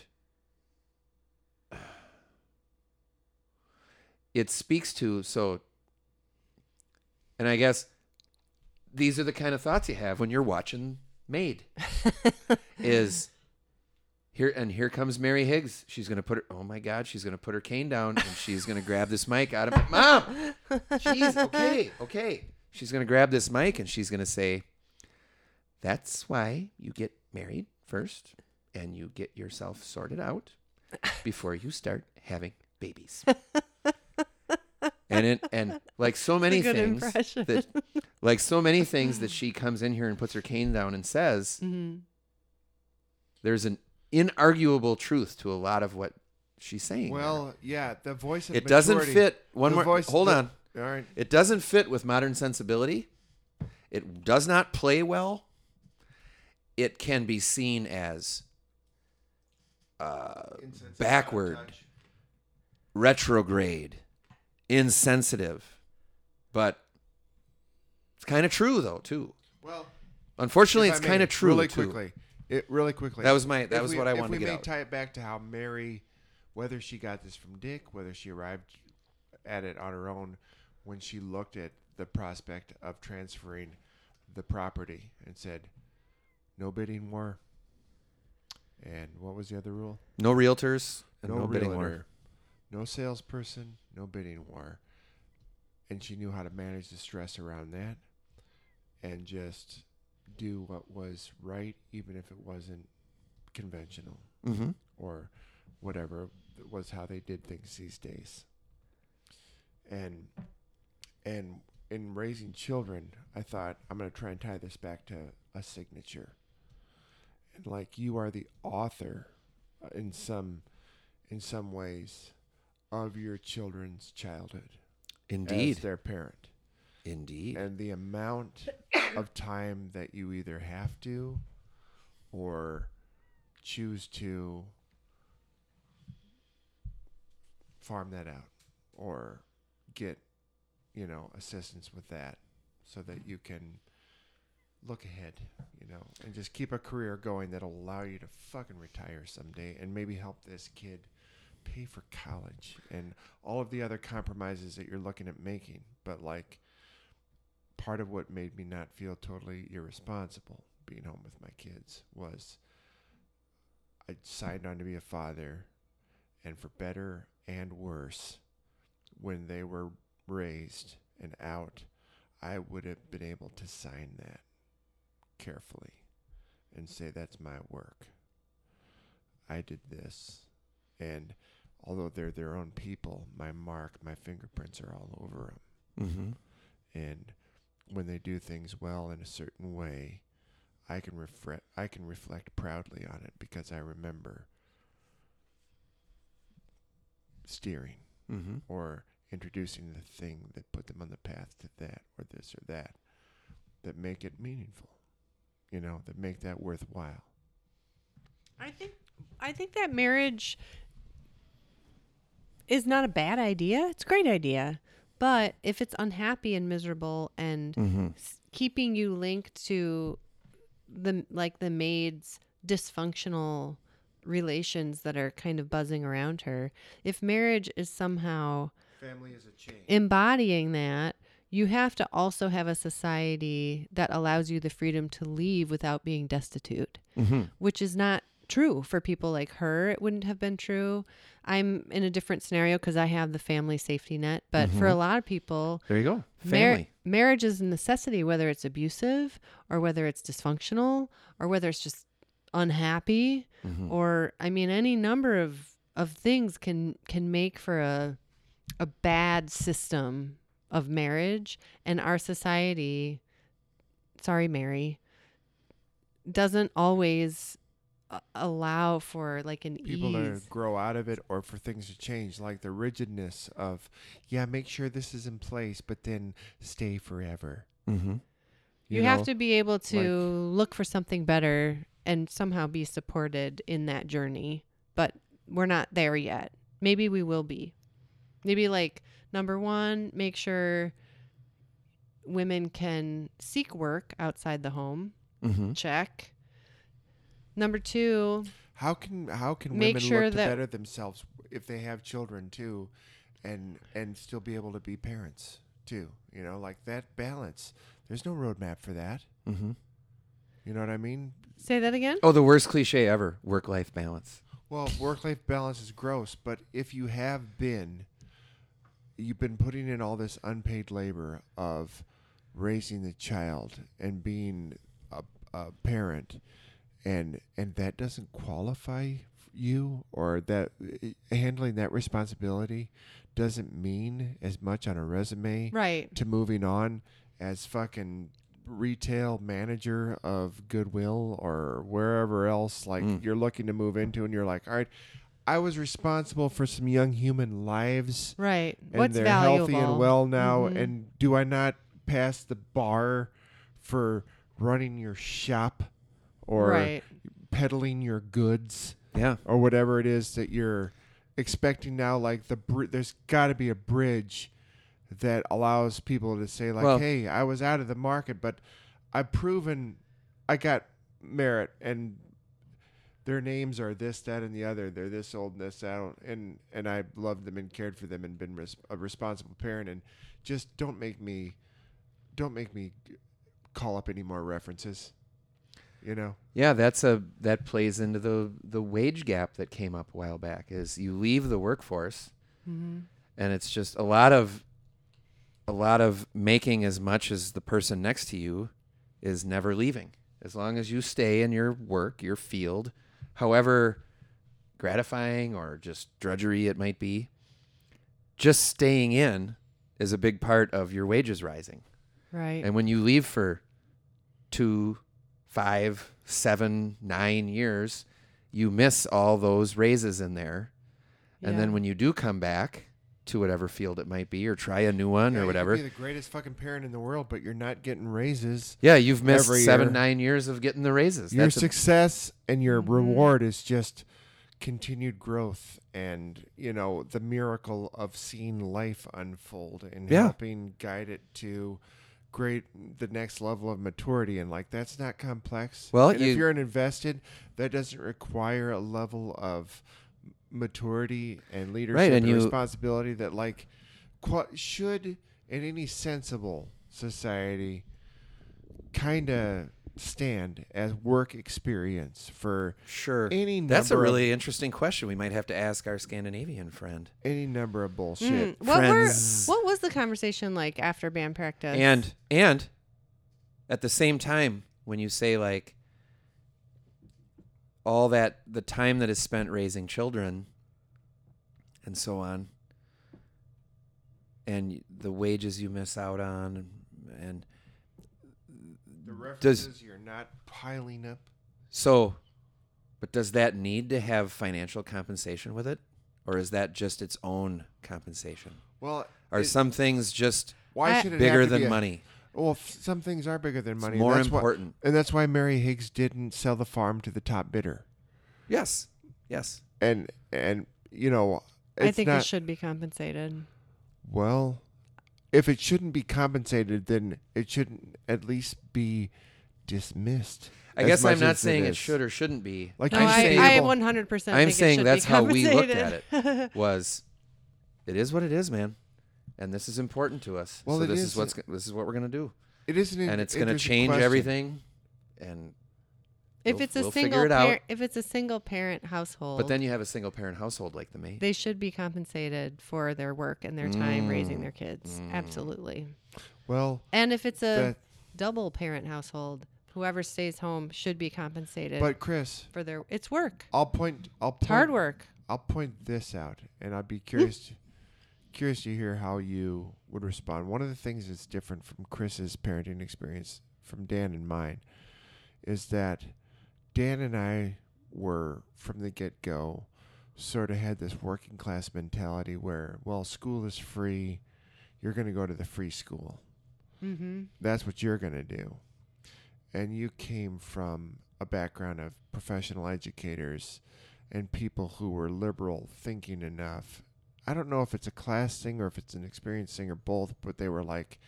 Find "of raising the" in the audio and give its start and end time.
321.56-323.12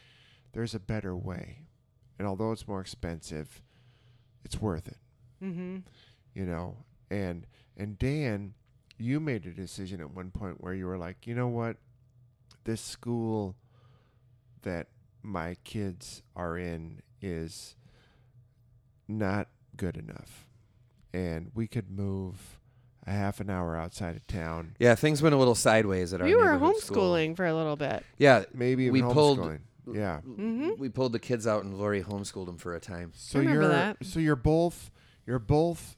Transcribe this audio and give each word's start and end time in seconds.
there's 0.55 0.75
a 0.75 0.81
better 0.81 1.15
way. 1.15 1.67
And 2.19 2.27
although 2.27 2.53
it's 2.53 2.67
more 2.67 2.81
expensive, 2.81 3.61
it's 4.47 4.63
worth 4.63 4.89
it, 4.89 4.97
Mm-hmm. 5.43 5.79
you 6.35 6.45
know? 6.45 6.77
And 7.11 7.47
and 7.77 7.99
Dan, 7.99 8.55
you 8.99 9.21
made 9.21 9.47
a 9.47 9.51
decision 9.53 10.01
at 10.01 10.11
one 10.11 10.31
point 10.31 10.63
where 10.63 10.75
you 10.75 10.87
were 10.87 10.99
like, 10.99 11.27
you 11.27 11.35
know 11.35 11.49
what? 11.49 11.77
This 12.65 12.81
school 12.81 13.57
that 14.63 14.89
my 15.23 15.57
kids 15.65 16.23
are 16.37 16.59
in 16.59 17.01
is 17.23 17.77
not 19.07 19.49
good 19.77 19.97
enough. 19.97 20.47
And 21.13 21.51
we 21.55 21.67
could 21.67 21.91
move 21.91 22.59
a 23.07 23.11
half 23.13 23.41
an 23.41 23.49
hour 23.49 23.75
outside 23.77 24.17
of 24.17 24.27
town. 24.27 24.75
yeah, 24.79 24.95
things 24.95 25.23
went 25.23 25.35
a 25.35 25.39
little 25.39 25.55
sideways 25.55 26.13
at 26.13 26.21
our. 26.21 26.27
We 26.27 26.35
were 26.35 26.53
neighborhood 26.53 26.77
school. 26.77 27.13
homeschooling 27.15 27.37
for 27.37 27.47
a 27.47 27.55
little 27.55 27.77
bit. 27.77 28.05
Yeah, 28.19 28.45
Maybe 28.53 28.85
even 28.85 28.93
We 28.93 29.03
pulled- 29.03 29.39
homeschooling. 29.39 29.61
Yeah. 29.95 30.21
Mhm. 30.27 30.77
we 30.79 30.91
pulled 30.91 31.13
the 31.13 31.19
kids 31.19 31.47
out 31.47 31.65
and 31.65 31.79
Lori 31.79 32.03
homeschooled 32.03 32.45
them 32.45 32.59
for 32.59 32.75
a 32.75 32.81
time. 32.81 33.13
So 33.15 33.39
remember 33.39 33.63
you're 33.63 33.71
that. 33.71 33.97
so 34.05 34.21
you're 34.21 34.37
both 34.37 34.91
you're 35.29 35.39
both 35.39 35.95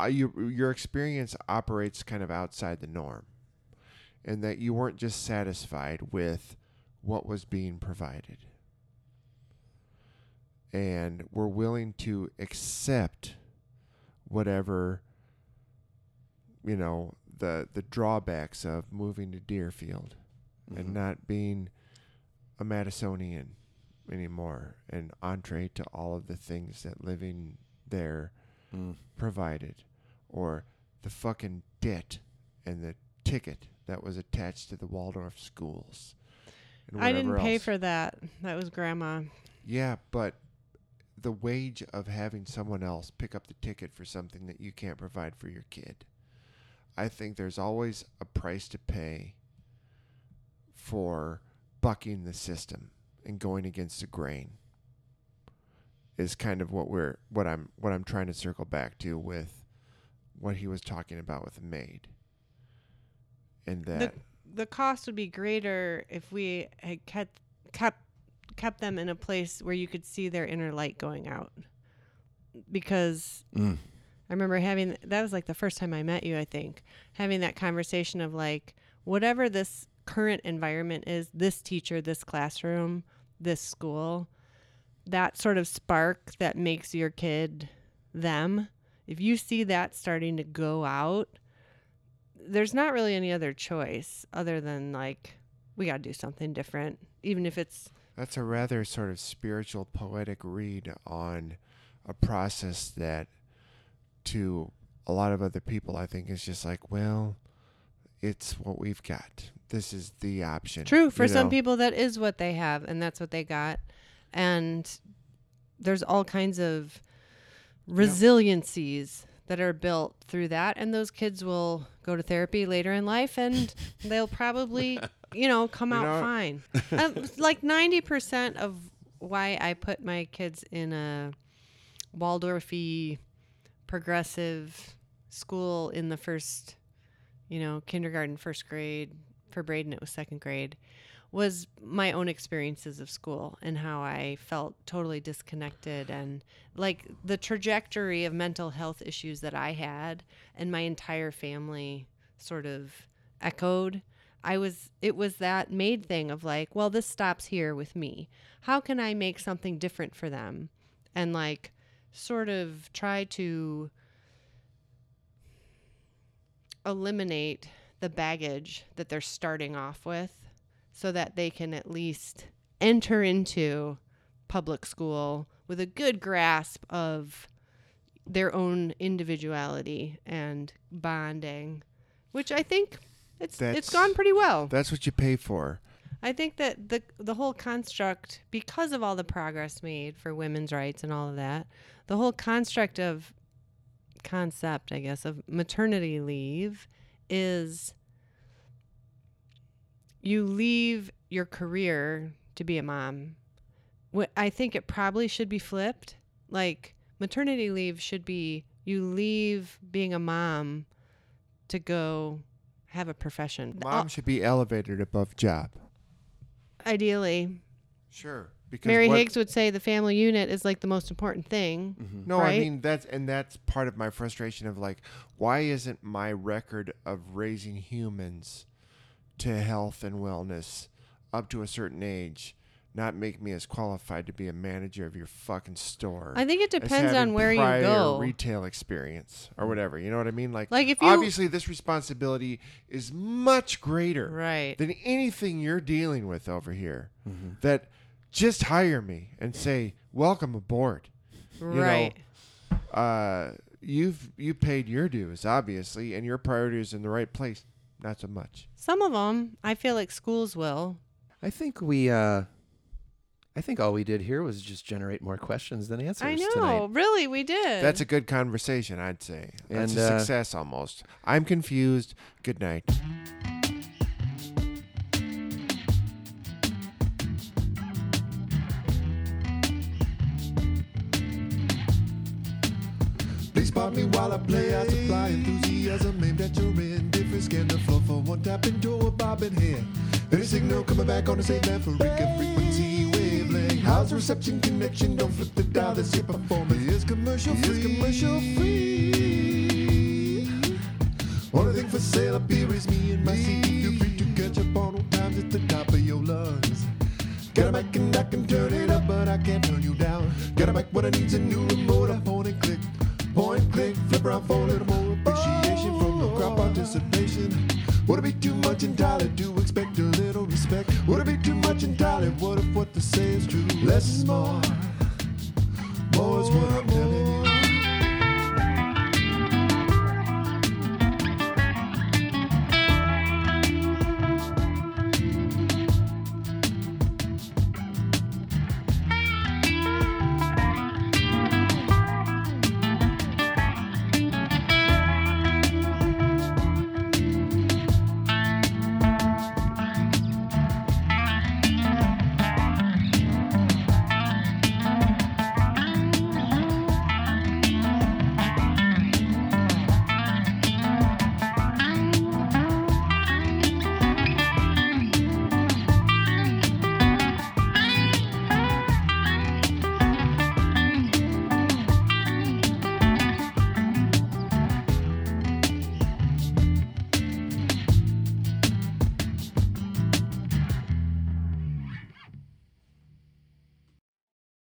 uh, 0.00 0.06
you 0.06 0.32
your 0.50 0.70
experience 0.70 1.36
operates 1.46 2.02
kind 2.02 2.22
of 2.22 2.30
outside 2.30 2.80
the 2.80 2.86
norm. 2.86 3.26
And 4.24 4.42
that 4.42 4.56
you 4.58 4.72
weren't 4.74 4.96
just 4.96 5.24
satisfied 5.24 6.00
with 6.10 6.56
what 7.02 7.26
was 7.26 7.44
being 7.44 7.78
provided. 7.78 8.38
And 10.72 11.28
were 11.32 11.48
willing 11.48 11.92
to 11.98 12.30
accept 12.38 13.34
whatever 14.24 15.02
you 16.64 16.76
know 16.76 17.14
the 17.38 17.68
the 17.74 17.82
drawbacks 17.82 18.64
of 18.64 18.90
moving 18.92 19.32
to 19.32 19.40
Deerfield 19.40 20.14
and 20.74 20.88
Mhm. 20.88 20.92
not 20.92 21.26
being 21.26 21.68
a 22.58 22.64
Madisonian 22.64 23.48
anymore 24.12 24.76
and 24.88 25.12
entree 25.22 25.68
to 25.74 25.84
all 25.92 26.14
of 26.16 26.26
the 26.26 26.36
things 26.36 26.82
that 26.82 27.04
living 27.04 27.56
there 27.88 28.32
Mm. 28.74 28.94
provided 29.16 29.82
or 30.28 30.64
the 31.02 31.10
fucking 31.10 31.62
debt 31.80 32.18
and 32.64 32.84
the 32.84 32.94
ticket 33.24 33.66
that 33.86 34.04
was 34.04 34.16
attached 34.16 34.68
to 34.68 34.76
the 34.76 34.86
Waldorf 34.86 35.38
schools. 35.40 36.14
and 36.88 37.02
I 37.02 37.10
didn't 37.12 37.30
whatever 37.30 37.44
pay 37.44 37.54
else. 37.54 37.64
for 37.64 37.78
that. 37.78 38.18
That 38.42 38.54
was 38.56 38.70
grandma. 38.70 39.22
Yeah, 39.64 39.96
but 40.12 40.34
the 41.18 41.32
wage 41.32 41.82
of 41.92 42.06
having 42.06 42.46
someone 42.46 42.82
else 42.84 43.10
pick 43.10 43.34
up 43.34 43.46
the 43.48 43.54
ticket 43.54 43.92
for 43.94 44.04
something 44.04 44.46
that 44.46 44.60
you 44.60 44.70
can't 44.72 44.96
provide 44.98 45.34
for 45.36 45.48
your 45.48 45.64
kid. 45.70 46.04
I 46.96 47.08
think 47.08 47.36
there's 47.36 47.58
always 47.58 48.04
a 48.20 48.24
price 48.24 48.68
to 48.68 48.78
pay 48.78 49.34
for 50.74 51.40
bucking 51.80 52.24
the 52.24 52.32
system 52.34 52.90
and 53.24 53.38
going 53.38 53.66
against 53.66 54.00
the 54.00 54.06
grain. 54.06 54.52
Is 56.18 56.34
kind 56.34 56.60
of 56.60 56.70
what 56.70 56.88
we're 56.90 57.16
what 57.30 57.46
I'm 57.46 57.70
what 57.76 57.92
I'm 57.94 58.04
trying 58.04 58.26
to 58.26 58.34
circle 58.34 58.66
back 58.66 58.98
to 58.98 59.18
with 59.18 59.64
what 60.38 60.56
he 60.56 60.66
was 60.66 60.80
talking 60.82 61.18
about 61.18 61.44
with 61.44 61.54
the 61.54 61.62
maid. 61.62 62.08
And 63.66 63.84
that 63.86 64.14
the 64.52 64.66
cost 64.66 65.06
would 65.06 65.14
be 65.16 65.28
greater 65.28 66.04
if 66.10 66.30
we 66.30 66.68
had 66.78 67.06
kept 67.06 67.40
kept 67.72 68.02
kept 68.56 68.80
them 68.80 68.98
in 68.98 69.08
a 69.08 69.14
place 69.14 69.62
where 69.62 69.74
you 69.74 69.88
could 69.88 70.04
see 70.04 70.28
their 70.28 70.44
inner 70.44 70.72
light 70.72 70.98
going 70.98 71.26
out. 71.26 71.52
Because 72.70 73.44
Mm. 73.54 73.78
I 74.28 74.32
remember 74.32 74.58
having 74.58 74.96
that 75.02 75.22
was 75.22 75.32
like 75.32 75.46
the 75.46 75.54
first 75.54 75.78
time 75.78 75.94
I 75.94 76.02
met 76.02 76.24
you, 76.24 76.36
I 76.38 76.44
think, 76.44 76.82
having 77.14 77.40
that 77.40 77.56
conversation 77.56 78.20
of 78.20 78.34
like 78.34 78.74
whatever 79.04 79.48
this 79.48 79.86
current 80.04 80.42
environment 80.44 81.04
is, 81.06 81.28
this 81.32 81.62
teacher, 81.62 82.00
this 82.00 82.24
classroom, 82.24 83.04
this 83.40 83.60
school, 83.60 84.28
that 85.06 85.36
sort 85.38 85.58
of 85.58 85.66
spark 85.66 86.32
that 86.38 86.56
makes 86.56 86.94
your 86.94 87.10
kid 87.10 87.68
them. 88.12 88.68
If 89.06 89.20
you 89.20 89.36
see 89.36 89.64
that 89.64 89.96
starting 89.96 90.36
to 90.36 90.44
go 90.44 90.84
out, 90.84 91.28
there's 92.38 92.74
not 92.74 92.92
really 92.92 93.14
any 93.14 93.32
other 93.32 93.52
choice 93.52 94.24
other 94.32 94.60
than 94.60 94.92
like 94.92 95.36
we 95.76 95.86
got 95.86 95.94
to 95.94 95.98
do 95.98 96.12
something 96.12 96.52
different, 96.52 96.98
even 97.22 97.46
if 97.46 97.56
it's 97.58 97.90
That's 98.16 98.36
a 98.36 98.42
rather 98.42 98.84
sort 98.84 99.10
of 99.10 99.18
spiritual, 99.18 99.86
poetic 99.86 100.38
read 100.42 100.92
on 101.06 101.56
a 102.06 102.14
process 102.14 102.90
that, 102.96 103.28
to 104.24 104.70
a 105.06 105.12
lot 105.12 105.32
of 105.32 105.42
other 105.42 105.60
people, 105.60 105.96
I 105.96 106.06
think 106.06 106.28
is 106.28 106.44
just 106.44 106.64
like, 106.64 106.90
well, 106.90 107.36
it's 108.22 108.52
what 108.54 108.78
we've 108.78 109.02
got. 109.02 109.50
This 109.70 109.92
is 109.92 110.12
the 110.20 110.42
option. 110.42 110.84
True. 110.84 111.10
For 111.10 111.24
you 111.24 111.28
some 111.28 111.46
know? 111.46 111.50
people, 111.50 111.76
that 111.76 111.94
is 111.94 112.18
what 112.18 112.38
they 112.38 112.54
have, 112.54 112.84
and 112.84 113.00
that's 113.02 113.20
what 113.20 113.30
they 113.30 113.44
got. 113.44 113.78
And 114.32 114.90
there's 115.78 116.02
all 116.02 116.24
kinds 116.24 116.58
of 116.58 117.00
resiliencies 117.88 119.24
that 119.46 119.60
are 119.60 119.72
built 119.72 120.14
through 120.28 120.48
that. 120.48 120.76
And 120.76 120.94
those 120.94 121.10
kids 121.10 121.44
will 121.44 121.86
go 122.04 122.14
to 122.16 122.22
therapy 122.22 122.66
later 122.66 122.92
in 122.92 123.04
life 123.04 123.36
and 123.36 123.72
they'll 124.04 124.28
probably, 124.28 125.00
you 125.34 125.48
know, 125.48 125.66
come 125.68 125.90
You 125.90 125.96
out 125.96 126.04
know- 126.04 126.20
fine. 126.20 126.62
um, 126.92 127.24
like 127.38 127.62
90% 127.62 128.56
of 128.56 128.76
why 129.18 129.58
I 129.60 129.74
put 129.74 130.04
my 130.04 130.26
kids 130.30 130.64
in 130.70 130.92
a 130.92 131.32
Waldorfy 132.16 133.18
progressive 133.86 134.94
school 135.30 135.90
in 135.90 136.08
the 136.10 136.16
first, 136.16 136.76
you 137.50 137.60
know, 137.60 137.82
kindergarten, 137.84 138.38
first 138.38 138.66
grade. 138.66 139.10
For 139.50 139.62
Braden, 139.62 139.92
it 139.92 140.00
was 140.00 140.10
second 140.10 140.40
grade. 140.40 140.76
Was 141.32 141.66
my 141.82 142.12
own 142.12 142.28
experiences 142.28 143.00
of 143.00 143.10
school 143.10 143.58
and 143.60 143.78
how 143.78 144.00
I 144.00 144.38
felt 144.40 144.74
totally 144.86 145.20
disconnected 145.20 146.08
and 146.08 146.42
like 146.74 147.04
the 147.24 147.36
trajectory 147.36 148.24
of 148.24 148.32
mental 148.32 148.70
health 148.70 149.02
issues 149.04 149.40
that 149.40 149.54
I 149.54 149.72
had 149.72 150.22
and 150.56 150.72
my 150.72 150.80
entire 150.80 151.30
family 151.30 152.06
sort 152.38 152.64
of 152.64 152.92
echoed. 153.42 154.02
I 154.42 154.56
was, 154.56 154.90
it 155.02 155.16
was 155.16 155.36
that 155.36 155.70
Maid 155.72 156.06
thing 156.06 156.30
of 156.30 156.44
like, 156.44 156.74
well, 156.74 156.90
this 156.90 157.06
stops 157.06 157.46
here 157.46 157.74
with 157.74 157.94
me. 157.94 158.28
How 158.62 158.80
can 158.80 158.98
I 158.98 159.14
make 159.14 159.38
something 159.38 159.78
different 159.78 160.14
for 160.14 160.30
them? 160.30 160.68
And 161.14 161.32
like, 161.32 161.72
sort 162.12 162.48
of 162.48 162.92
try 162.92 163.24
to 163.24 163.90
eliminate 166.84 167.68
the 168.00 168.08
baggage 168.08 168.84
that 168.96 169.08
they're 169.08 169.20
starting 169.20 169.76
off 169.76 170.04
with 170.04 170.36
so 170.92 171.12
that 171.12 171.36
they 171.36 171.50
can 171.50 171.74
at 171.74 171.90
least 171.90 172.46
enter 172.80 173.22
into 173.22 173.98
public 174.48 174.84
school 174.86 175.46
with 175.68 175.78
a 175.78 175.86
good 175.86 176.20
grasp 176.20 176.84
of 176.90 177.46
their 178.26 178.54
own 178.54 178.92
individuality 178.98 180.18
and 180.26 180.72
bonding 180.90 181.82
which 182.32 182.52
I 182.52 182.62
think 182.62 182.98
it's 183.38 183.54
it's 183.54 183.58
That's- 183.58 183.90
gone 183.90 184.14
pretty 184.14 184.32
well. 184.32 184.66
That's 184.66 184.92
what 184.92 185.06
you 185.06 185.12
pay 185.12 185.36
for. 185.36 185.80
I 186.22 186.32
think 186.32 186.56
that 186.56 186.90
the 186.90 187.02
the 187.18 187.34
whole 187.34 187.54
construct, 187.54 188.42
because 188.50 188.92
of 188.92 189.02
all 189.02 189.16
the 189.16 189.24
progress 189.24 189.82
made 189.82 190.16
for 190.16 190.34
women's 190.34 190.72
rights 190.72 191.02
and 191.02 191.12
all 191.12 191.28
of 191.30 191.36
that, 191.36 191.66
the 192.06 192.16
whole 192.16 192.32
construct 192.32 192.98
of 193.00 193.32
concept, 194.22 194.92
I 194.92 195.00
guess, 195.00 195.24
of 195.24 195.42
maternity 195.48 196.20
leave 196.20 196.88
is 197.28 197.94
you 200.22 200.44
leave 200.44 201.10
your 201.28 201.46
career 201.46 202.32
to 202.56 202.64
be 202.64 202.78
a 202.78 202.82
mom. 202.82 203.36
What 204.10 204.30
I 204.36 204.50
think 204.50 204.74
it 204.74 204.86
probably 204.86 205.28
should 205.28 205.48
be 205.48 205.58
flipped. 205.58 206.16
Like 206.50 206.94
maternity 207.18 207.70
leave 207.70 208.00
should 208.00 208.24
be 208.24 208.64
you 208.84 209.04
leave 209.04 209.78
being 209.90 210.12
a 210.12 210.18
mom 210.18 210.86
to 211.68 211.78
go 211.78 212.40
have 212.86 213.08
a 213.08 213.14
profession. 213.14 213.78
Mom 213.84 214.08
should 214.08 214.24
be 214.24 214.42
elevated 214.42 215.00
above 215.00 215.36
job. 215.36 215.70
Ideally, 216.84 217.60
Sure. 218.10 218.50
Because 218.70 218.86
Mary 218.86 219.08
what- 219.08 219.18
Higgs 219.18 219.36
would 219.36 219.50
say 219.50 219.70
the 219.70 219.80
family 219.80 220.14
unit 220.16 220.48
is 220.48 220.64
like 220.64 220.80
the 220.80 220.86
most 220.86 221.10
important 221.10 221.46
thing. 221.46 221.96
Mm-hmm. 222.00 222.22
No, 222.26 222.40
I 222.40 222.58
mean 222.58 222.80
that's 222.80 223.04
and 223.06 223.28
that's 223.28 223.56
part 223.56 223.88
of 223.88 223.96
my 223.96 224.10
frustration 224.10 224.66
of 224.66 224.78
like, 224.78 224.98
why 225.36 225.60
isn't 225.60 225.98
my 226.02 226.32
record 226.32 226.92
of 227.04 227.20
raising 227.34 227.76
humans 227.76 228.66
to 229.38 229.56
health 229.60 230.04
and 230.04 230.16
wellness 230.16 230.88
up 231.32 231.48
to 231.50 231.62
a 231.62 231.66
certain 231.66 232.02
age 232.02 232.54
not 232.92 233.14
make 233.14 233.40
me 233.40 233.52
as 233.52 233.66
qualified 233.66 234.26
to 234.26 234.32
be 234.32 234.48
a 234.48 234.52
manager 234.52 235.06
of 235.06 235.14
your 235.14 235.26
fucking 235.26 235.76
store? 235.76 236.32
I 236.36 236.44
think 236.44 236.60
it 236.62 236.70
depends 236.70 237.10
on 237.12 237.14
having 237.14 237.34
where 237.34 237.52
you 237.52 237.58
go. 237.60 238.18
Retail 238.18 238.64
experience 238.64 239.48
or 239.56 239.66
whatever. 239.68 239.96
You 239.98 240.10
know 240.10 240.16
what 240.18 240.26
I 240.26 240.32
mean? 240.32 240.52
Like, 240.52 240.70
Like, 240.72 240.88
if 240.88 241.00
you- 241.00 241.06
obviously 241.08 241.46
this 241.46 241.68
responsibility 241.68 242.58
is 242.88 243.12
much 243.12 243.80
greater 243.80 244.28
Right. 244.28 244.76
than 244.76 244.90
anything 245.04 245.60
you're 245.60 245.80
dealing 245.80 246.26
with 246.26 246.48
over 246.48 246.72
here. 246.72 247.10
That 247.60 247.84
just 248.30 248.64
hire 248.64 249.02
me 249.02 249.30
and 249.38 249.54
say, 249.54 249.94
"Welcome 250.12 250.54
aboard." 250.54 251.08
know, 251.60 251.66
right. 251.66 252.14
uh, 252.92 253.52
you've 253.80 254.30
you 254.36 254.54
paid 254.54 254.88
your 254.88 255.08
dues 255.08 255.44
obviously, 255.44 256.14
and 256.14 256.24
your 256.24 256.38
priorities 256.38 256.92
in 256.94 257.02
the 257.02 257.10
right 257.10 257.32
place. 257.32 257.64
Not 258.02 258.18
so 258.20 258.28
much. 258.28 258.68
Some 258.76 259.02
of 259.02 259.12
them, 259.12 259.58
I 259.62 259.74
feel 259.74 259.94
like 259.94 260.10
schools 260.10 260.56
will. 260.56 260.96
I 261.42 261.50
think 261.50 261.82
we, 261.82 262.08
uh, 262.08 262.44
I 263.54 263.60
think 263.60 263.78
all 263.78 263.92
we 263.92 264.04
did 264.04 264.22
here 264.22 264.42
was 264.42 264.62
just 264.62 264.86
generate 264.86 265.20
more 265.20 265.36
questions 265.36 265.88
than 265.88 266.00
answers 266.00 266.26
I 266.26 266.34
know. 266.34 266.50
tonight. 266.50 266.90
Really, 266.92 267.26
we 267.26 267.42
did. 267.44 267.84
That's 267.84 268.00
a 268.00 268.06
good 268.06 268.26
conversation, 268.26 268.98
I'd 268.98 269.22
say. 269.22 269.50
That's 269.68 269.92
And, 269.92 270.00
a 270.00 270.14
uh, 270.14 270.18
success 270.18 270.54
almost. 270.54 271.02
I'm 271.24 271.44
confused. 271.44 272.14
Good 272.42 272.58
night. 272.60 272.84
Please 283.60 283.68
spot 283.68 283.94
me 283.94 284.04
while 284.04 284.32
I 284.32 284.38
play. 284.38 284.74
I 284.74 284.86
supply 284.86 285.28
enthusiasm 285.28 286.24
aimed 286.24 286.40
at 286.40 286.56
your 286.56 286.70
indifference. 286.70 287.44
Scan 287.44 287.68
the 287.68 287.78
floor 287.80 288.00
for 288.06 288.22
one 288.22 288.40
tap 288.40 288.64
into 288.64 288.94
a 288.94 289.10
bobbing 289.10 289.52
head. 289.52 289.84
Any 290.32 290.44
signal 290.44 290.82
coming 290.82 291.06
back 291.06 291.28
on 291.28 291.36
the 291.36 291.42
same 291.42 291.58
African 291.58 291.98
frequency 292.38 293.10
wavelength. 293.12 293.82
How's 293.82 294.08
the 294.08 294.16
reception 294.16 294.62
connection? 294.62 295.14
Don't 295.14 295.30
flip 295.30 295.54
the 295.54 295.64
dial. 295.64 295.92
This 295.92 296.14
your 296.14 296.24
performance 296.24 296.90
is 296.90 297.04
commercial 297.04 297.54
free. 297.56 297.80
Is 297.80 297.84
commercial 297.84 298.40
free. 298.40 299.60
Only 301.52 301.74
thing 301.74 301.88
for 301.90 301.98
sale 301.98 302.36
up 302.36 302.50
here 302.50 302.72
is 302.72 302.88
me 302.88 303.12
and 303.12 303.22
my 303.26 303.36
CD. 303.36 303.82
Feel 303.82 303.98
free 303.98 304.16
to 304.16 304.24
catch 304.40 304.56
up 304.56 304.74
on 304.74 304.94
old 304.94 305.12
times 305.12 305.36
at 305.36 305.50
the 305.50 305.58
top 305.68 305.88
of 305.88 306.00
your 306.00 306.22
lungs. 306.24 306.86
Got 307.52 307.66
a 307.66 307.72
mic 307.72 307.94
and 307.96 308.16
I 308.16 308.22
can 308.22 308.46
turn 308.46 308.72
it 308.72 308.88
up, 308.88 309.06
but 309.06 309.28
I 309.28 309.36
can't 309.36 309.62
turn 309.62 309.82
you 309.82 309.94
down. 309.96 310.32
Got 310.54 310.70
a 310.70 310.72
mic, 310.72 310.86
what 310.92 311.04
I 311.04 311.10
need's 311.10 311.34
a 311.34 311.38
new 311.38 311.66
remote. 311.66 312.10
I 312.10 312.20
point 312.20 312.46
and 312.46 312.62
click, 312.62 312.78
Point, 313.40 313.72
click, 313.72 313.96
flip 314.10 314.22
around, 314.26 314.46
for 314.46 314.52
a 314.52 314.66
little 314.66 314.86
more 314.86 315.14
appreciation 315.14 315.98
from 315.98 316.18
the 316.18 316.28
crowd 316.36 316.58
participation. 316.58 317.68
Would 318.06 318.18
it 318.18 318.22
be 318.22 318.32
too 318.34 318.54
much 318.56 318.82
entirely 318.82 319.30
to 319.30 319.58
expect 319.58 319.98
a 319.98 320.02
little 320.02 320.44
respect? 320.44 320.90
Would 321.06 321.20
it 321.20 321.24
be 321.24 321.38
too 321.38 321.54
much 321.54 321.82
entirely? 321.82 322.28
What 322.32 322.58
if 322.58 322.66
what 322.74 322.92
they 322.92 323.00
say 323.00 323.28
is 323.36 323.46
true? 323.46 323.64
Less 323.82 324.06
is 324.10 324.26
more. 324.26 324.60
More 326.16 326.42
is 326.42 326.50
what 326.50 326.70
I'm 326.70 326.86
telling 326.88 327.44
you. 327.44 327.49